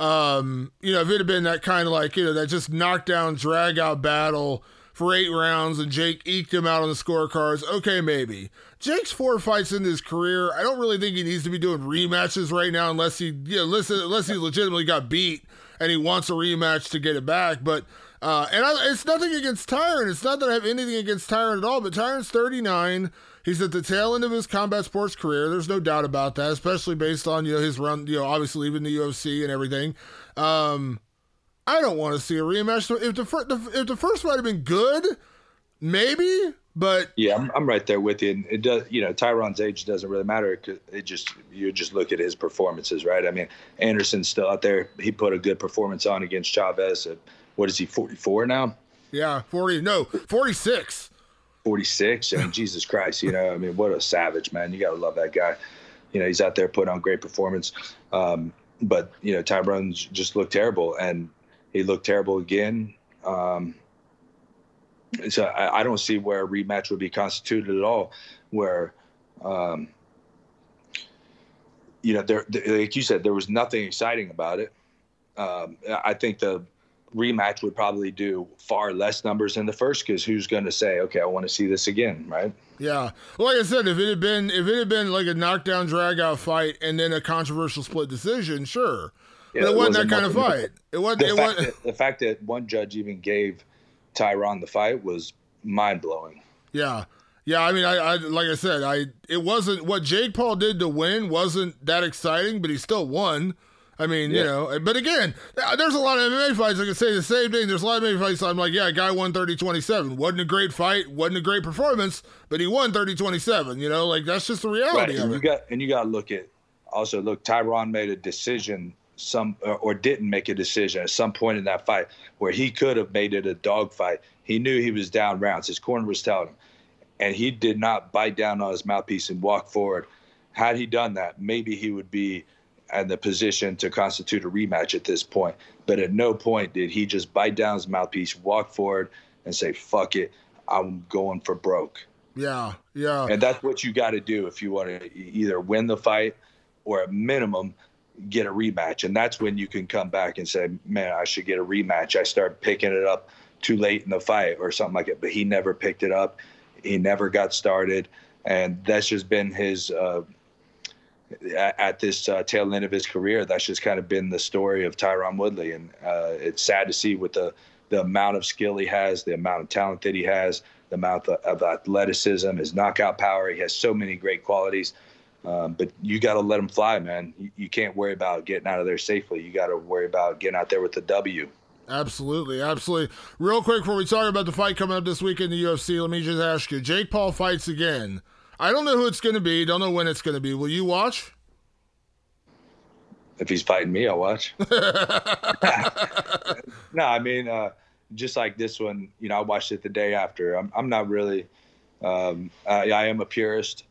um, 0.00 0.72
you 0.80 0.92
know, 0.92 1.02
if 1.02 1.10
it 1.10 1.18
had 1.18 1.26
been 1.26 1.44
that 1.44 1.62
kind 1.62 1.86
of 1.86 1.92
like, 1.92 2.16
you 2.16 2.24
know, 2.24 2.32
that 2.32 2.46
just 2.46 2.72
knockdown, 2.72 3.34
drag 3.34 3.78
out 3.78 4.00
battle 4.00 4.64
for 4.94 5.14
eight 5.14 5.28
rounds 5.28 5.78
and 5.78 5.92
Jake 5.92 6.22
eked 6.24 6.52
him 6.52 6.66
out 6.66 6.82
on 6.82 6.88
the 6.88 6.94
scorecards, 6.94 7.62
okay, 7.70 8.00
maybe. 8.00 8.50
Jake's 8.78 9.12
four 9.12 9.38
fights 9.38 9.72
in 9.72 9.84
his 9.84 10.00
career. 10.00 10.52
I 10.54 10.62
don't 10.62 10.78
really 10.78 10.98
think 10.98 11.16
he 11.16 11.22
needs 11.22 11.44
to 11.44 11.50
be 11.50 11.58
doing 11.58 11.80
rematches 11.80 12.50
right 12.50 12.72
now 12.72 12.90
unless 12.90 13.18
he, 13.18 13.26
you 13.26 13.56
know, 13.56 13.64
unless, 13.64 13.90
unless 13.90 14.26
he 14.26 14.34
legitimately 14.34 14.84
got 14.84 15.10
beat 15.10 15.44
and 15.78 15.90
he 15.90 15.98
wants 15.98 16.30
a 16.30 16.32
rematch 16.32 16.88
to 16.90 16.98
get 16.98 17.16
it 17.16 17.26
back. 17.26 17.58
But 17.62 17.84
uh, 18.22 18.46
and 18.52 18.64
I, 18.64 18.90
it's 18.90 19.04
nothing 19.04 19.34
against 19.34 19.68
Tyron. 19.68 20.10
It's 20.10 20.24
not 20.24 20.40
that 20.40 20.48
I 20.48 20.54
have 20.54 20.66
anything 20.66 20.96
against 20.96 21.28
Tyron 21.28 21.58
at 21.58 21.64
all, 21.64 21.80
but 21.80 21.92
Tyron's 21.92 22.30
39. 22.30 23.10
He's 23.44 23.60
at 23.62 23.72
the 23.72 23.82
tail 23.82 24.14
end 24.14 24.24
of 24.24 24.30
his 24.30 24.46
combat 24.46 24.84
sports 24.84 25.16
career. 25.16 25.48
There's 25.48 25.68
no 25.68 25.80
doubt 25.80 26.04
about 26.04 26.34
that, 26.34 26.50
especially 26.50 26.94
based 26.94 27.26
on 27.26 27.44
you 27.46 27.54
know 27.54 27.60
his 27.60 27.78
run, 27.78 28.06
you 28.06 28.16
know, 28.16 28.24
obviously 28.24 28.68
leaving 28.68 28.82
the 28.82 28.96
UFC 28.96 29.42
and 29.42 29.50
everything. 29.50 29.94
Um, 30.36 31.00
I 31.66 31.80
don't 31.80 31.96
want 31.96 32.14
to 32.14 32.20
see 32.20 32.36
a 32.36 32.42
rematch. 32.42 32.90
If 33.02 33.14
the, 33.14 33.24
fir- 33.24 33.46
if 33.48 33.86
the 33.86 33.96
first 33.96 34.22
fight 34.22 34.36
had 34.36 34.44
been 34.44 34.62
good, 34.62 35.04
maybe. 35.80 36.54
But 36.76 37.12
yeah, 37.16 37.34
I'm, 37.34 37.50
I'm 37.54 37.68
right 37.68 37.84
there 37.84 38.00
with 38.00 38.22
you. 38.22 38.30
And 38.30 38.46
it 38.48 38.62
does, 38.62 38.84
you 38.90 39.02
know, 39.02 39.12
Tyron's 39.12 39.60
age 39.60 39.84
doesn't 39.84 40.08
really 40.08 40.24
matter 40.24 40.60
it 40.92 41.04
just 41.04 41.34
you 41.52 41.72
just 41.72 41.94
look 41.94 42.12
at 42.12 42.18
his 42.18 42.34
performances, 42.34 43.04
right? 43.04 43.26
I 43.26 43.30
mean, 43.30 43.48
Anderson's 43.78 44.28
still 44.28 44.48
out 44.48 44.62
there. 44.62 44.88
He 45.00 45.10
put 45.10 45.32
a 45.32 45.38
good 45.38 45.58
performance 45.58 46.06
on 46.06 46.22
against 46.22 46.52
Chavez. 46.52 47.06
At, 47.06 47.18
what 47.56 47.68
is 47.68 47.76
he 47.76 47.86
44 47.86 48.46
now? 48.46 48.76
Yeah, 49.10 49.42
40. 49.48 49.82
No, 49.82 50.04
46. 50.04 51.10
46. 51.64 52.32
I 52.32 52.36
mean, 52.38 52.52
Jesus 52.52 52.84
Christ, 52.84 53.22
you 53.22 53.32
know, 53.32 53.52
I 53.52 53.58
mean, 53.58 53.76
what 53.76 53.92
a 53.92 54.00
savage, 54.00 54.52
man. 54.52 54.72
You 54.72 54.80
got 54.80 54.90
to 54.90 54.96
love 54.96 55.14
that 55.16 55.32
guy. 55.32 55.56
You 56.12 56.20
know, 56.20 56.26
he's 56.26 56.40
out 56.40 56.54
there 56.54 56.68
putting 56.68 56.92
on 56.92 57.00
great 57.00 57.20
performance. 57.20 57.72
Um, 58.12 58.52
but, 58.82 59.12
you 59.22 59.34
know, 59.34 59.42
Tyron 59.42 59.92
just 60.12 60.36
looked 60.36 60.52
terrible 60.52 60.96
and 60.96 61.28
he 61.72 61.82
looked 61.82 62.06
terrible 62.06 62.38
again. 62.38 62.94
Um, 63.24 63.74
so 65.28 65.44
I, 65.44 65.80
I, 65.80 65.82
don't 65.82 66.00
see 66.00 66.18
where 66.18 66.44
a 66.44 66.48
rematch 66.48 66.90
would 66.90 66.98
be 66.98 67.10
constituted 67.10 67.76
at 67.76 67.82
all, 67.82 68.12
where, 68.50 68.94
um, 69.44 69.88
you 72.02 72.14
know, 72.14 72.22
there, 72.22 72.46
like 72.66 72.96
you 72.96 73.02
said, 73.02 73.22
there 73.22 73.34
was 73.34 73.50
nothing 73.50 73.84
exciting 73.84 74.30
about 74.30 74.60
it. 74.60 74.72
Um, 75.36 75.76
I 76.04 76.14
think 76.14 76.38
the 76.38 76.62
rematch 77.14 77.62
would 77.62 77.74
probably 77.74 78.10
do 78.10 78.46
far 78.58 78.92
less 78.92 79.24
numbers 79.24 79.54
than 79.54 79.66
the 79.66 79.72
first 79.72 80.06
because 80.06 80.24
who's 80.24 80.46
going 80.46 80.64
to 80.64 80.72
say, 80.72 81.00
okay, 81.00 81.20
I 81.20 81.24
want 81.24 81.44
to 81.44 81.52
see 81.52 81.66
this 81.66 81.88
again, 81.88 82.24
right? 82.28 82.52
Yeah. 82.78 83.10
Like 83.38 83.56
I 83.56 83.62
said, 83.62 83.88
if 83.88 83.98
it 83.98 84.08
had 84.08 84.20
been 84.20 84.50
if 84.50 84.66
it 84.66 84.78
had 84.78 84.88
been 84.88 85.12
like 85.12 85.26
a 85.26 85.34
knockdown 85.34 85.86
drag 85.86 86.20
out 86.20 86.38
fight 86.38 86.78
and 86.80 86.98
then 86.98 87.12
a 87.12 87.20
controversial 87.20 87.82
split 87.82 88.08
decision, 88.08 88.64
sure. 88.64 89.12
Yeah, 89.54 89.62
but 89.62 89.70
it, 89.70 89.76
wasn't, 89.76 89.76
wasn't 89.76 90.10
that 90.10 90.14
kind 90.14 90.26
of 90.26 90.34
fight. 90.34 90.70
It 90.92 90.98
wasn't. 90.98 91.20
The, 91.20 91.26
it 91.26 91.36
fact 91.36 91.58
That, 91.58 91.82
the 91.82 91.92
fact 91.92 92.20
that 92.20 92.42
one 92.44 92.66
judge 92.66 92.96
even 92.96 93.20
gave 93.20 93.64
Tyron 94.14 94.60
the 94.60 94.66
fight 94.66 95.02
was 95.02 95.32
mind 95.64 96.00
blowing. 96.00 96.42
Yeah. 96.72 97.04
Yeah, 97.46 97.62
I 97.62 97.72
mean, 97.72 97.84
I, 97.84 97.96
I 97.96 98.16
like 98.16 98.46
I 98.46 98.54
said, 98.54 98.82
I 98.82 99.06
it 99.28 99.42
wasn't 99.42 99.84
what 99.84 100.04
Jake 100.04 100.34
Paul 100.34 100.56
did 100.56 100.78
to 100.78 100.88
win 100.88 101.28
wasn't 101.28 101.84
that 101.84 102.04
exciting, 102.04 102.60
but 102.60 102.70
he 102.70 102.78
still 102.78 103.08
won. 103.08 103.54
I 104.00 104.06
mean, 104.06 104.30
yeah. 104.30 104.38
you 104.38 104.44
know, 104.44 104.80
but 104.80 104.96
again, 104.96 105.34
there's 105.54 105.94
a 105.94 105.98
lot 105.98 106.18
of 106.18 106.32
MMA 106.32 106.56
fights. 106.56 106.80
I 106.80 106.86
can 106.86 106.94
say 106.94 107.14
the 107.14 107.22
same 107.22 107.52
thing. 107.52 107.68
There's 107.68 107.82
a 107.82 107.86
lot 107.86 108.02
of 108.02 108.04
MMA 108.04 108.18
fights. 108.18 108.42
I'm 108.42 108.56
like, 108.56 108.72
yeah, 108.72 108.90
guy 108.90 109.10
won 109.10 109.32
30 109.32 109.56
27. 109.56 110.16
Wasn't 110.16 110.40
a 110.40 110.44
great 110.44 110.72
fight, 110.72 111.08
wasn't 111.08 111.38
a 111.38 111.42
great 111.42 111.62
performance, 111.62 112.22
but 112.48 112.60
he 112.60 112.66
won 112.66 112.92
30 112.92 113.14
27. 113.14 113.78
You 113.78 113.88
know, 113.88 114.06
like 114.06 114.24
that's 114.24 114.46
just 114.46 114.62
the 114.62 114.70
reality 114.70 115.18
right. 115.18 115.26
of 115.26 115.32
it. 115.32 115.42
Got, 115.42 115.60
and 115.70 115.82
you 115.82 115.88
got 115.88 116.04
to 116.04 116.08
look 116.08 116.30
at 116.30 116.48
also, 116.92 117.20
look, 117.20 117.44
Tyron 117.44 117.90
made 117.90 118.10
a 118.10 118.16
decision 118.16 118.94
some 119.16 119.56
or, 119.60 119.76
or 119.76 119.94
didn't 119.94 120.28
make 120.28 120.48
a 120.48 120.54
decision 120.54 121.02
at 121.02 121.10
some 121.10 121.32
point 121.32 121.58
in 121.58 121.64
that 121.64 121.84
fight 121.84 122.06
where 122.38 122.52
he 122.52 122.70
could 122.70 122.96
have 122.96 123.12
made 123.12 123.34
it 123.34 123.46
a 123.46 123.54
dog 123.54 123.92
fight. 123.92 124.20
He 124.44 124.58
knew 124.58 124.80
he 124.80 124.90
was 124.90 125.10
down 125.10 125.40
rounds. 125.40 125.66
His 125.66 125.78
corner 125.78 126.06
was 126.06 126.22
telling 126.22 126.48
him. 126.48 126.56
And 127.18 127.36
he 127.36 127.50
did 127.50 127.78
not 127.78 128.12
bite 128.12 128.34
down 128.34 128.62
on 128.62 128.70
his 128.72 128.86
mouthpiece 128.86 129.28
and 129.28 129.42
walk 129.42 129.68
forward. 129.68 130.06
Had 130.52 130.76
he 130.76 130.86
done 130.86 131.14
that, 131.14 131.40
maybe 131.40 131.76
he 131.76 131.90
would 131.90 132.10
be 132.10 132.44
and 132.92 133.10
the 133.10 133.16
position 133.16 133.76
to 133.76 133.90
constitute 133.90 134.44
a 134.44 134.50
rematch 134.50 134.94
at 134.94 135.04
this 135.04 135.22
point. 135.22 135.56
But 135.86 135.98
at 135.98 136.12
no 136.12 136.34
point 136.34 136.72
did 136.72 136.90
he 136.90 137.06
just 137.06 137.32
bite 137.32 137.54
down 137.54 137.74
his 137.74 137.88
mouthpiece, 137.88 138.36
walk 138.36 138.72
forward, 138.72 139.10
and 139.44 139.54
say, 139.54 139.72
fuck 139.72 140.16
it, 140.16 140.32
I'm 140.68 141.04
going 141.08 141.40
for 141.40 141.54
broke. 141.54 142.06
Yeah, 142.36 142.74
yeah. 142.94 143.26
And 143.26 143.40
that's 143.40 143.62
what 143.62 143.82
you 143.82 143.92
got 143.92 144.10
to 144.10 144.20
do 144.20 144.46
if 144.46 144.62
you 144.62 144.70
want 144.70 144.88
to 144.88 145.16
either 145.16 145.60
win 145.60 145.86
the 145.86 145.96
fight 145.96 146.36
or 146.84 147.02
at 147.02 147.12
minimum 147.12 147.74
get 148.28 148.46
a 148.46 148.50
rematch. 148.50 149.04
And 149.04 149.16
that's 149.16 149.40
when 149.40 149.58
you 149.58 149.66
can 149.66 149.86
come 149.86 150.10
back 150.10 150.38
and 150.38 150.48
say, 150.48 150.68
man, 150.84 151.12
I 151.12 151.24
should 151.24 151.46
get 151.46 151.58
a 151.58 151.64
rematch. 151.64 152.16
I 152.16 152.22
started 152.22 152.60
picking 152.60 152.92
it 152.92 153.04
up 153.04 153.30
too 153.62 153.76
late 153.76 154.04
in 154.04 154.10
the 154.10 154.20
fight 154.20 154.56
or 154.60 154.70
something 154.70 154.94
like 154.94 155.08
it. 155.08 155.20
But 155.20 155.30
he 155.30 155.44
never 155.44 155.74
picked 155.74 156.02
it 156.02 156.12
up. 156.12 156.38
He 156.82 156.98
never 156.98 157.28
got 157.28 157.54
started. 157.54 158.08
And 158.44 158.82
that's 158.84 159.08
just 159.08 159.28
been 159.28 159.52
his 159.52 159.90
uh, 159.90 160.22
at, 161.56 162.00
this 162.00 162.28
uh, 162.28 162.42
tail 162.42 162.74
end 162.74 162.84
of 162.84 162.90
his 162.90 163.06
career, 163.06 163.44
that's 163.44 163.64
just 163.64 163.82
kind 163.82 163.98
of 163.98 164.08
been 164.08 164.30
the 164.30 164.38
story 164.38 164.84
of 164.84 164.96
Tyron 164.96 165.36
Woodley, 165.36 165.72
and 165.72 165.90
uh, 166.04 166.32
it's 166.32 166.62
sad 166.62 166.86
to 166.86 166.92
see 166.92 167.14
with 167.16 167.32
the 167.32 167.54
the 167.90 168.00
amount 168.00 168.36
of 168.36 168.46
skill 168.46 168.76
he 168.76 168.86
has, 168.86 169.24
the 169.24 169.34
amount 169.34 169.62
of 169.62 169.68
talent 169.68 170.00
that 170.02 170.14
he 170.14 170.22
has, 170.22 170.62
the 170.90 170.94
amount 170.94 171.28
of, 171.28 171.40
of 171.44 171.62
athleticism, 171.62 172.56
his 172.56 172.72
knockout 172.72 173.18
power. 173.18 173.50
He 173.50 173.58
has 173.60 173.74
so 173.74 173.92
many 173.92 174.14
great 174.14 174.44
qualities. 174.44 174.94
Um, 175.44 175.72
but 175.72 175.90
you 176.02 176.20
got 176.20 176.34
to 176.34 176.40
let 176.40 176.60
him 176.60 176.68
fly, 176.68 176.98
man. 176.98 177.34
You, 177.38 177.50
you, 177.56 177.68
can't 177.68 177.96
worry 177.96 178.12
about 178.12 178.44
getting 178.44 178.68
out 178.68 178.78
of 178.78 178.86
there 178.86 178.98
safely. 178.98 179.42
You 179.42 179.52
got 179.52 179.68
to 179.68 179.76
worry 179.76 180.06
about 180.06 180.38
getting 180.38 180.54
out 180.54 180.68
there 180.68 180.82
with 180.82 180.92
the 180.92 181.00
W. 181.00 181.48
Absolutely, 181.88 182.62
absolutely. 182.62 183.14
Real 183.38 183.62
quick 183.62 183.80
before 183.80 183.96
we 183.96 184.04
talk 184.04 184.28
about 184.28 184.46
the 184.46 184.52
fight 184.52 184.76
coming 184.76 184.96
up 184.96 185.04
this 185.04 185.20
week 185.20 185.40
in 185.40 185.50
the 185.50 185.64
UFC, 185.64 186.00
let 186.00 186.10
me 186.10 186.22
just 186.22 186.40
ask 186.40 186.70
you: 186.70 186.80
Jake 186.80 187.10
Paul 187.10 187.32
fights 187.32 187.68
again. 187.68 188.22
I 188.60 188.70
don't 188.72 188.84
know 188.84 188.96
who 188.96 189.06
it's 189.06 189.20
going 189.20 189.34
to 189.34 189.40
be. 189.40 189.64
Don't 189.64 189.80
know 189.80 189.90
when 189.90 190.06
it's 190.06 190.22
going 190.22 190.34
to 190.34 190.40
be. 190.40 190.54
Will 190.54 190.68
you 190.68 190.84
watch? 190.84 191.32
If 193.38 193.48
he's 193.48 193.62
fighting 193.62 193.90
me, 193.90 194.06
I'll 194.06 194.18
watch. 194.18 194.54
no, 196.92 197.04
I 197.04 197.18
mean, 197.18 197.48
uh, 197.48 197.70
just 198.14 198.36
like 198.36 198.58
this 198.58 198.78
one, 198.78 199.08
you 199.18 199.30
know, 199.30 199.38
I 199.38 199.40
watched 199.40 199.72
it 199.72 199.82
the 199.82 199.88
day 199.88 200.14
after. 200.14 200.54
I'm, 200.54 200.70
I'm 200.76 200.88
not 200.88 201.08
really. 201.08 201.46
Um, 202.02 202.50
I, 202.66 202.90
I 202.90 203.06
am 203.06 203.20
a 203.20 203.26
purist 203.26 203.84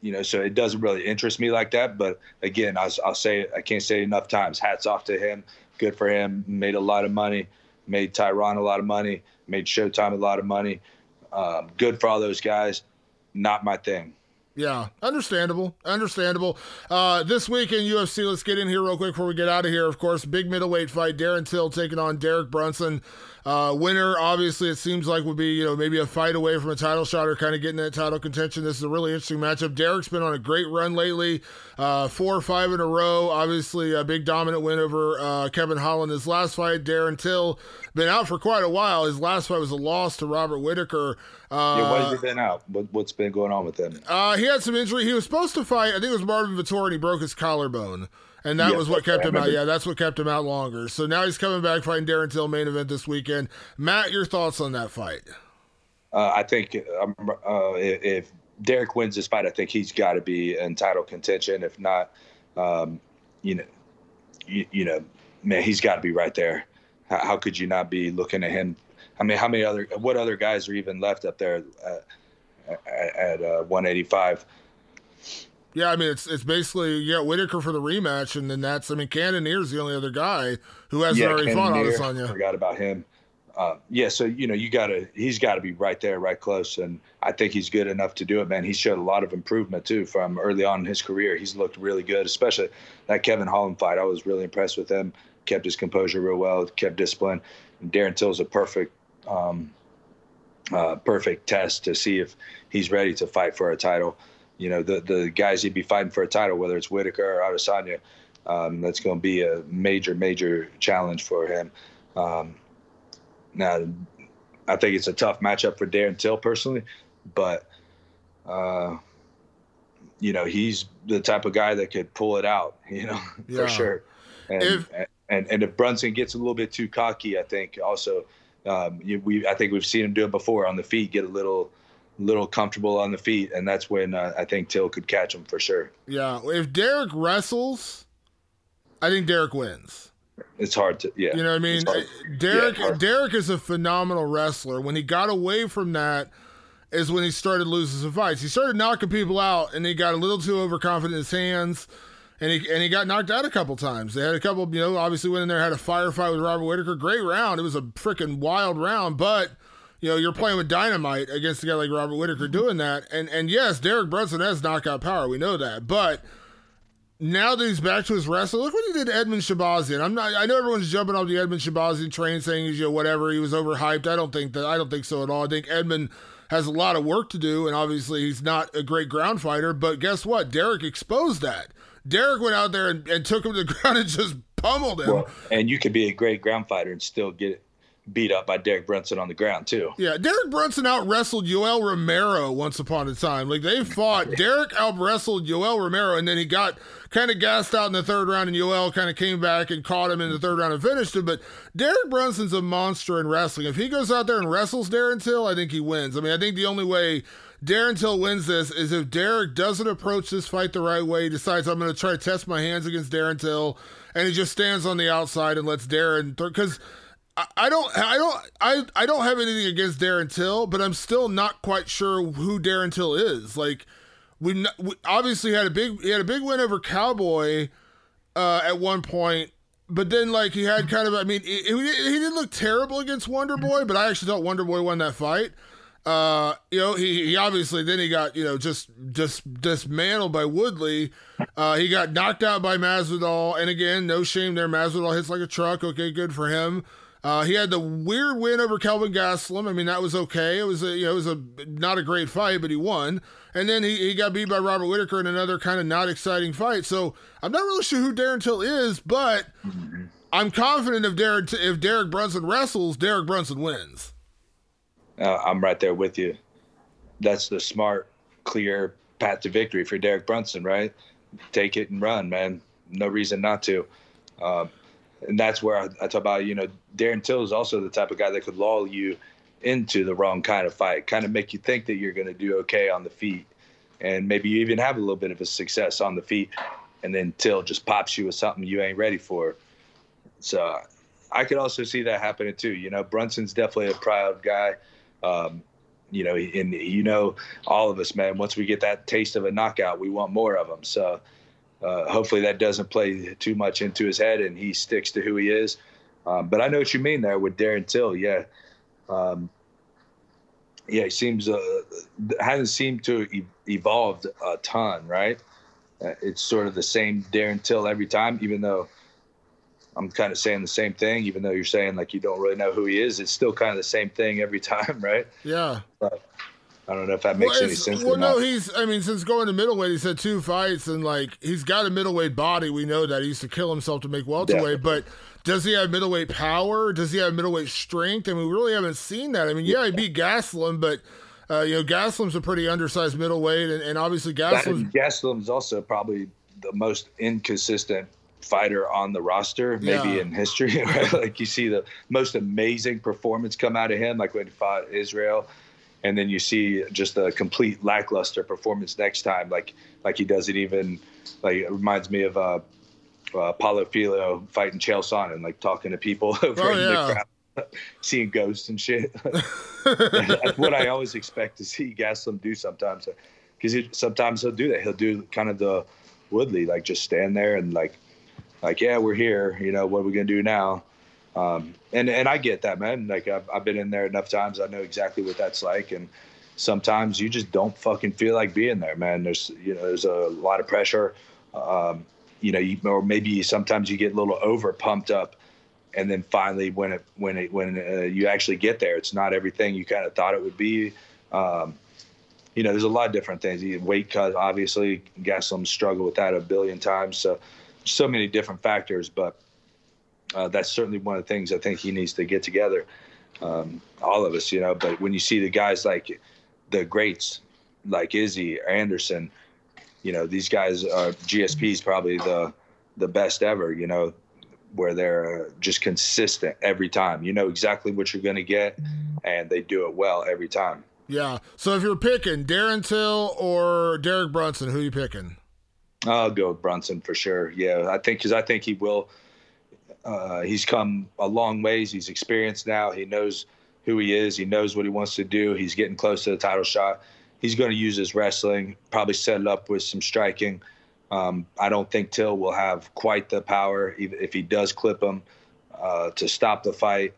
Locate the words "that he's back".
167.56-168.04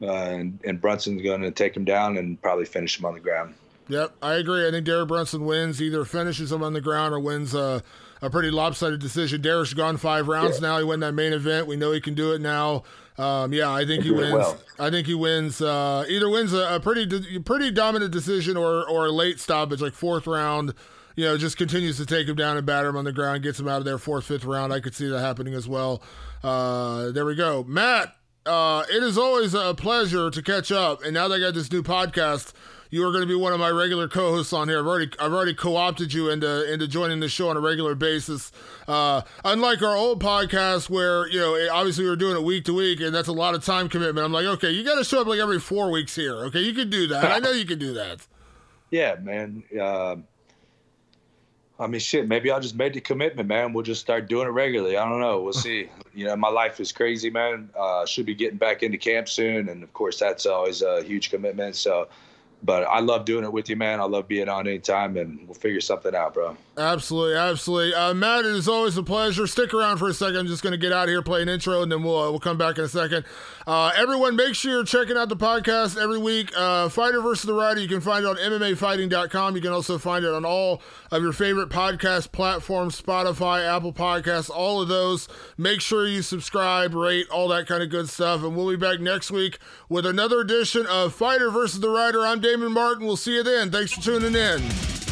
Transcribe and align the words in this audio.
Uh, 0.00 0.12
and, 0.12 0.58
and 0.64 0.80
Brunson's 0.80 1.22
going 1.22 1.42
to 1.42 1.50
take 1.50 1.76
him 1.76 1.84
down 1.84 2.16
and 2.16 2.40
probably 2.42 2.64
finish 2.64 2.98
him 2.98 3.04
on 3.04 3.14
the 3.14 3.20
ground. 3.20 3.54
Yep, 3.88 4.14
I 4.22 4.34
agree. 4.34 4.66
I 4.66 4.70
think 4.70 4.86
Derek 4.86 5.08
Brunson 5.08 5.44
wins, 5.44 5.82
either 5.82 6.04
finishes 6.04 6.50
him 6.50 6.62
on 6.62 6.72
the 6.72 6.80
ground 6.80 7.14
or 7.14 7.20
wins 7.20 7.54
a, 7.54 7.82
a 8.22 8.30
pretty 8.30 8.50
lopsided 8.50 9.00
decision. 9.00 9.42
Derek's 9.42 9.74
gone 9.74 9.96
five 9.98 10.28
rounds 10.28 10.60
now. 10.60 10.78
He 10.78 10.84
won 10.84 11.00
that 11.00 11.12
main 11.12 11.32
event. 11.32 11.66
We 11.66 11.76
know 11.76 11.92
he 11.92 12.00
can 12.00 12.14
do 12.14 12.32
it 12.32 12.40
now. 12.40 12.84
Um, 13.18 13.52
yeah, 13.52 13.70
I 13.70 13.84
think 13.84 14.04
he 14.04 14.10
wins. 14.10 14.32
well. 14.32 14.58
I 14.78 14.88
think 14.88 15.06
he 15.06 15.14
wins. 15.14 15.60
Uh, 15.60 16.06
either 16.08 16.28
wins 16.30 16.54
a, 16.54 16.76
a 16.76 16.80
pretty 16.80 17.04
de- 17.04 17.40
pretty 17.40 17.70
dominant 17.70 18.10
decision 18.12 18.56
or 18.56 18.88
or 18.88 19.06
a 19.06 19.10
late 19.12 19.38
stoppage, 19.38 19.82
like 19.82 19.92
fourth 19.92 20.26
round. 20.26 20.72
You 21.14 21.26
know, 21.26 21.36
just 21.36 21.58
continues 21.58 21.98
to 21.98 22.06
take 22.06 22.26
him 22.26 22.36
down 22.36 22.56
and 22.56 22.64
batter 22.64 22.88
him 22.88 22.96
on 22.96 23.04
the 23.04 23.12
ground, 23.12 23.42
gets 23.42 23.60
him 23.60 23.68
out 23.68 23.78
of 23.78 23.84
there 23.84 23.98
fourth, 23.98 24.24
fifth 24.24 24.46
round. 24.46 24.72
I 24.72 24.80
could 24.80 24.94
see 24.94 25.08
that 25.08 25.20
happening 25.20 25.52
as 25.52 25.68
well. 25.68 26.02
Uh, 26.42 27.10
there 27.10 27.26
we 27.26 27.34
go, 27.34 27.64
Matt. 27.64 28.16
Uh, 28.46 28.84
it 28.90 29.02
is 29.02 29.18
always 29.18 29.52
a 29.54 29.74
pleasure 29.74 30.30
to 30.30 30.42
catch 30.42 30.72
up, 30.72 31.04
and 31.04 31.12
now 31.12 31.28
that 31.28 31.34
I 31.36 31.38
got 31.40 31.54
this 31.54 31.70
new 31.70 31.82
podcast, 31.82 32.52
you 32.92 33.02
are 33.04 33.10
going 33.10 33.22
to 33.22 33.26
be 33.26 33.34
one 33.34 33.54
of 33.54 33.58
my 33.58 33.70
regular 33.70 34.06
co-hosts 34.06 34.52
on 34.52 34.68
here. 34.68 34.78
I've 34.78 34.86
already 34.86 35.10
I've 35.18 35.32
already 35.32 35.54
co-opted 35.54 36.12
you 36.12 36.28
into 36.28 36.70
into 36.70 36.86
joining 36.86 37.20
the 37.20 37.28
show 37.28 37.48
on 37.48 37.56
a 37.56 37.60
regular 37.60 37.94
basis. 37.94 38.52
Uh, 38.86 39.22
unlike 39.46 39.80
our 39.80 39.96
old 39.96 40.22
podcast, 40.22 40.90
where 40.90 41.26
you 41.28 41.40
know 41.40 41.68
obviously 41.72 42.04
we 42.04 42.10
were 42.10 42.16
doing 42.16 42.36
it 42.36 42.42
week 42.42 42.66
to 42.66 42.74
week, 42.74 43.00
and 43.00 43.14
that's 43.14 43.28
a 43.28 43.32
lot 43.32 43.54
of 43.54 43.64
time 43.64 43.88
commitment. 43.88 44.24
I'm 44.24 44.32
like, 44.32 44.44
okay, 44.44 44.70
you 44.70 44.84
got 44.84 44.96
to 44.96 45.04
show 45.04 45.22
up 45.22 45.26
like 45.26 45.40
every 45.40 45.58
four 45.58 45.90
weeks 45.90 46.14
here. 46.14 46.36
Okay, 46.44 46.60
you 46.60 46.74
can 46.74 46.90
do 46.90 47.06
that. 47.08 47.24
I 47.24 47.38
know 47.38 47.50
you 47.50 47.64
can 47.64 47.78
do 47.78 47.94
that. 47.94 48.26
Yeah, 48.90 49.14
man. 49.22 49.62
Um, 49.80 50.24
I 51.80 51.86
mean, 51.86 51.98
shit. 51.98 52.28
Maybe 52.28 52.50
I'll 52.50 52.60
just 52.60 52.76
make 52.76 52.92
the 52.92 53.00
commitment, 53.00 53.48
man. 53.48 53.72
We'll 53.72 53.84
just 53.84 54.02
start 54.02 54.28
doing 54.28 54.46
it 54.46 54.50
regularly. 54.50 54.98
I 54.98 55.08
don't 55.08 55.18
know. 55.18 55.40
We'll 55.40 55.52
see. 55.68 55.88
You 56.12 56.26
know, 56.26 56.36
my 56.36 56.50
life 56.50 56.78
is 56.78 56.92
crazy, 56.92 57.30
man. 57.30 57.70
Uh, 57.74 58.04
should 58.04 58.26
be 58.26 58.34
getting 58.34 58.58
back 58.58 58.82
into 58.82 58.98
camp 58.98 59.30
soon, 59.30 59.70
and 59.70 59.82
of 59.82 59.94
course, 59.94 60.18
that's 60.18 60.44
always 60.44 60.82
a 60.82 61.02
huge 61.02 61.30
commitment. 61.30 61.74
So, 61.74 62.08
but 62.62 62.84
I 62.84 63.00
love 63.00 63.24
doing 63.24 63.44
it 63.44 63.52
with 63.52 63.68
you, 63.68 63.76
man. 63.76 64.00
I 64.00 64.04
love 64.04 64.28
being 64.28 64.48
on 64.48 64.66
anytime, 64.66 65.16
and 65.16 65.46
we'll 65.46 65.54
figure 65.54 65.80
something 65.80 66.14
out, 66.14 66.34
bro. 66.34 66.56
Absolutely, 66.74 67.36
absolutely. 67.36 67.94
Uh, 67.94 68.14
Matt, 68.14 68.46
it 68.46 68.54
is 68.54 68.66
always 68.66 68.96
a 68.96 69.02
pleasure. 69.02 69.46
Stick 69.46 69.74
around 69.74 69.98
for 69.98 70.08
a 70.08 70.14
second. 70.14 70.36
I'm 70.36 70.46
just 70.46 70.62
going 70.62 70.72
to 70.72 70.78
get 70.78 70.90
out 70.90 71.04
of 71.04 71.10
here, 71.10 71.20
play 71.20 71.42
an 71.42 71.48
intro, 71.50 71.82
and 71.82 71.92
then 71.92 72.02
we'll 72.02 72.18
uh, 72.18 72.30
we'll 72.30 72.40
come 72.40 72.56
back 72.56 72.78
in 72.78 72.84
a 72.84 72.88
second. 72.88 73.26
Uh, 73.66 73.92
everyone, 73.94 74.36
make 74.36 74.54
sure 74.54 74.72
you're 74.72 74.84
checking 74.84 75.18
out 75.18 75.28
the 75.28 75.36
podcast 75.36 76.00
every 76.00 76.16
week. 76.16 76.50
Uh, 76.56 76.88
Fighter 76.88 77.20
versus 77.20 77.44
the 77.44 77.52
Writer. 77.52 77.78
You 77.78 77.88
can 77.88 78.00
find 78.00 78.24
it 78.24 78.28
on 78.28 78.36
MMAfighting.com. 78.36 79.54
You 79.54 79.60
can 79.60 79.72
also 79.72 79.98
find 79.98 80.24
it 80.24 80.32
on 80.32 80.46
all 80.46 80.80
of 81.10 81.22
your 81.22 81.34
favorite 81.34 81.68
podcast 81.68 82.32
platforms, 82.32 83.00
Spotify, 83.00 83.66
Apple 83.68 83.92
Podcasts, 83.92 84.48
all 84.48 84.80
of 84.80 84.88
those. 84.88 85.28
Make 85.58 85.82
sure 85.82 86.06
you 86.06 86.22
subscribe, 86.22 86.94
rate, 86.94 87.28
all 87.28 87.48
that 87.48 87.66
kind 87.66 87.82
of 87.82 87.90
good 87.90 88.08
stuff. 88.08 88.42
And 88.42 88.56
we'll 88.56 88.70
be 88.70 88.76
back 88.76 88.98
next 88.98 89.30
week 89.30 89.58
with 89.90 90.06
another 90.06 90.40
edition 90.40 90.86
of 90.86 91.14
Fighter 91.14 91.50
versus 91.50 91.80
the 91.80 91.90
Writer. 91.90 92.26
I'm 92.26 92.40
Damon 92.40 92.72
Martin. 92.72 93.04
We'll 93.04 93.18
see 93.18 93.34
you 93.34 93.42
then. 93.42 93.70
Thanks 93.70 93.92
for 93.92 94.00
tuning 94.00 94.34
in. 94.34 95.11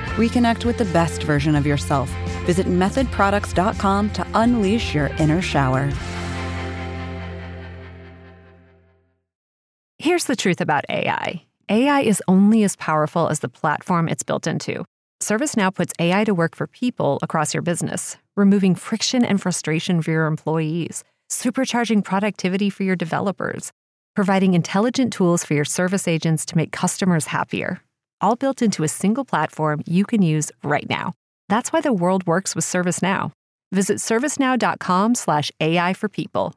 Reconnect 0.15 0.65
with 0.65 0.77
the 0.77 0.85
best 0.85 1.23
version 1.23 1.55
of 1.55 1.65
yourself. 1.65 2.09
Visit 2.45 2.67
methodproducts.com 2.67 4.09
to 4.11 4.27
unleash 4.33 4.93
your 4.93 5.07
inner 5.19 5.41
shower. 5.41 5.89
Here's 9.97 10.25
the 10.25 10.35
truth 10.35 10.61
about 10.61 10.83
AI 10.89 11.45
AI 11.69 12.01
is 12.01 12.23
only 12.27 12.63
as 12.63 12.75
powerful 12.75 13.29
as 13.29 13.39
the 13.39 13.47
platform 13.47 14.09
it's 14.09 14.23
built 14.23 14.47
into. 14.47 14.83
ServiceNow 15.21 15.73
puts 15.73 15.93
AI 15.99 16.23
to 16.23 16.33
work 16.33 16.55
for 16.55 16.65
people 16.65 17.19
across 17.21 17.53
your 17.53 17.61
business, 17.61 18.17
removing 18.35 18.73
friction 18.73 19.23
and 19.23 19.39
frustration 19.39 20.01
for 20.01 20.09
your 20.09 20.25
employees, 20.25 21.03
supercharging 21.29 22.03
productivity 22.03 22.71
for 22.71 22.81
your 22.81 22.95
developers, 22.95 23.71
providing 24.15 24.55
intelligent 24.55 25.13
tools 25.13 25.45
for 25.45 25.53
your 25.53 25.63
service 25.63 26.07
agents 26.07 26.45
to 26.47 26.57
make 26.57 26.71
customers 26.71 27.27
happier. 27.27 27.79
All 28.21 28.35
built 28.35 28.61
into 28.61 28.83
a 28.83 28.87
single 28.87 29.25
platform 29.25 29.81
you 29.85 30.05
can 30.05 30.21
use 30.21 30.51
right 30.63 30.87
now. 30.87 31.13
That's 31.49 31.73
why 31.73 31.81
the 31.81 31.91
world 31.91 32.25
works 32.27 32.55
with 32.55 32.63
ServiceNow. 32.63 33.31
Visit 33.71 33.97
servicenow.com/ai 33.97 35.93
for 35.93 36.09
people 36.09 36.53